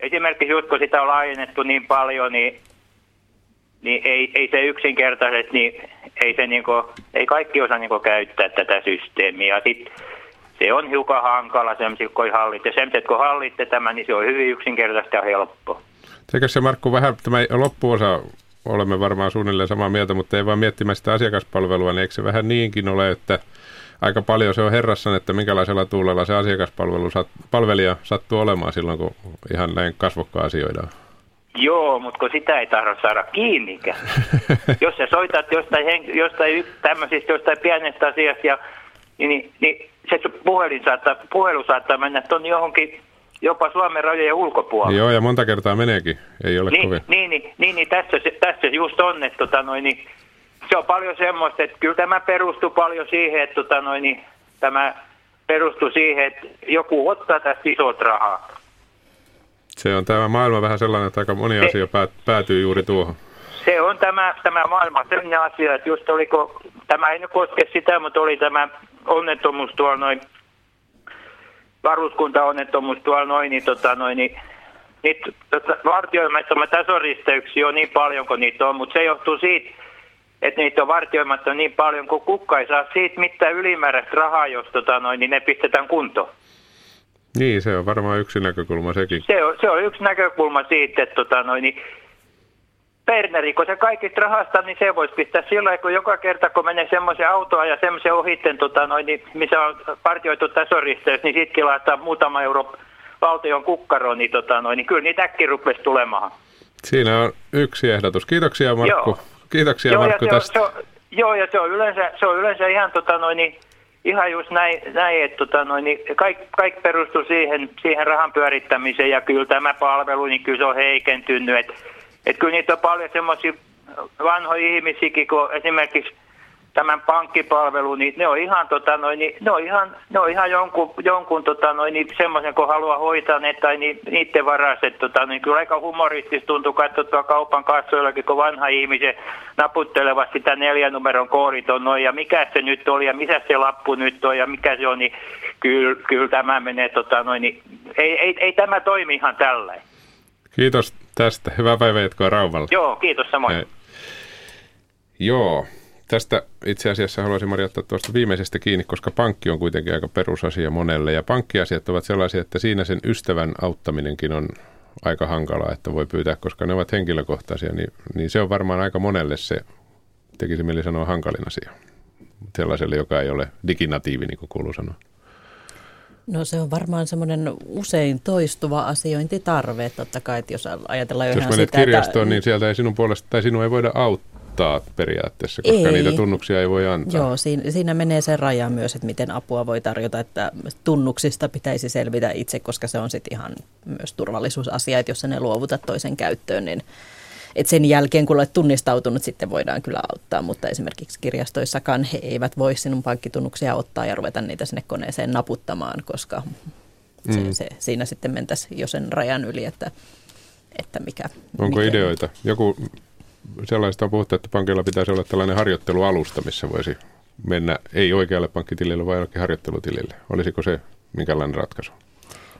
esimerkiksi 0.00 0.48
just 0.48 0.68
kun 0.68 0.78
sitä 0.78 1.02
on 1.02 1.08
laajennettu 1.08 1.62
niin 1.62 1.86
paljon, 1.86 2.32
niin, 2.32 2.60
niin 3.82 4.02
ei, 4.04 4.30
ei 4.34 4.48
se 4.50 4.60
yksinkertaisesti, 4.66 5.52
niin 5.52 5.90
ei, 6.24 6.34
se 6.34 6.46
niinku, 6.46 6.72
ei 7.14 7.26
kaikki 7.26 7.62
osaa 7.62 7.78
niinku 7.78 7.98
käyttää 7.98 8.48
tätä 8.48 8.82
systeemiä. 8.84 9.60
Sit 9.64 9.92
se 10.58 10.72
on 10.72 10.88
hiukan 10.88 11.22
hankala 11.22 11.74
semmoisia, 11.74 12.08
kun 12.08 12.32
hallitte. 12.32 12.72
Semmoiset, 12.74 13.06
kun 13.06 13.18
hallitte 13.18 13.66
tämän, 13.66 13.96
niin 13.96 14.06
se 14.06 14.14
on 14.14 14.26
hyvin 14.26 14.50
yksinkertaista 14.50 15.16
ja 15.16 15.22
helppo. 15.22 15.82
Teikö 16.32 16.48
se 16.48 16.60
Markku 16.60 16.92
vähän, 16.92 17.14
tämä 17.22 17.38
loppuosa 17.50 18.20
olemme 18.64 19.00
varmaan 19.00 19.30
suunnilleen 19.30 19.68
samaa 19.68 19.88
mieltä, 19.88 20.14
mutta 20.14 20.36
ei 20.36 20.46
vaan 20.46 20.58
miettimään 20.58 20.96
sitä 20.96 21.12
asiakaspalvelua, 21.12 21.92
niin 21.92 22.00
eikö 22.00 22.14
se 22.14 22.24
vähän 22.24 22.48
niinkin 22.48 22.88
ole, 22.88 23.10
että 23.10 23.38
aika 24.00 24.22
paljon 24.22 24.54
se 24.54 24.62
on 24.62 24.72
herrassan, 24.72 25.16
että 25.16 25.32
minkälaisella 25.32 25.84
tuulella 25.84 26.24
se 26.24 26.34
asiakaspalvelu 26.34 27.10
sat, 27.10 27.28
palvelija 27.50 27.96
sattuu 28.02 28.40
olemaan 28.40 28.72
silloin, 28.72 28.98
kun 28.98 29.14
ihan 29.54 29.74
näin 29.74 29.94
kasvokkaan 29.98 30.46
asioidaan. 30.46 30.88
Joo, 31.56 31.98
mutta 31.98 32.18
kun 32.18 32.30
sitä 32.32 32.60
ei 32.60 32.66
tahdo 32.66 32.96
saada 33.02 33.22
kiinni. 33.22 33.80
Jos 34.80 34.96
sä 34.96 35.06
soitat 35.10 35.52
jostain, 35.52 36.16
jostain 36.16 36.64
tämmöisistä, 36.82 37.32
jostain 37.32 37.58
pienestä 37.62 38.06
asiasta, 38.06 38.46
ja, 38.46 38.58
niin, 39.18 39.28
niin, 39.28 39.52
niin 39.60 39.90
se 40.10 40.28
puhelin 40.44 40.84
saattaa, 40.84 41.16
puhelu 41.32 41.64
saattaa 41.66 41.98
mennä 41.98 42.22
tuonne 42.22 42.48
johonkin 42.48 43.00
jopa 43.42 43.70
Suomen 43.72 44.04
rajojen 44.04 44.34
ulkopuolelle. 44.34 44.98
Joo, 44.98 45.10
ja 45.10 45.20
monta 45.20 45.46
kertaa 45.46 45.76
meneekin. 45.76 46.18
Ei 46.44 46.58
ole 46.58 46.70
niin, 46.70 46.88
kovin. 46.88 47.00
Niin, 47.08 47.30
niin, 47.30 47.54
niin, 47.58 47.76
niin 47.76 47.88
tässä, 47.88 48.16
tässä 48.40 48.66
just 48.66 49.00
on, 49.00 49.22
että 49.22 49.38
tota, 49.38 49.62
noin, 49.62 49.84
niin, 49.84 50.06
se 50.68 50.76
on 50.76 50.84
paljon 50.84 51.16
semmoista, 51.16 51.62
että 51.62 51.76
kyllä 51.80 51.94
tämä 51.94 52.20
perustuu 52.20 52.70
paljon 52.70 53.06
siihen, 53.10 53.42
että 53.42 53.54
tota 53.54 53.80
noin, 53.80 54.02
niin, 54.02 54.24
tämä 54.60 54.94
perustuu 55.46 55.90
siihen, 55.90 56.24
että 56.24 56.46
joku 56.66 57.08
ottaa 57.08 57.40
tästä 57.40 57.62
isot 57.64 58.00
rahaa. 58.00 58.48
Se 59.68 59.96
on 59.96 60.04
tämä 60.04 60.28
maailma 60.28 60.62
vähän 60.62 60.78
sellainen, 60.78 61.08
että 61.08 61.20
aika 61.20 61.34
moni 61.34 61.60
se, 61.60 61.66
asia 61.66 61.86
päät, 61.86 62.10
päätyy 62.24 62.60
juuri 62.60 62.82
tuohon. 62.82 63.14
Se 63.64 63.80
on 63.80 63.98
tämä, 63.98 64.34
tämä 64.42 64.64
maailma 64.64 65.04
sellainen 65.08 65.40
asia, 65.40 65.74
että 65.74 65.88
just 65.88 66.08
oliko, 66.08 66.60
tämä 66.86 67.08
ei 67.08 67.18
nyt 67.18 67.30
koske 67.30 67.62
sitä, 67.72 67.98
mutta 67.98 68.20
oli 68.20 68.36
tämä 68.36 68.68
onnettomuus 69.06 69.70
tuolla 69.76 69.96
noin, 69.96 70.20
varuskuntaonnettomuus 71.82 72.98
tuolla 73.04 73.24
noin, 73.24 73.50
niin, 73.50 73.64
tota 73.64 73.94
noin, 73.94 74.16
niin 74.16 74.40
niitä 75.02 75.32
tota, 75.50 75.76
vartioimattomia 75.84 76.66
tasoristeyksiä 76.66 77.68
on 77.68 77.74
niin 77.74 77.90
paljon 77.94 78.26
kuin 78.26 78.40
niitä 78.40 78.68
on, 78.68 78.76
mutta 78.76 78.92
se 78.92 79.04
johtuu 79.04 79.38
siitä, 79.38 79.85
että 80.42 80.60
niitä 80.60 80.82
on 80.82 80.88
vartioimatta 80.88 81.54
niin 81.54 81.72
paljon, 81.72 82.08
kun 82.08 82.20
kukka 82.20 82.58
ei 82.58 82.66
saa 82.66 82.84
siitä 82.92 83.20
mitään 83.20 83.52
ylimääräistä 83.52 84.10
rahaa, 84.14 84.46
jos 84.46 84.66
tota 84.72 85.00
noin, 85.00 85.20
niin 85.20 85.30
ne 85.30 85.40
pistetään 85.40 85.88
kuntoon. 85.88 86.28
Niin, 87.38 87.62
se 87.62 87.76
on 87.76 87.86
varmaan 87.86 88.20
yksi 88.20 88.40
näkökulma 88.40 88.92
sekin. 88.92 89.22
Se 89.26 89.44
on, 89.44 89.56
se 89.60 89.70
on 89.70 89.84
yksi 89.84 90.02
näkökulma 90.02 90.64
siitä, 90.68 91.02
että 91.02 91.14
tota, 91.14 91.42
noin, 91.42 91.62
niin 91.62 91.82
Berneri, 93.06 93.54
kun 93.54 93.66
se 93.66 93.76
kaikista 93.76 94.20
rahasta, 94.20 94.62
niin 94.62 94.76
se 94.78 94.94
voisi 94.94 95.14
pistää 95.14 95.42
silloin, 95.48 95.78
kun 95.78 95.94
joka 95.94 96.16
kerta, 96.16 96.50
kun 96.50 96.64
menee 96.64 96.88
semmoisen 96.90 97.28
autoa 97.28 97.66
ja 97.66 97.76
semmoisen 97.80 98.14
ohitten, 98.14 98.58
tota, 98.58 98.86
noin, 98.86 99.06
niin, 99.06 99.22
missä 99.34 99.60
on 99.60 99.76
partioitu 100.02 100.48
tasoristeys, 100.48 101.22
niin 101.22 101.34
sitkin 101.34 101.66
laittaa 101.66 101.96
muutama 101.96 102.42
euro 102.42 102.72
valtion 103.20 103.64
kukkaroon, 103.64 104.18
niin, 104.18 104.30
tota, 104.30 104.60
noin, 104.60 104.76
niin 104.76 104.86
kyllä 104.86 105.02
niitä 105.02 105.22
äkki 105.22 105.46
rupesi 105.46 105.80
tulemaan. 105.82 106.30
Siinä 106.84 107.18
on 107.18 107.32
yksi 107.52 107.90
ehdotus. 107.90 108.26
Kiitoksia 108.26 108.74
Markku. 108.74 109.10
Joo. 109.10 109.18
Kiitoksia 109.50 109.92
joo, 109.92 110.02
Markku 110.02 110.26
tästä. 110.26 110.60
on- 110.62 110.70
Se, 110.72 110.78
on- 110.78 110.84
joo, 111.10 111.34
ja 111.34 111.46
se 111.52 111.60
on 111.60 111.70
yleensä, 111.70 112.12
se 112.20 112.26
on 112.26 112.38
yleensä 112.38 112.66
ihan, 112.66 112.92
tota, 112.92 113.18
noin, 113.18 113.58
ihan 114.04 114.32
just 114.32 114.50
näin, 114.50 114.80
näin 114.94 115.22
että 115.24 115.36
tota, 115.36 115.64
noin, 115.64 115.84
kaikki, 116.16 116.44
kaikki 116.56 116.80
perustuu 116.80 117.24
siihen, 117.24 117.70
siihen 117.82 118.06
rahan 118.06 118.32
pyörittämiseen, 118.32 119.10
ja 119.10 119.20
kyllä 119.20 119.46
tämä 119.46 119.74
palvelu, 119.74 120.26
niin 120.26 120.42
kyllä 120.42 120.58
se 120.58 120.64
on 120.64 120.74
heikentynyt. 120.74 121.58
Että 121.58 121.72
et 122.26 122.36
kyllä 122.38 122.52
niitä 122.52 122.72
on 122.72 122.78
paljon 122.78 123.10
semmoisia 123.12 123.52
vanhoja 124.22 124.76
ihmisiäkin, 124.76 125.26
kun 125.26 125.48
esimerkiksi 125.52 126.14
tämän 126.76 127.00
pankkipalvelu, 127.00 127.94
niin 127.94 128.14
ne 128.16 128.28
on 128.28 128.38
ihan, 128.38 128.68
tota, 128.68 128.96
noin, 128.96 129.18
niin, 129.18 129.34
ne 129.40 129.50
on 129.50 129.64
ihan, 129.64 129.96
ne 130.10 130.20
on 130.20 130.30
ihan 130.30 130.50
jonkun, 130.50 130.94
jonkun 131.04 131.44
tota, 131.44 131.72
noin, 131.72 131.94
niin 131.94 132.08
semmoisen, 132.16 132.54
kun 132.54 132.68
haluaa 132.68 132.98
hoitaa 132.98 133.38
ne 133.38 133.54
tai 133.54 133.76
ni, 133.76 133.98
niiden 134.10 134.44
varassa. 134.44 134.86
että 134.86 134.98
Tota, 134.98 135.26
niin 135.26 135.42
kyllä 135.42 135.56
aika 135.56 135.80
humoristista 135.80 136.46
tuntuu 136.46 136.72
katsoa 136.72 137.22
kaupan 137.22 137.64
kassoillakin, 137.64 138.24
kun 138.24 138.36
vanha 138.36 138.66
ihmisen 138.66 139.14
naputtelevat 139.56 140.28
sitä 140.32 140.56
neljän 140.56 140.92
numeron 140.92 141.28
koodit 141.28 141.70
on 141.70 141.84
noin, 141.84 142.04
ja 142.04 142.12
mikä 142.12 142.46
se 142.52 142.62
nyt 142.62 142.88
oli, 142.88 143.06
ja 143.06 143.14
missä 143.14 143.40
se 143.48 143.56
lappu 143.56 143.94
nyt 143.94 144.24
on, 144.24 144.38
ja 144.38 144.46
mikä 144.46 144.76
se 144.76 144.88
on, 144.88 144.98
niin 144.98 145.12
kyllä, 145.60 145.94
kyllä 146.08 146.28
tämä 146.28 146.60
menee, 146.60 146.88
tota, 146.88 147.22
noin, 147.22 147.42
niin, 147.42 147.62
ei, 147.98 148.18
ei, 148.18 148.36
ei, 148.40 148.52
tämä 148.52 148.80
toimi 148.80 149.14
ihan 149.14 149.36
tällä. 149.36 149.74
Kiitos 150.56 150.94
tästä. 151.14 151.50
Hyvää 151.58 151.76
päivänjatkoa 151.76 152.30
Raumalla. 152.30 152.66
Joo, 152.70 152.96
kiitos 152.96 153.26
samoin. 153.30 153.54
Hei. 153.54 153.64
Joo, 155.18 155.66
tästä 156.08 156.42
itse 156.66 156.90
asiassa 156.90 157.22
haluaisin 157.22 157.48
Mari 157.48 157.64
ottaa 157.64 157.84
tuosta 157.88 158.12
viimeisestä 158.12 158.58
kiinni, 158.58 158.84
koska 158.84 159.10
pankki 159.10 159.50
on 159.50 159.58
kuitenkin 159.58 159.94
aika 159.94 160.08
perusasia 160.08 160.70
monelle. 160.70 161.12
Ja 161.12 161.22
pankkiasiat 161.22 161.88
ovat 161.88 162.04
sellaisia, 162.04 162.40
että 162.40 162.58
siinä 162.58 162.84
sen 162.84 163.00
ystävän 163.04 163.52
auttaminenkin 163.62 164.32
on 164.32 164.48
aika 165.04 165.26
hankalaa, 165.26 165.72
että 165.72 165.92
voi 165.92 166.06
pyytää, 166.06 166.36
koska 166.36 166.66
ne 166.66 166.74
ovat 166.74 166.92
henkilökohtaisia. 166.92 167.72
Niin, 167.72 167.92
niin 168.14 168.30
se 168.30 168.40
on 168.40 168.48
varmaan 168.48 168.80
aika 168.80 168.98
monelle 168.98 169.36
se, 169.36 169.60
tekisi 170.38 170.62
mieli 170.62 170.82
sanoa 170.82 171.04
hankalin 171.04 171.46
asia. 171.46 171.70
Sellaiselle, 172.56 172.96
joka 172.96 173.20
ei 173.20 173.30
ole 173.30 173.48
diginatiivi, 173.66 174.26
niin 174.26 174.38
kuin 174.38 174.48
kuuluu 174.48 174.72
sanoa. 174.72 174.94
No 176.26 176.44
se 176.44 176.60
on 176.60 176.70
varmaan 176.70 177.06
semmoinen 177.06 177.52
usein 177.66 178.20
toistuva 178.20 178.82
asiointitarve, 178.82 179.90
totta 179.90 180.20
kai, 180.20 180.38
että 180.38 180.54
jos 180.54 180.68
ajatellaan 180.88 181.30
jo 181.30 181.34
Jos 181.34 181.44
menet 181.44 181.68
sitä, 181.68 181.78
kirjastoon, 181.78 182.22
että, 182.22 182.34
niin 182.34 182.42
sieltä 182.42 182.68
ei 182.68 182.74
sinun 182.74 182.94
puolesta, 182.94 183.26
tai 183.30 183.42
sinua 183.42 183.64
ei 183.64 183.70
voida 183.70 183.90
auttaa 183.94 184.35
periaatteessa, 184.96 185.62
koska 185.62 185.88
Ei. 185.88 185.92
niitä 185.92 186.12
tunnuksia 186.12 186.60
ei 186.60 186.68
voi 186.70 186.86
antaa. 186.86 187.20
Joo, 187.20 187.36
siinä, 187.36 187.70
siinä 187.70 187.94
menee 187.94 188.20
se 188.20 188.36
raja 188.36 188.70
myös, 188.70 188.94
että 188.94 189.06
miten 189.06 189.30
apua 189.30 189.66
voi 189.66 189.80
tarjota, 189.80 190.20
että 190.20 190.52
tunnuksista 190.84 191.48
pitäisi 191.48 191.88
selvitä 191.88 192.30
itse, 192.30 192.60
koska 192.60 192.88
se 192.88 192.98
on 192.98 193.10
sitten 193.10 193.38
ihan 193.38 193.52
myös 193.84 194.12
turvallisuusasia, 194.12 194.98
että 194.98 195.10
jos 195.10 195.24
ne 195.24 195.40
luovutat 195.40 195.82
toisen 195.86 196.16
käyttöön, 196.16 196.64
niin 196.64 196.82
et 197.56 197.66
sen 197.66 197.84
jälkeen, 197.84 198.26
kun 198.26 198.36
olet 198.36 198.52
tunnistautunut, 198.52 199.22
sitten 199.22 199.50
voidaan 199.50 199.82
kyllä 199.82 200.00
auttaa, 200.12 200.42
mutta 200.42 200.68
esimerkiksi 200.68 201.18
kirjastoissakaan 201.20 202.04
he 202.04 202.18
eivät 202.22 202.58
voi 202.58 202.76
sinun 202.76 203.02
pankkitunnuksia 203.02 203.74
ottaa 203.74 204.06
ja 204.06 204.14
ruveta 204.14 204.40
niitä 204.40 204.64
sinne 204.64 204.84
koneeseen 204.86 205.30
naputtamaan, 205.30 206.02
koska 206.04 206.42
se, 207.32 207.40
Mm. 207.40 207.52
se, 207.52 207.68
siinä 207.78 208.04
sitten 208.04 208.30
mentäisiin 208.30 208.78
jo 208.78 208.86
sen 208.86 209.12
rajan 209.12 209.44
yli, 209.44 209.64
että, 209.64 209.90
että 210.78 211.00
mikä... 211.00 211.24
Onko 211.58 211.78
miten- 211.78 211.88
ideoita? 211.88 212.28
Joku 212.44 212.76
sellaista 213.64 214.08
puhuttu, 214.08 214.34
että 214.34 214.48
pankilla 214.52 214.84
pitäisi 214.84 215.10
olla 215.10 215.24
tällainen 215.24 215.56
harjoittelualusta, 215.56 216.42
missä 216.44 216.68
voisi 216.72 216.96
mennä 217.46 217.78
ei 217.92 218.12
oikealle 218.12 218.48
pankkitilille, 218.48 219.06
vaan 219.06 219.16
jollekin 219.16 219.40
harjoittelutilille. 219.40 220.14
Olisiko 220.30 220.62
se 220.62 220.80
minkälainen 221.16 221.54
ratkaisu? 221.54 221.92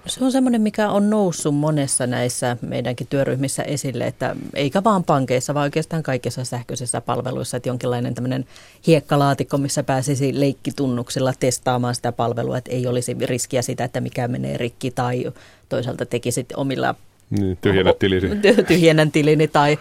Se 0.07 0.25
on 0.25 0.33
semmoinen, 0.33 0.61
mikä 0.61 0.91
on 0.91 1.11
noussut 1.11 1.55
monessa 1.55 2.07
näissä 2.07 2.57
meidänkin 2.63 3.07
työryhmissä 3.07 3.63
esille, 3.63 4.07
että 4.07 4.37
eikä 4.55 4.85
vaan 4.85 5.05
pankeissa, 5.05 5.55
vaan 5.55 5.65
oikeastaan 5.65 6.03
kaikissa 6.03 6.45
sähköisissä 6.45 7.01
palveluissa, 7.01 7.57
että 7.57 7.69
jonkinlainen 7.69 8.15
tämmöinen 8.15 8.45
hiekkalaatikko, 8.87 9.59
missä 9.59 9.83
pääsisi 9.83 10.41
leikkitunnuksilla 10.41 11.33
testaamaan 11.41 11.95
sitä 11.95 12.13
palvelua, 12.13 12.59
että 12.59 12.71
ei 12.71 12.87
olisi 12.87 13.17
riskiä 13.23 13.63
sitä, 13.63 13.85
että 13.85 14.01
mikä 14.01 14.29
menee 14.29 14.57
rikki 14.57 14.91
tai 14.91 15.33
toisaalta 15.69 16.07
tekisit 16.07 16.53
omilla 16.57 16.95
Niin, 17.31 17.59
tyhjennä 17.61 17.93
tilisi. 17.99 18.27
ty- 18.27 18.65
tyhjennän 18.69 19.13
tilini 19.13 19.49
tai 19.49 19.79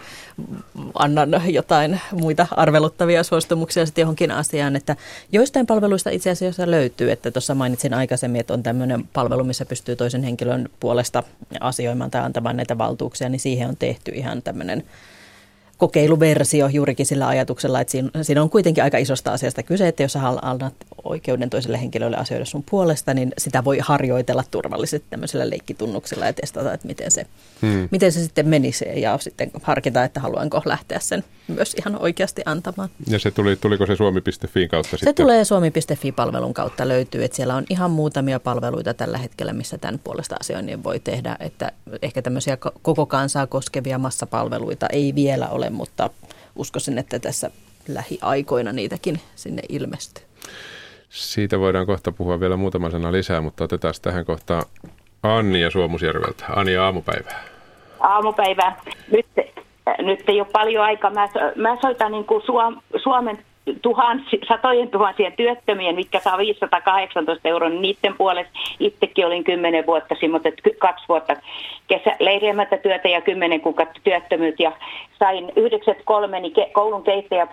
annan 0.94 1.42
jotain 1.46 2.00
muita 2.12 2.46
arveluttavia 2.50 3.22
suostumuksia 3.22 3.86
sitten 3.86 4.02
johonkin 4.02 4.30
asiaan, 4.30 4.76
että 4.76 4.96
joistain 5.32 5.66
palveluista 5.66 6.10
itse 6.10 6.30
asiassa 6.30 6.70
löytyy, 6.70 7.10
että 7.10 7.30
tuossa 7.30 7.54
mainitsin 7.54 7.94
aikaisemmin, 7.94 8.40
että 8.40 8.54
on 8.54 8.62
tämmöinen 8.62 9.08
palvelu, 9.12 9.44
missä 9.44 9.64
pystyy 9.66 9.96
toisen 9.96 10.22
henkilön 10.22 10.68
puolesta 10.80 11.22
asioimaan 11.60 12.10
tai 12.10 12.22
antamaan 12.22 12.56
näitä 12.56 12.78
valtuuksia, 12.78 13.28
niin 13.28 13.40
siihen 13.40 13.68
on 13.68 13.76
tehty 13.76 14.12
ihan 14.14 14.42
tämmöinen 14.42 14.84
kokeiluversio 15.78 16.68
juurikin 16.68 17.06
sillä 17.06 17.28
ajatuksella, 17.28 17.80
että 17.80 17.90
siinä, 17.90 18.10
siinä 18.22 18.42
on 18.42 18.50
kuitenkin 18.50 18.84
aika 18.84 18.98
isosta 18.98 19.32
asiasta 19.32 19.62
kyse, 19.62 19.88
että 19.88 20.02
jos 20.02 20.12
sä 20.12 20.20
annat 20.42 20.74
oikeuden 21.04 21.50
toiselle 21.50 21.80
henkilölle 21.80 22.16
asioida 22.16 22.44
sun 22.44 22.64
puolesta, 22.70 23.14
niin 23.14 23.32
sitä 23.38 23.64
voi 23.64 23.78
harjoitella 23.82 24.44
turvallisesti 24.50 25.06
tämmöisellä 25.10 25.50
leikkitunnuksella 25.50 26.26
ja 26.26 26.32
testata, 26.32 26.72
että 26.72 26.86
miten 26.86 27.10
se, 27.10 27.26
Hmm. 27.62 27.88
miten 27.90 28.12
se 28.12 28.22
sitten 28.22 28.48
menisi 28.48 28.84
ja 29.00 29.18
sitten 29.18 29.50
harkita, 29.62 30.04
että 30.04 30.20
haluanko 30.20 30.62
lähteä 30.64 30.98
sen 31.00 31.24
myös 31.48 31.74
ihan 31.74 32.02
oikeasti 32.02 32.42
antamaan. 32.44 32.88
Ja 33.06 33.18
se 33.18 33.30
tuli, 33.30 33.56
tuliko 33.56 33.86
se 33.86 33.96
suomi.fiin 33.96 34.68
kautta 34.68 34.90
Se 34.90 34.96
sitten? 34.96 35.14
tulee 35.14 35.44
suomi.fi-palvelun 35.44 36.54
kautta 36.54 36.88
löytyy, 36.88 37.24
että 37.24 37.36
siellä 37.36 37.54
on 37.54 37.64
ihan 37.70 37.90
muutamia 37.90 38.40
palveluita 38.40 38.94
tällä 38.94 39.18
hetkellä, 39.18 39.52
missä 39.52 39.78
tämän 39.78 40.00
puolesta 40.04 40.36
asioinnin 40.40 40.84
voi 40.84 41.00
tehdä, 41.00 41.36
että 41.40 41.72
ehkä 42.02 42.22
tämmöisiä 42.22 42.58
ko- 42.66 42.78
koko 42.82 43.06
kansaa 43.06 43.46
koskevia 43.46 43.98
massapalveluita 43.98 44.86
ei 44.86 45.14
vielä 45.14 45.48
ole, 45.48 45.65
mutta 45.70 46.10
uskoisin, 46.56 46.98
että 46.98 47.18
tässä 47.18 47.50
lähiaikoina 47.88 48.72
niitäkin 48.72 49.20
sinne 49.34 49.62
ilmestyy. 49.68 50.24
Siitä 51.08 51.58
voidaan 51.58 51.86
kohta 51.86 52.12
puhua 52.12 52.40
vielä 52.40 52.56
muutama 52.56 52.90
sana 52.90 53.12
lisää, 53.12 53.40
mutta 53.40 53.64
otetaan 53.64 53.94
tähän 54.02 54.24
kohtaan 54.24 54.62
Anni 55.22 55.60
ja 55.60 55.70
Suomusjärveltä. 55.70 56.44
Anni 56.56 56.72
ja 56.72 56.84
aamupäivää. 56.84 57.44
aamupäivää. 58.00 58.80
Nyt, 59.12 59.26
nyt 59.98 60.28
ei 60.28 60.40
ole 60.40 60.48
paljon 60.52 60.84
aikaa. 60.84 61.10
Mä, 61.10 61.28
mä 61.56 61.76
soitan 61.80 62.12
niin 62.12 62.24
kuin 62.24 62.42
Suom, 62.46 62.80
Suomen 63.02 63.38
tuhansi, 63.82 64.40
satojen 64.48 64.90
tuhansien 64.90 65.32
työttömien, 65.32 65.94
mitkä 65.94 66.20
saa 66.20 66.38
518 66.38 67.48
euroa, 67.48 67.68
niin 67.68 67.82
niiden 67.82 68.14
puolesta 68.18 68.52
itsekin 68.80 69.26
olin 69.26 69.44
10 69.44 69.86
vuotta, 69.86 70.14
mutta 70.30 70.48
kaksi 70.78 71.04
vuotta 71.08 71.36
kesä, 71.88 72.16
leiriämättä 72.20 72.76
työtä 72.76 73.08
ja 73.08 73.20
10 73.20 73.60
kuukautta 73.60 74.00
työttömyyttä 74.04 74.62
ja 74.62 74.72
sain 75.18 75.52
93 75.56 76.40
niin 76.40 76.52
ke, 76.52 76.70
koulun 76.72 77.04
keittäjä 77.04 77.46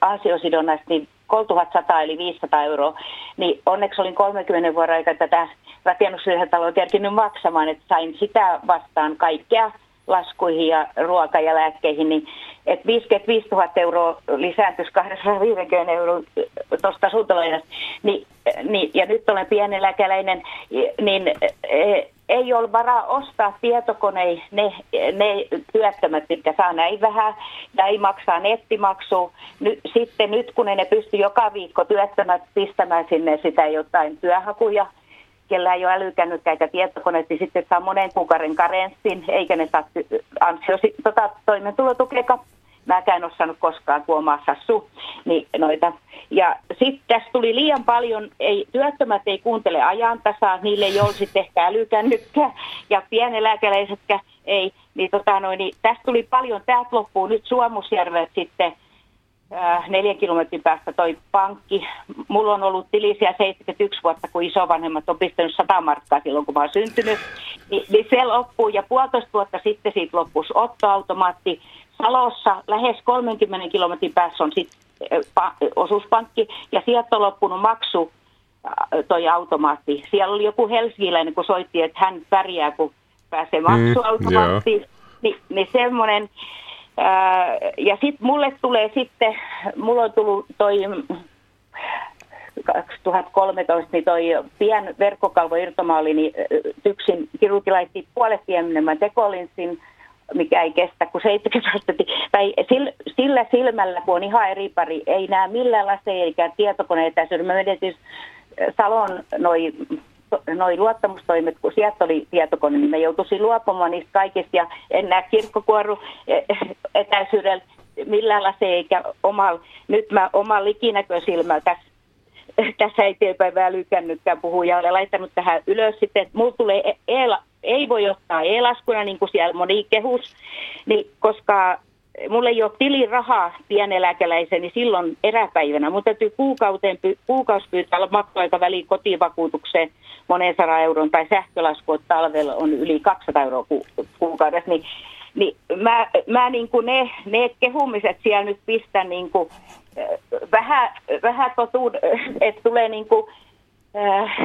ansiosidonnasta 0.00 0.84
niin 0.88 1.08
3100 1.26 2.02
eli 2.02 2.18
500 2.18 2.64
euroa, 2.64 3.00
niin 3.36 3.62
onneksi 3.66 4.00
olin 4.00 4.14
30 4.14 4.74
vuoden 4.74 4.94
aikana 4.94 5.18
tätä 5.18 5.48
rakennusyhdentaloa 5.84 6.72
kerkinyt 6.72 7.14
maksamaan, 7.14 7.68
että 7.68 7.84
sain 7.88 8.16
sitä 8.18 8.60
vastaan 8.66 9.16
kaikkea 9.16 9.70
laskuihin 10.10 10.66
ja 10.66 10.86
ruoka- 10.96 11.40
ja 11.40 11.54
lääkkeihin, 11.54 12.08
niin 12.08 12.26
että 12.66 12.86
55 12.86 13.48
000 13.50 13.68
euroa 13.76 14.22
lisääntyisi 14.36 14.92
250 14.92 15.92
euroa 15.92 16.20
tuosta 16.82 17.06
asuntolainasta, 17.06 17.68
niin, 18.02 18.26
niin, 18.62 18.90
ja 18.94 19.06
nyt 19.06 19.28
olen 19.28 19.46
pieneläkeläinen, 19.46 20.42
niin 21.00 21.28
eh, 21.68 22.06
ei 22.28 22.52
ole 22.52 22.72
varaa 22.72 23.06
ostaa 23.06 23.58
tietokoneita 23.60 24.42
ne, 24.50 24.72
ne 24.92 25.46
työttömät, 25.72 26.24
mitkä 26.28 26.54
saa 26.56 26.72
näin 26.72 27.00
vähän, 27.00 27.34
ja 27.78 27.86
ei 27.86 27.98
maksaa 27.98 28.40
nettimaksua. 28.40 29.30
Ny, 29.60 29.80
sitten 29.94 30.30
nyt 30.30 30.52
kun 30.52 30.66
ne 30.66 30.84
pysty 30.84 31.16
joka 31.16 31.50
viikko 31.52 31.84
työttömät 31.84 32.42
pistämään 32.54 33.06
sinne 33.08 33.38
sitä 33.42 33.66
jotain 33.66 34.18
työhakuja, 34.18 34.86
kellä 35.50 35.74
ei 35.74 35.84
ole 35.84 35.92
älykännykkäitä 35.92 36.68
tietokoneet, 36.68 37.26
niin 37.28 37.38
sitten 37.38 37.66
saa 37.68 37.80
monen 37.80 38.10
kuukauden 38.14 38.54
karenssin, 38.54 39.24
eikä 39.28 39.56
ne 39.56 39.68
saa 39.72 39.88
ansiosi, 40.40 40.94
tota, 41.04 41.30
toimeentulotukea. 41.46 42.38
Mäkään 42.86 43.24
ole 43.24 43.32
saanut 43.38 43.56
koskaan, 43.60 44.02
kun 44.02 44.18
omassa 44.18 44.52
asuu. 44.52 44.90
Niin 45.24 45.46
noita. 45.58 45.92
Ja 46.30 46.56
sitten 46.68 47.02
tässä 47.08 47.28
tuli 47.32 47.54
liian 47.54 47.84
paljon, 47.84 48.28
ei, 48.40 48.66
työttömät 48.72 49.22
ei 49.26 49.38
kuuntele 49.38 49.82
ajantasaa, 49.82 50.58
niille 50.62 50.84
ei 50.84 51.12
sitten 51.12 51.40
ehkä 51.40 51.66
älykännykkää, 51.66 52.50
ja 52.90 53.02
pieneläkeläisetkään 53.10 54.20
ei. 54.44 54.72
Niin, 54.94 55.10
tota, 55.10 55.40
noin, 55.40 55.58
niin 55.58 55.74
tästä 55.82 56.02
tuli 56.06 56.22
paljon, 56.22 56.62
täältä 56.66 56.88
loppuu 56.92 57.26
nyt 57.26 57.44
Suomusjärvet 57.44 58.30
sitten 58.34 58.72
neljän 59.88 60.16
kilometrin 60.16 60.62
päästä 60.62 60.92
toi 60.92 61.18
pankki. 61.32 61.86
Mulla 62.28 62.54
on 62.54 62.62
ollut 62.62 62.86
tilisiä 62.90 63.34
71 63.38 64.00
vuotta, 64.04 64.28
kun 64.32 64.42
isovanhemmat 64.42 65.08
on 65.08 65.18
pistänyt 65.18 65.54
100 65.56 65.80
markkaa 65.80 66.20
silloin, 66.20 66.46
kun 66.46 66.54
mä 66.54 66.60
oon 66.60 66.72
syntynyt. 66.72 67.18
Ni, 67.70 67.84
niin 67.90 68.06
se 68.10 68.24
loppuu 68.24 68.68
ja 68.68 68.82
puolitoista 68.88 69.30
vuotta 69.32 69.60
sitten 69.64 69.92
siitä 69.92 70.16
loppus 70.16 70.46
ottoautomaatti. 70.54 71.60
Salossa 72.02 72.62
lähes 72.66 72.96
30 73.04 73.68
kilometrin 73.68 74.12
päässä 74.14 74.44
on 74.44 74.52
sitten 74.54 74.80
pa, 75.34 75.52
osuuspankki 75.76 76.48
ja 76.72 76.82
sieltä 76.84 77.16
on 77.16 77.22
loppunut 77.22 77.60
maksu 77.60 78.12
toi 79.08 79.28
automaatti. 79.28 80.04
Siellä 80.10 80.34
oli 80.34 80.44
joku 80.44 80.68
helsingiläinen, 80.68 81.34
kun 81.34 81.44
soitti, 81.44 81.82
että 81.82 81.98
hän 82.00 82.20
pärjää, 82.30 82.70
kun 82.70 82.92
pääsee 83.30 83.60
maksuautomaattiin. 83.60 84.80
Mm, 84.80 84.86
niin, 85.22 85.36
niin 85.48 85.68
semmoinen. 85.72 86.30
Ja 87.78 87.96
sitten 88.00 88.26
mulle 88.26 88.52
tulee 88.62 88.90
sitten, 88.94 89.36
mulla 89.76 90.02
on 90.02 90.12
tullut 90.12 90.46
toi 90.58 90.76
2013, 92.64 93.88
niin 93.92 94.04
toi 94.04 94.22
pien 94.58 94.94
verkkokalvo 94.98 95.54
irtomaali, 95.54 96.14
niin 96.14 96.32
tyksin 96.82 97.28
kirurgi 97.40 97.70
laitti 97.70 98.06
puolet 98.14 98.40
pienemmän 98.46 98.98
tekolinssin, 98.98 99.78
mikä 100.34 100.62
ei 100.62 100.72
kestä 100.72 101.06
kuin 101.06 101.22
70 101.22 101.70
prosenttia. 101.70 102.28
Tai 102.32 102.54
sillä 103.16 103.46
silmällä, 103.50 104.00
kun 104.00 104.16
on 104.16 104.24
ihan 104.24 104.50
eri 104.50 104.68
pari, 104.68 105.02
ei 105.06 105.26
näe 105.26 105.48
millään 105.48 105.86
laseja 105.86 106.24
eikä 106.24 106.50
tietokoneita. 106.56 107.20
Mä 107.44 107.54
menetin 107.54 107.96
Salon 108.76 109.24
noi, 109.38 109.72
noi 110.54 110.76
luottamustoimet, 110.76 111.56
kun 111.62 111.72
sieltä 111.74 112.04
oli 112.04 112.26
tietokone, 112.30 112.78
niin 112.78 112.90
me 112.90 112.98
joutuisin 112.98 113.42
luopumaan 113.42 113.90
niistä 113.90 114.10
kaikista. 114.12 114.56
Ja 114.56 114.66
en 114.90 115.08
näe 115.08 115.24
kirkkokuoru 115.30 115.98
e, 116.28 116.40
etäisyydellä 116.94 117.62
millään 118.06 118.42
laseja 118.42 118.74
eikä 118.74 119.02
omalla, 119.22 119.60
nyt 119.88 120.10
mä 120.10 120.30
omalla 120.32 120.64
likinäkösilmällä 120.64 121.60
tässä 121.60 121.90
tässä 122.78 123.04
eteenpäin 123.04 123.72
lykännytkään 123.72 124.40
puhuja, 124.40 124.78
olen 124.78 124.92
laittanut 124.92 125.30
tähän 125.34 125.62
ylös 125.66 125.94
sitten, 126.00 126.22
että 126.22 126.38
mulla 126.38 126.54
tulee 126.58 126.80
e, 126.88 126.96
e 127.08 127.26
ei 127.62 127.88
voi 127.88 128.10
ottaa 128.10 128.42
e-laskuna, 128.42 129.04
niin 129.04 129.18
kuin 129.18 129.28
siellä 129.28 129.52
moni 129.52 129.86
kehus, 129.90 130.34
niin 130.86 131.10
koska 131.18 131.78
mulla 132.28 132.48
ei 132.48 132.62
ole 132.62 132.72
tilirahaa 132.78 133.52
pieneläkeläisen, 133.68 134.62
niin 134.62 134.72
silloin 134.74 135.16
eräpäivänä. 135.24 135.90
Mun 135.90 136.04
täytyy 136.04 136.30
kuukauteen, 136.36 136.98
kuukausi 137.26 137.66
pyytää 137.70 138.06
maksuaikaväliin 138.10 138.86
kotivakuutukseen 138.86 139.90
monen 140.28 140.54
sadan 140.56 140.82
euron 140.82 141.10
tai 141.10 141.26
sähkölasku, 141.30 141.92
että 141.92 142.08
talvella 142.08 142.54
on 142.54 142.72
yli 142.72 143.00
200 143.00 143.42
euroa 143.42 143.64
ku, 143.68 143.86
kuukaudessa. 144.18 144.70
Niin, 144.70 144.82
niin 145.34 145.56
mä, 145.76 146.10
mä 146.26 146.50
niin 146.50 146.68
kuin 146.68 146.86
ne, 146.86 147.10
ne 147.24 147.50
kehumiset 147.60 148.16
siellä 148.22 148.44
nyt 148.44 148.58
pistän 148.66 149.08
niin 149.08 149.30
kuin, 149.30 149.48
vähän, 150.52 150.92
vähän 151.22 151.52
totuud, 151.56 151.94
että 152.40 152.60
tulee 152.62 152.88
niin 152.88 153.08
kuin, 153.08 153.26
äh, 153.96 154.36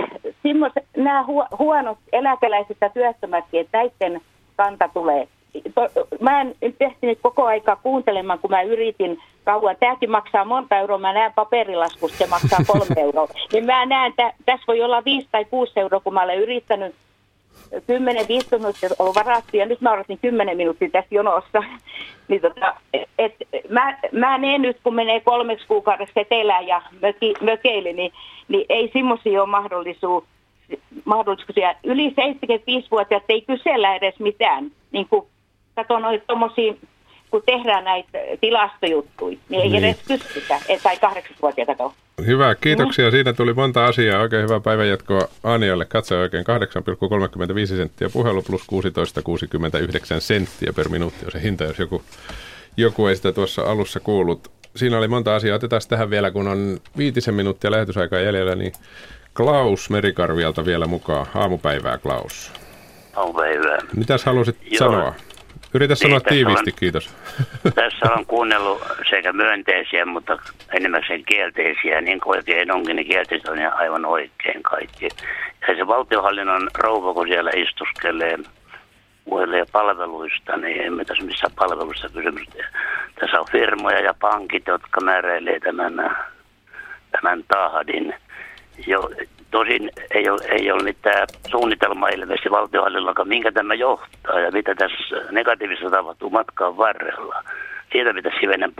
nämä 0.98 1.26
huonot 1.60 1.98
eläkeläiset 2.14 2.78
ja 2.82 2.90
työttömätkin, 2.90 3.62
että 3.62 3.78
näiden 3.78 4.22
kanta 4.56 4.90
tulee 4.94 5.28
mä 6.20 6.42
en 6.42 6.56
tehty 6.80 7.16
koko 7.22 7.46
aikaa 7.46 7.76
kuuntelemaan, 7.76 8.40
kun 8.40 8.52
mä 8.52 8.62
yritin 8.62 9.20
kauan. 9.44 9.76
Tämäkin 9.80 10.12
maksaa 10.12 10.46
monta 10.46 10.78
euroa, 10.78 10.98
mä 10.98 11.14
näen 11.14 11.34
paperilaskusta, 11.36 12.18
se 12.18 12.28
maksaa 12.28 12.60
kolme 12.68 13.02
euroa. 13.06 13.28
Niin 13.54 13.66
mä 13.66 13.86
näen, 13.86 14.10
että 14.10 14.34
tässä 14.46 14.66
voi 14.68 14.82
olla 14.82 15.06
viisi 15.06 15.28
tai 15.32 15.46
kuusi 15.46 15.80
euroa, 15.80 16.00
kun 16.00 16.14
mä 16.14 16.24
olen 16.24 16.40
yrittänyt 16.40 16.96
10-15 17.74 17.78
minuuttia 18.58 18.90
on 19.00 19.16
varattu 19.16 19.58
ja 19.58 19.66
nyt 19.66 19.82
mä 19.82 19.92
odotin 19.92 20.20
10 20.22 20.58
minuuttia 20.58 20.90
tässä 20.90 21.16
jonossa. 21.16 21.64
niin 22.28 22.42
tota, 22.42 22.76
et, 23.18 23.34
mä, 23.70 23.98
mä 24.12 24.38
näen 24.38 24.62
nyt, 24.62 24.78
kun 24.84 24.96
menee 24.96 25.20
kolmeksi 25.20 25.68
kuukaudeksi 25.68 26.14
etelään 26.16 26.68
ja 26.68 26.82
möki, 27.02 27.34
mökeille, 27.42 27.94
niin, 27.94 28.12
niin 28.48 28.66
ei 28.70 28.90
semmoisia 28.94 29.42
ole 29.42 29.50
mahdollisuus, 29.50 30.24
mahdollisuuksia. 31.06 31.76
Yli 31.84 32.10
75-vuotiaat 32.10 33.24
ei 33.30 33.42
kysellä 33.42 33.96
edes 33.96 34.20
mitään. 34.20 34.72
Niin 34.92 35.08
kuin 35.08 35.26
kato 35.76 36.00
noita 36.00 36.26
tommosia, 36.28 36.74
kun 37.32 37.44
tehdään 37.46 37.84
näitä 37.84 38.18
tilastojuttuja, 38.42 39.38
niin 39.50 39.62
ei 39.62 39.70
niin. 39.70 39.84
edes 39.84 40.04
pystytä, 40.08 40.60
tai 40.84 40.98
kahdeksanvuotiaita 40.98 41.76
kautta. 41.76 42.06
Hyvä, 42.26 42.56
kiitoksia. 42.56 43.06
Mm. 43.06 43.12
Siinä 43.12 43.34
tuli 43.34 43.54
monta 43.54 43.86
asiaa. 43.86 44.22
Oikein 44.22 44.44
hyvää 44.44 44.60
päivänjatkoa 44.60 45.28
Anialle. 45.44 45.86
Katso 45.86 46.20
oikein 46.20 46.46
8,35 46.48 47.68
senttiä 47.68 48.10
puhelu 48.10 48.42
plus 48.42 48.62
16,69 48.62 50.20
senttiä 50.20 50.74
per 50.74 50.90
minuutti 50.90 51.26
on 51.26 51.32
se 51.32 51.42
hinta, 51.42 51.64
jos 51.64 51.80
joku, 51.80 52.02
joku 52.78 53.08
ei 53.08 53.16
sitä 53.16 53.32
tuossa 53.32 53.62
alussa 53.62 54.00
kuullut. 54.00 54.52
Siinä 54.76 54.98
oli 54.98 55.08
monta 55.08 55.36
asiaa. 55.36 55.56
Otetaan 55.56 55.82
tähän 55.90 56.10
vielä, 56.10 56.32
kun 56.32 56.48
on 56.48 56.78
viitisen 56.98 57.34
minuuttia 57.34 57.72
lähetysaikaa 57.72 58.20
jäljellä, 58.20 58.56
niin 58.56 58.74
Klaus 59.38 59.90
Merikarvialta 59.90 60.66
vielä 60.66 60.88
mukaan. 60.88 61.26
Aamupäivää, 61.36 61.98
Klaus. 61.98 62.52
Aamupäivää. 63.16 63.78
Mitäs 63.96 64.26
halusit 64.26 64.58
Joo. 64.72 64.80
sanoa? 64.80 65.14
Yritä 65.76 65.96
sanoa 65.96 66.20
niin, 66.20 66.30
tiiviisti, 66.30 66.72
on, 66.72 66.78
kiitos. 66.80 67.16
Tässä 67.76 68.14
on 68.18 68.26
kuunnellut 68.26 68.82
sekä 69.10 69.34
myönteisiä, 69.34 70.06
mutta 70.06 70.38
enemmän 70.74 71.04
sen 71.08 71.26
kielteisiä, 71.26 72.02
niin 72.02 72.20
kuin 72.20 72.38
oikein 72.38 72.72
onkin, 72.72 72.96
niin 72.96 73.08
kielteiset 73.08 73.50
on 73.50 73.58
aivan 73.74 74.06
oikein 74.06 74.64
kaikki. 74.64 75.10
Ja 75.68 75.76
se 75.76 75.88
valtiohallinnon 75.88 76.70
rouva, 76.74 77.14
kun 77.14 77.28
siellä 77.28 77.52
istuskelee 77.56 78.38
puhelee 79.26 79.66
palveluista, 79.72 80.58
niin 80.58 80.82
emme 80.82 81.06
tässä 81.06 81.24
missään 81.24 81.54
palveluista 81.56 82.10
kysymys. 82.10 82.48
Tässä 83.20 83.40
on 83.40 83.46
firmoja 83.52 84.00
ja 84.00 84.14
pankit, 84.22 84.68
jotka 84.68 85.02
määräilee 85.02 85.60
tämän, 85.60 86.18
tämän 87.12 87.44
tahdin. 87.48 88.14
Jo, 88.88 89.10
Tosin 89.52 89.92
ei 90.12 90.30
ole, 90.30 90.42
ei 90.50 90.72
ole 90.72 90.84
mitään 90.84 91.28
suunnitelmaa 91.52 92.10
ilmeisesti 92.10 92.52
valtiohallinnollakaan, 92.52 93.28
minkä 93.28 93.52
tämä 93.52 93.74
johtaa 93.74 94.40
ja 94.40 94.52
mitä 94.52 94.76
tässä 94.76 95.32
negatiivista 95.32 95.90
tapahtuu 95.90 96.30
matkan 96.30 96.78
varrella. 96.78 97.44
Siitä 97.92 98.14
pitäisi 98.14 98.42
hivenen 98.42 98.74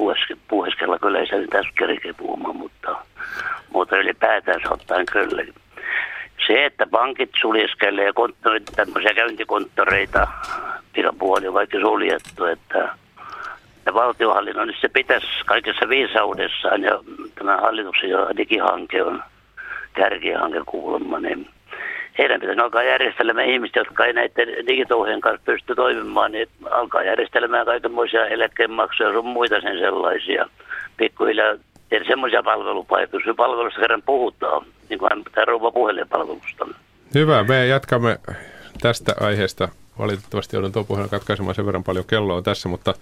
puheskella, 0.48 1.00
kyllä 1.00 1.20
ei 1.20 1.28
se 1.28 1.48
tässä 1.50 1.72
kerkeä 1.78 2.14
puhumaan, 2.14 2.56
mutta, 2.56 2.96
mutta 3.74 3.98
ylipäätään 3.98 4.62
ottaen 4.70 5.06
kyllä. 5.06 5.44
Se, 6.48 6.66
että 6.66 6.88
pankit 6.92 7.30
suljeskelee 7.42 8.12
tämmöisiä 8.76 9.14
käyntikonttoreita, 9.14 10.28
pikapuoli 10.94 11.48
on 11.48 11.54
kaikki 11.54 11.80
suljettu, 11.80 12.46
että 12.46 12.90
ja 13.86 13.94
valtiohallinnon, 13.94 14.68
niin 14.68 14.78
se 14.82 14.90
pitäisi 14.90 15.28
kaikessa 15.46 15.90
viisaudessaan 15.90 16.84
ja 16.84 17.00
tämä 17.36 17.58
hallituksen 17.58 18.10
jo 18.10 18.28
digihanke 18.38 19.04
on– 19.04 19.24
kärkihanke 19.96 20.62
kuulemma, 20.66 21.20
niin 21.20 21.48
heidän 22.18 22.40
pitäisi 22.40 22.62
alkaa 22.62 22.84
järjestelemään 22.84 23.50
ihmistä, 23.50 23.80
jotka 23.80 24.06
ei 24.06 24.14
näiden 24.14 24.68
digitouhien 24.68 25.22
kanssa 25.22 25.46
pysty 25.46 25.76
toimimaan, 25.76 26.32
niin 26.32 26.48
alkaa 26.72 27.04
järjestelemään 27.04 27.66
kaikenmoisia 27.66 28.28
eläkeenmaksuja 28.28 29.14
sun 29.14 29.26
muita 29.26 29.62
sen 29.62 29.80
sellaisia. 29.80 30.46
Pikkuhiljaa 30.98 31.56
tehdä 31.90 32.06
semmoisia 32.08 32.44
palvelupaikkoja, 32.44 33.24
jos 33.26 33.36
palvelusta 33.36 33.80
kerran 33.80 34.04
puhutaan, 34.06 34.66
niin 34.90 35.00
kuin 35.00 35.10
tämä 35.32 35.46
rouva 35.46 35.72
puhelinpalvelusta. 35.72 36.68
Hyvä, 37.16 37.44
me 37.44 37.68
jatkamme 37.68 38.18
tästä 38.82 39.14
aiheesta. 39.20 39.70
Valitettavasti 40.00 40.56
joudun 40.56 40.72
tuo 40.72 40.84
puhelun 40.84 41.10
katkaisemaan 41.10 41.56
sen 41.56 41.66
verran 41.66 41.84
paljon 41.84 42.06
kelloa 42.06 42.42
tässä, 42.42 42.70
mutta 42.70 42.94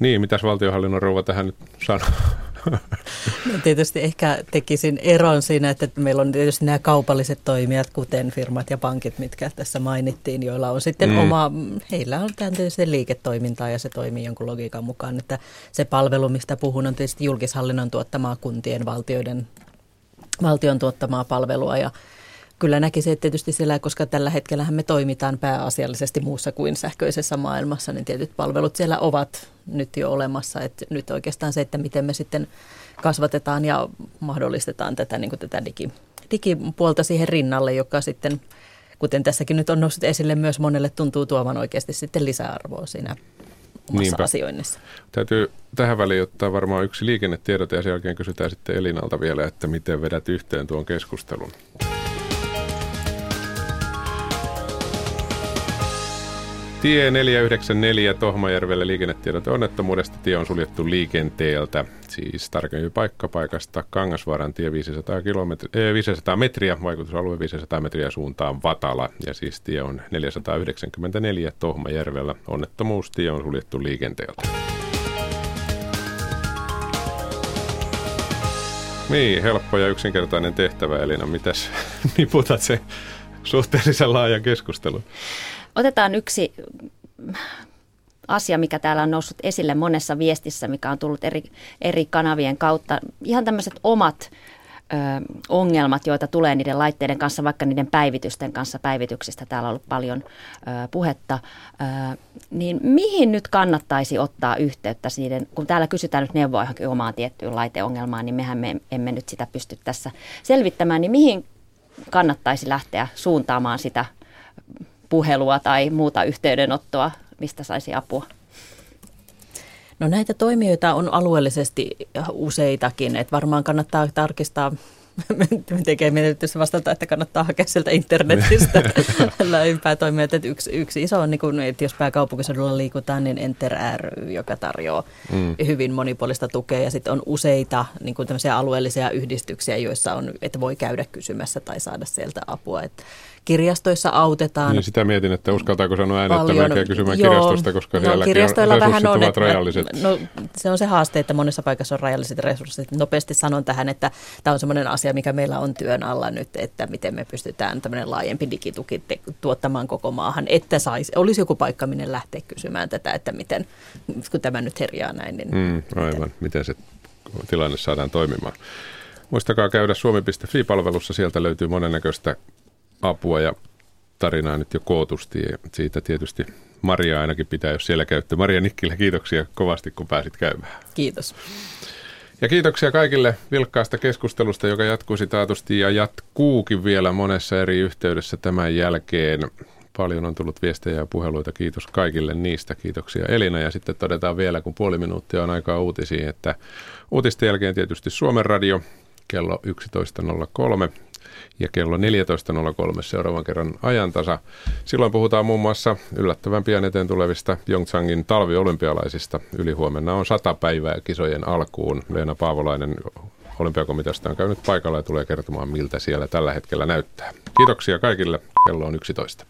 niin, 0.00 0.20
mitäs 0.20 0.42
valtiohallinnon 0.42 1.02
rouva 1.02 1.22
tähän 1.22 1.46
nyt 1.46 1.56
sanoo? 1.86 2.08
No 3.52 3.58
tietysti 3.62 4.00
ehkä 4.00 4.44
tekisin 4.50 4.98
eron 5.02 5.42
siinä, 5.42 5.70
että 5.70 5.88
meillä 5.96 6.22
on 6.22 6.32
tietysti 6.32 6.64
nämä 6.64 6.78
kaupalliset 6.78 7.38
toimijat, 7.44 7.90
kuten 7.90 8.30
firmat 8.30 8.70
ja 8.70 8.78
pankit, 8.78 9.18
mitkä 9.18 9.50
tässä 9.56 9.78
mainittiin, 9.78 10.42
joilla 10.42 10.70
on 10.70 10.80
sitten 10.80 11.10
mm. 11.10 11.18
oma, 11.18 11.52
heillä 11.90 12.20
on 12.20 12.30
tämän 12.36 12.52
tietysti 12.52 12.90
liiketoimintaa 12.90 13.70
ja 13.70 13.78
se 13.78 13.88
toimii 13.88 14.24
jonkun 14.24 14.46
logiikan 14.46 14.84
mukaan, 14.84 15.18
että 15.18 15.38
se 15.72 15.84
palvelu, 15.84 16.28
mistä 16.28 16.56
puhun, 16.56 16.86
on 16.86 16.94
tietysti 16.94 17.24
julkishallinnon 17.24 17.90
tuottamaa 17.90 18.36
kuntien, 18.36 18.84
valtioiden, 18.84 19.48
valtion 20.42 20.78
tuottamaa 20.78 21.24
palvelua 21.24 21.78
ja 21.78 21.90
Kyllä 22.60 22.80
näkisin, 22.80 23.12
että 23.12 23.20
tietysti 23.20 23.52
siellä, 23.52 23.78
koska 23.78 24.06
tällä 24.06 24.30
hetkellä 24.30 24.66
me 24.70 24.82
toimitaan 24.82 25.38
pääasiallisesti 25.38 26.20
muussa 26.20 26.52
kuin 26.52 26.76
sähköisessä 26.76 27.36
maailmassa, 27.36 27.92
niin 27.92 28.04
tietyt 28.04 28.30
palvelut 28.36 28.76
siellä 28.76 28.98
ovat 28.98 29.48
nyt 29.66 29.96
jo 29.96 30.12
olemassa. 30.12 30.60
Että 30.60 30.86
nyt 30.90 31.10
oikeastaan 31.10 31.52
se, 31.52 31.60
että 31.60 31.78
miten 31.78 32.04
me 32.04 32.12
sitten 32.14 32.48
kasvatetaan 33.02 33.64
ja 33.64 33.88
mahdollistetaan 34.20 34.96
tätä, 34.96 35.18
niin 35.18 35.28
kuin 35.28 35.40
tätä 35.40 35.64
digi, 35.64 35.92
digipuolta 36.30 37.02
siihen 37.02 37.28
rinnalle, 37.28 37.74
joka 37.74 38.00
sitten, 38.00 38.40
kuten 38.98 39.22
tässäkin 39.22 39.56
nyt 39.56 39.70
on 39.70 39.80
noussut 39.80 40.04
esille, 40.04 40.34
myös 40.34 40.60
monelle 40.60 40.90
tuntuu 40.90 41.26
tuovan 41.26 41.56
oikeasti 41.56 41.92
sitten 41.92 42.24
lisäarvoa 42.24 42.86
siinä 42.86 43.16
omassa 43.90 44.02
Niinpä. 44.02 44.24
asioinnissa. 44.24 44.80
Täytyy 45.12 45.50
tähän 45.76 45.98
väliin 45.98 46.22
ottaa 46.22 46.52
varmaan 46.52 46.84
yksi 46.84 47.06
liikennetiedot 47.06 47.72
ja 47.72 47.82
sen 47.82 47.90
jälkeen 47.90 48.16
kysytään 48.16 48.50
sitten 48.50 48.76
Elinalta 48.76 49.20
vielä, 49.20 49.44
että 49.44 49.66
miten 49.66 50.02
vedät 50.02 50.28
yhteen 50.28 50.66
tuon 50.66 50.84
keskustelun. 50.84 51.52
Tie 56.82 57.10
494 57.10 58.14
Tohmajärvellä 58.14 58.86
liikennetiedot 58.86 59.46
onnettomuudesta. 59.46 60.18
Tie 60.22 60.36
on 60.36 60.46
suljettu 60.46 60.90
liikenteeltä. 60.90 61.84
Siis 62.08 62.50
tarkemmin 62.50 62.92
paikka 62.92 63.28
paikasta 63.28 63.84
Kangasvaaran 63.90 64.54
tie 64.54 64.72
500, 64.72 65.22
kilometri, 65.22 65.88
äh, 65.88 65.94
500 65.94 66.36
metriä, 66.36 66.76
vaikutusalue 66.82 67.38
500 67.38 67.80
metriä 67.80 68.10
suuntaan 68.10 68.62
Vatala. 68.62 69.08
Ja 69.26 69.34
siis 69.34 69.60
tie 69.60 69.82
on 69.82 70.02
494 70.10 71.52
Tohmajärvellä. 71.58 72.34
Onnettomuustie 72.46 73.30
on 73.30 73.42
suljettu 73.42 73.82
liikenteeltä. 73.82 74.42
Niin, 79.10 79.42
helppo 79.42 79.78
ja 79.78 79.88
yksinkertainen 79.88 80.54
tehtävä, 80.54 80.98
Elina. 80.98 81.26
Mitäs 81.26 81.70
niputat 82.18 82.62
se 82.62 82.80
suhteellisen 83.42 84.12
laajan 84.12 84.42
keskustelun? 84.42 85.04
Otetaan 85.74 86.14
yksi 86.14 86.54
asia, 88.28 88.58
mikä 88.58 88.78
täällä 88.78 89.02
on 89.02 89.10
noussut 89.10 89.36
esille 89.42 89.74
monessa 89.74 90.18
viestissä, 90.18 90.68
mikä 90.68 90.90
on 90.90 90.98
tullut 90.98 91.24
eri, 91.24 91.42
eri 91.80 92.06
kanavien 92.06 92.56
kautta. 92.56 93.00
Ihan 93.24 93.44
tämmöiset 93.44 93.74
omat 93.84 94.30
ö, 94.92 94.96
ongelmat, 95.48 96.06
joita 96.06 96.26
tulee 96.26 96.54
niiden 96.54 96.78
laitteiden 96.78 97.18
kanssa, 97.18 97.44
vaikka 97.44 97.66
niiden 97.66 97.86
päivitysten 97.86 98.52
kanssa. 98.52 98.78
Päivityksistä 98.78 99.46
täällä 99.46 99.66
on 99.66 99.70
ollut 99.70 99.88
paljon 99.88 100.24
ö, 100.24 100.88
puhetta. 100.90 101.38
Ö, 101.80 102.16
niin 102.50 102.80
mihin 102.82 103.32
nyt 103.32 103.48
kannattaisi 103.48 104.18
ottaa 104.18 104.56
yhteyttä 104.56 105.08
siihen, 105.08 105.46
kun 105.54 105.66
täällä 105.66 105.86
kysytään 105.86 106.22
nyt 106.22 106.34
neuvoa 106.34 106.62
johonkin 106.62 106.88
omaan 106.88 107.14
tiettyyn 107.14 107.56
laiteongelmaan, 107.56 108.26
niin 108.26 108.34
mehän 108.34 108.58
me 108.58 108.76
emme 108.90 109.12
nyt 109.12 109.28
sitä 109.28 109.46
pysty 109.52 109.78
tässä 109.84 110.10
selvittämään, 110.42 111.00
niin 111.00 111.10
mihin 111.10 111.44
kannattaisi 112.10 112.68
lähteä 112.68 113.08
suuntaamaan 113.14 113.78
sitä 113.78 114.04
puhelua 115.10 115.58
tai 115.58 115.90
muuta 115.90 116.24
yhteydenottoa, 116.24 117.10
mistä 117.40 117.64
saisi 117.64 117.94
apua? 117.94 118.26
No 119.98 120.08
näitä 120.08 120.34
toimijoita 120.34 120.94
on 120.94 121.14
alueellisesti 121.14 121.90
useitakin, 122.32 123.16
että 123.16 123.32
varmaan 123.32 123.64
kannattaa 123.64 124.08
tarkistaa 124.14 124.72
tekee 125.84 126.10
mietitys 126.10 126.58
vastata, 126.58 126.92
että 126.92 127.06
kannattaa 127.06 127.44
hakea 127.44 127.66
sieltä 127.66 127.90
internetistä 127.90 128.82
lähimpää 129.50 129.96
toimijat. 129.96 130.34
Että 130.34 130.48
yksi, 130.48 130.70
yksi 130.70 131.02
iso 131.02 131.20
on, 131.20 131.30
niin 131.30 131.38
kun, 131.38 131.60
että 131.60 131.84
jos 131.84 131.94
pääkaupunkiseudulla 131.94 132.76
liikutaan, 132.76 133.24
niin 133.24 133.38
Enter 133.38 133.76
ry, 133.96 134.32
joka 134.32 134.56
tarjoaa 134.56 135.04
mm. 135.32 135.56
hyvin 135.66 135.92
monipuolista 135.92 136.48
tukea. 136.48 136.80
Ja 136.80 136.90
sitten 136.90 137.12
on 137.12 137.22
useita 137.26 137.84
niin 138.00 138.14
kuin 138.14 138.28
alueellisia 138.54 139.10
yhdistyksiä, 139.10 139.76
joissa 139.76 140.14
on, 140.14 140.32
että 140.42 140.60
voi 140.60 140.76
käydä 140.76 141.04
kysymässä 141.12 141.60
tai 141.60 141.80
saada 141.80 142.04
sieltä 142.04 142.40
apua. 142.46 142.82
Että 142.82 143.02
kirjastoissa 143.44 144.10
autetaan. 144.10 144.72
Niin 144.72 144.82
sitä 144.82 145.04
mietin, 145.04 145.32
että 145.32 145.52
uskaltaako 145.52 145.96
sanoa 145.96 146.20
ääneen, 146.20 146.40
että 146.40 146.52
melkein 146.52 146.86
kysymään 146.86 147.18
Joo, 147.18 147.30
kirjastosta, 147.30 147.72
koska 147.72 147.98
no, 147.98 148.04
siellä 148.04 148.24
kirjastoilla 148.24 148.80
vähän 148.80 149.06
on, 149.06 149.22
että, 149.22 149.40
rajalliset. 149.40 149.86
No, 150.02 150.18
se 150.56 150.70
on 150.70 150.78
se 150.78 150.86
haaste, 150.86 151.18
että 151.18 151.34
monessa 151.34 151.62
paikassa 151.62 151.94
on 151.94 152.00
rajalliset 152.00 152.38
resurssit. 152.38 152.92
Nopeasti 152.92 153.34
sanon 153.34 153.64
tähän, 153.64 153.88
että 153.88 154.10
tämä 154.44 154.52
on 154.52 154.60
sellainen 154.60 154.88
asia, 154.88 155.12
mikä 155.12 155.32
meillä 155.32 155.58
on 155.58 155.74
työn 155.74 156.02
alla 156.02 156.30
nyt, 156.30 156.48
että 156.56 156.86
miten 156.86 157.14
me 157.14 157.26
pystytään 157.30 157.80
tämmöinen 157.80 158.10
laajempi 158.10 158.50
digituki 158.50 159.02
te- 159.08 159.20
tuottamaan 159.40 159.86
koko 159.86 160.10
maahan, 160.10 160.44
että 160.48 160.78
saisi, 160.78 161.12
olisi 161.16 161.40
joku 161.40 161.54
paikka, 161.54 161.86
minne 161.86 162.12
lähteä 162.12 162.40
kysymään 162.48 162.88
tätä, 162.88 163.12
että 163.12 163.32
miten, 163.32 163.66
kun 164.30 164.40
tämä 164.40 164.60
nyt 164.60 164.80
herjaa 164.80 165.12
näin. 165.12 165.36
Niin 165.36 165.48
mm, 165.54 165.82
aivan, 165.96 166.12
miten? 166.12 166.32
miten 166.40 166.64
se 166.64 166.74
tilanne 167.46 167.76
saadaan 167.76 168.10
toimimaan. 168.10 168.52
Muistakaa 169.30 169.68
käydä 169.68 169.94
suomi.fi-palvelussa, 169.94 171.12
sieltä 171.12 171.42
löytyy 171.42 171.68
monennäköistä 171.68 172.36
apua 173.02 173.40
ja 173.40 173.52
tarinaa 174.18 174.58
nyt 174.58 174.74
jo 174.74 174.80
kootusti. 174.80 175.38
Ja 175.38 175.58
siitä 175.72 176.00
tietysti 176.00 176.46
Maria 176.82 177.20
ainakin 177.20 177.46
pitää, 177.46 177.72
jos 177.72 177.86
siellä 177.86 178.04
käytte. 178.04 178.36
Maria 178.36 178.60
Nikkilä, 178.60 178.96
kiitoksia 178.96 179.46
kovasti, 179.54 179.90
kun 179.90 180.06
pääsit 180.06 180.36
käymään. 180.36 180.72
Kiitos. 180.94 181.34
Ja 182.40 182.48
kiitoksia 182.48 182.92
kaikille 182.92 183.34
vilkkaasta 183.50 183.98
keskustelusta, 183.98 184.68
joka 184.68 184.84
jatkuisi 184.84 185.26
taatusti 185.26 185.78
ja 185.78 185.90
jatkuukin 185.90 186.84
vielä 186.84 187.12
monessa 187.12 187.60
eri 187.60 187.78
yhteydessä 187.78 188.36
tämän 188.36 188.76
jälkeen. 188.76 189.40
Paljon 189.96 190.24
on 190.24 190.34
tullut 190.34 190.62
viestejä 190.62 190.96
ja 190.96 191.06
puheluita. 191.06 191.52
Kiitos 191.52 191.86
kaikille 191.86 192.34
niistä. 192.34 192.74
Kiitoksia 192.74 193.24
Elina. 193.26 193.58
Ja 193.58 193.70
sitten 193.70 193.96
todetaan 193.96 194.36
vielä, 194.36 194.60
kun 194.60 194.74
puoli 194.74 194.98
minuuttia 194.98 195.42
on 195.42 195.50
aikaa 195.50 195.80
uutisiin, 195.80 196.28
että 196.28 196.54
uutisten 197.10 197.46
jälkeen 197.46 197.74
tietysti 197.74 198.10
Suomen 198.10 198.46
radio 198.46 198.80
kello 199.28 199.62
11.03 199.66 200.92
ja 201.58 201.68
kello 201.72 201.96
14.03 201.96 202.02
seuraavan 203.00 203.44
kerran 203.44 203.74
ajantasa. 203.82 204.38
Silloin 204.84 205.12
puhutaan 205.12 205.46
muun 205.46 205.60
muassa 205.60 205.96
yllättävän 206.16 206.64
pian 206.64 206.84
eteen 206.84 207.08
tulevista 207.08 207.56
Pyeongchangin 207.64 208.24
talviolympialaisista. 208.24 209.40
Ylihuomenna 209.58 210.14
on 210.14 210.26
sata 210.26 210.54
päivää 210.54 210.96
kisojen 211.04 211.48
alkuun. 211.48 212.02
Leena 212.08 212.34
Paavolainen 212.34 212.94
olympiakomiteasta 213.58 214.30
on 214.30 214.36
käynyt 214.36 214.58
paikalla 214.66 214.98
ja 214.98 215.02
tulee 215.02 215.24
kertomaan, 215.24 215.68
miltä 215.68 215.98
siellä 215.98 216.28
tällä 216.28 216.52
hetkellä 216.52 216.86
näyttää. 216.86 217.32
Kiitoksia 217.56 217.98
kaikille. 217.98 218.40
Kello 218.66 218.86
on 218.86 218.94
11. 218.94 219.46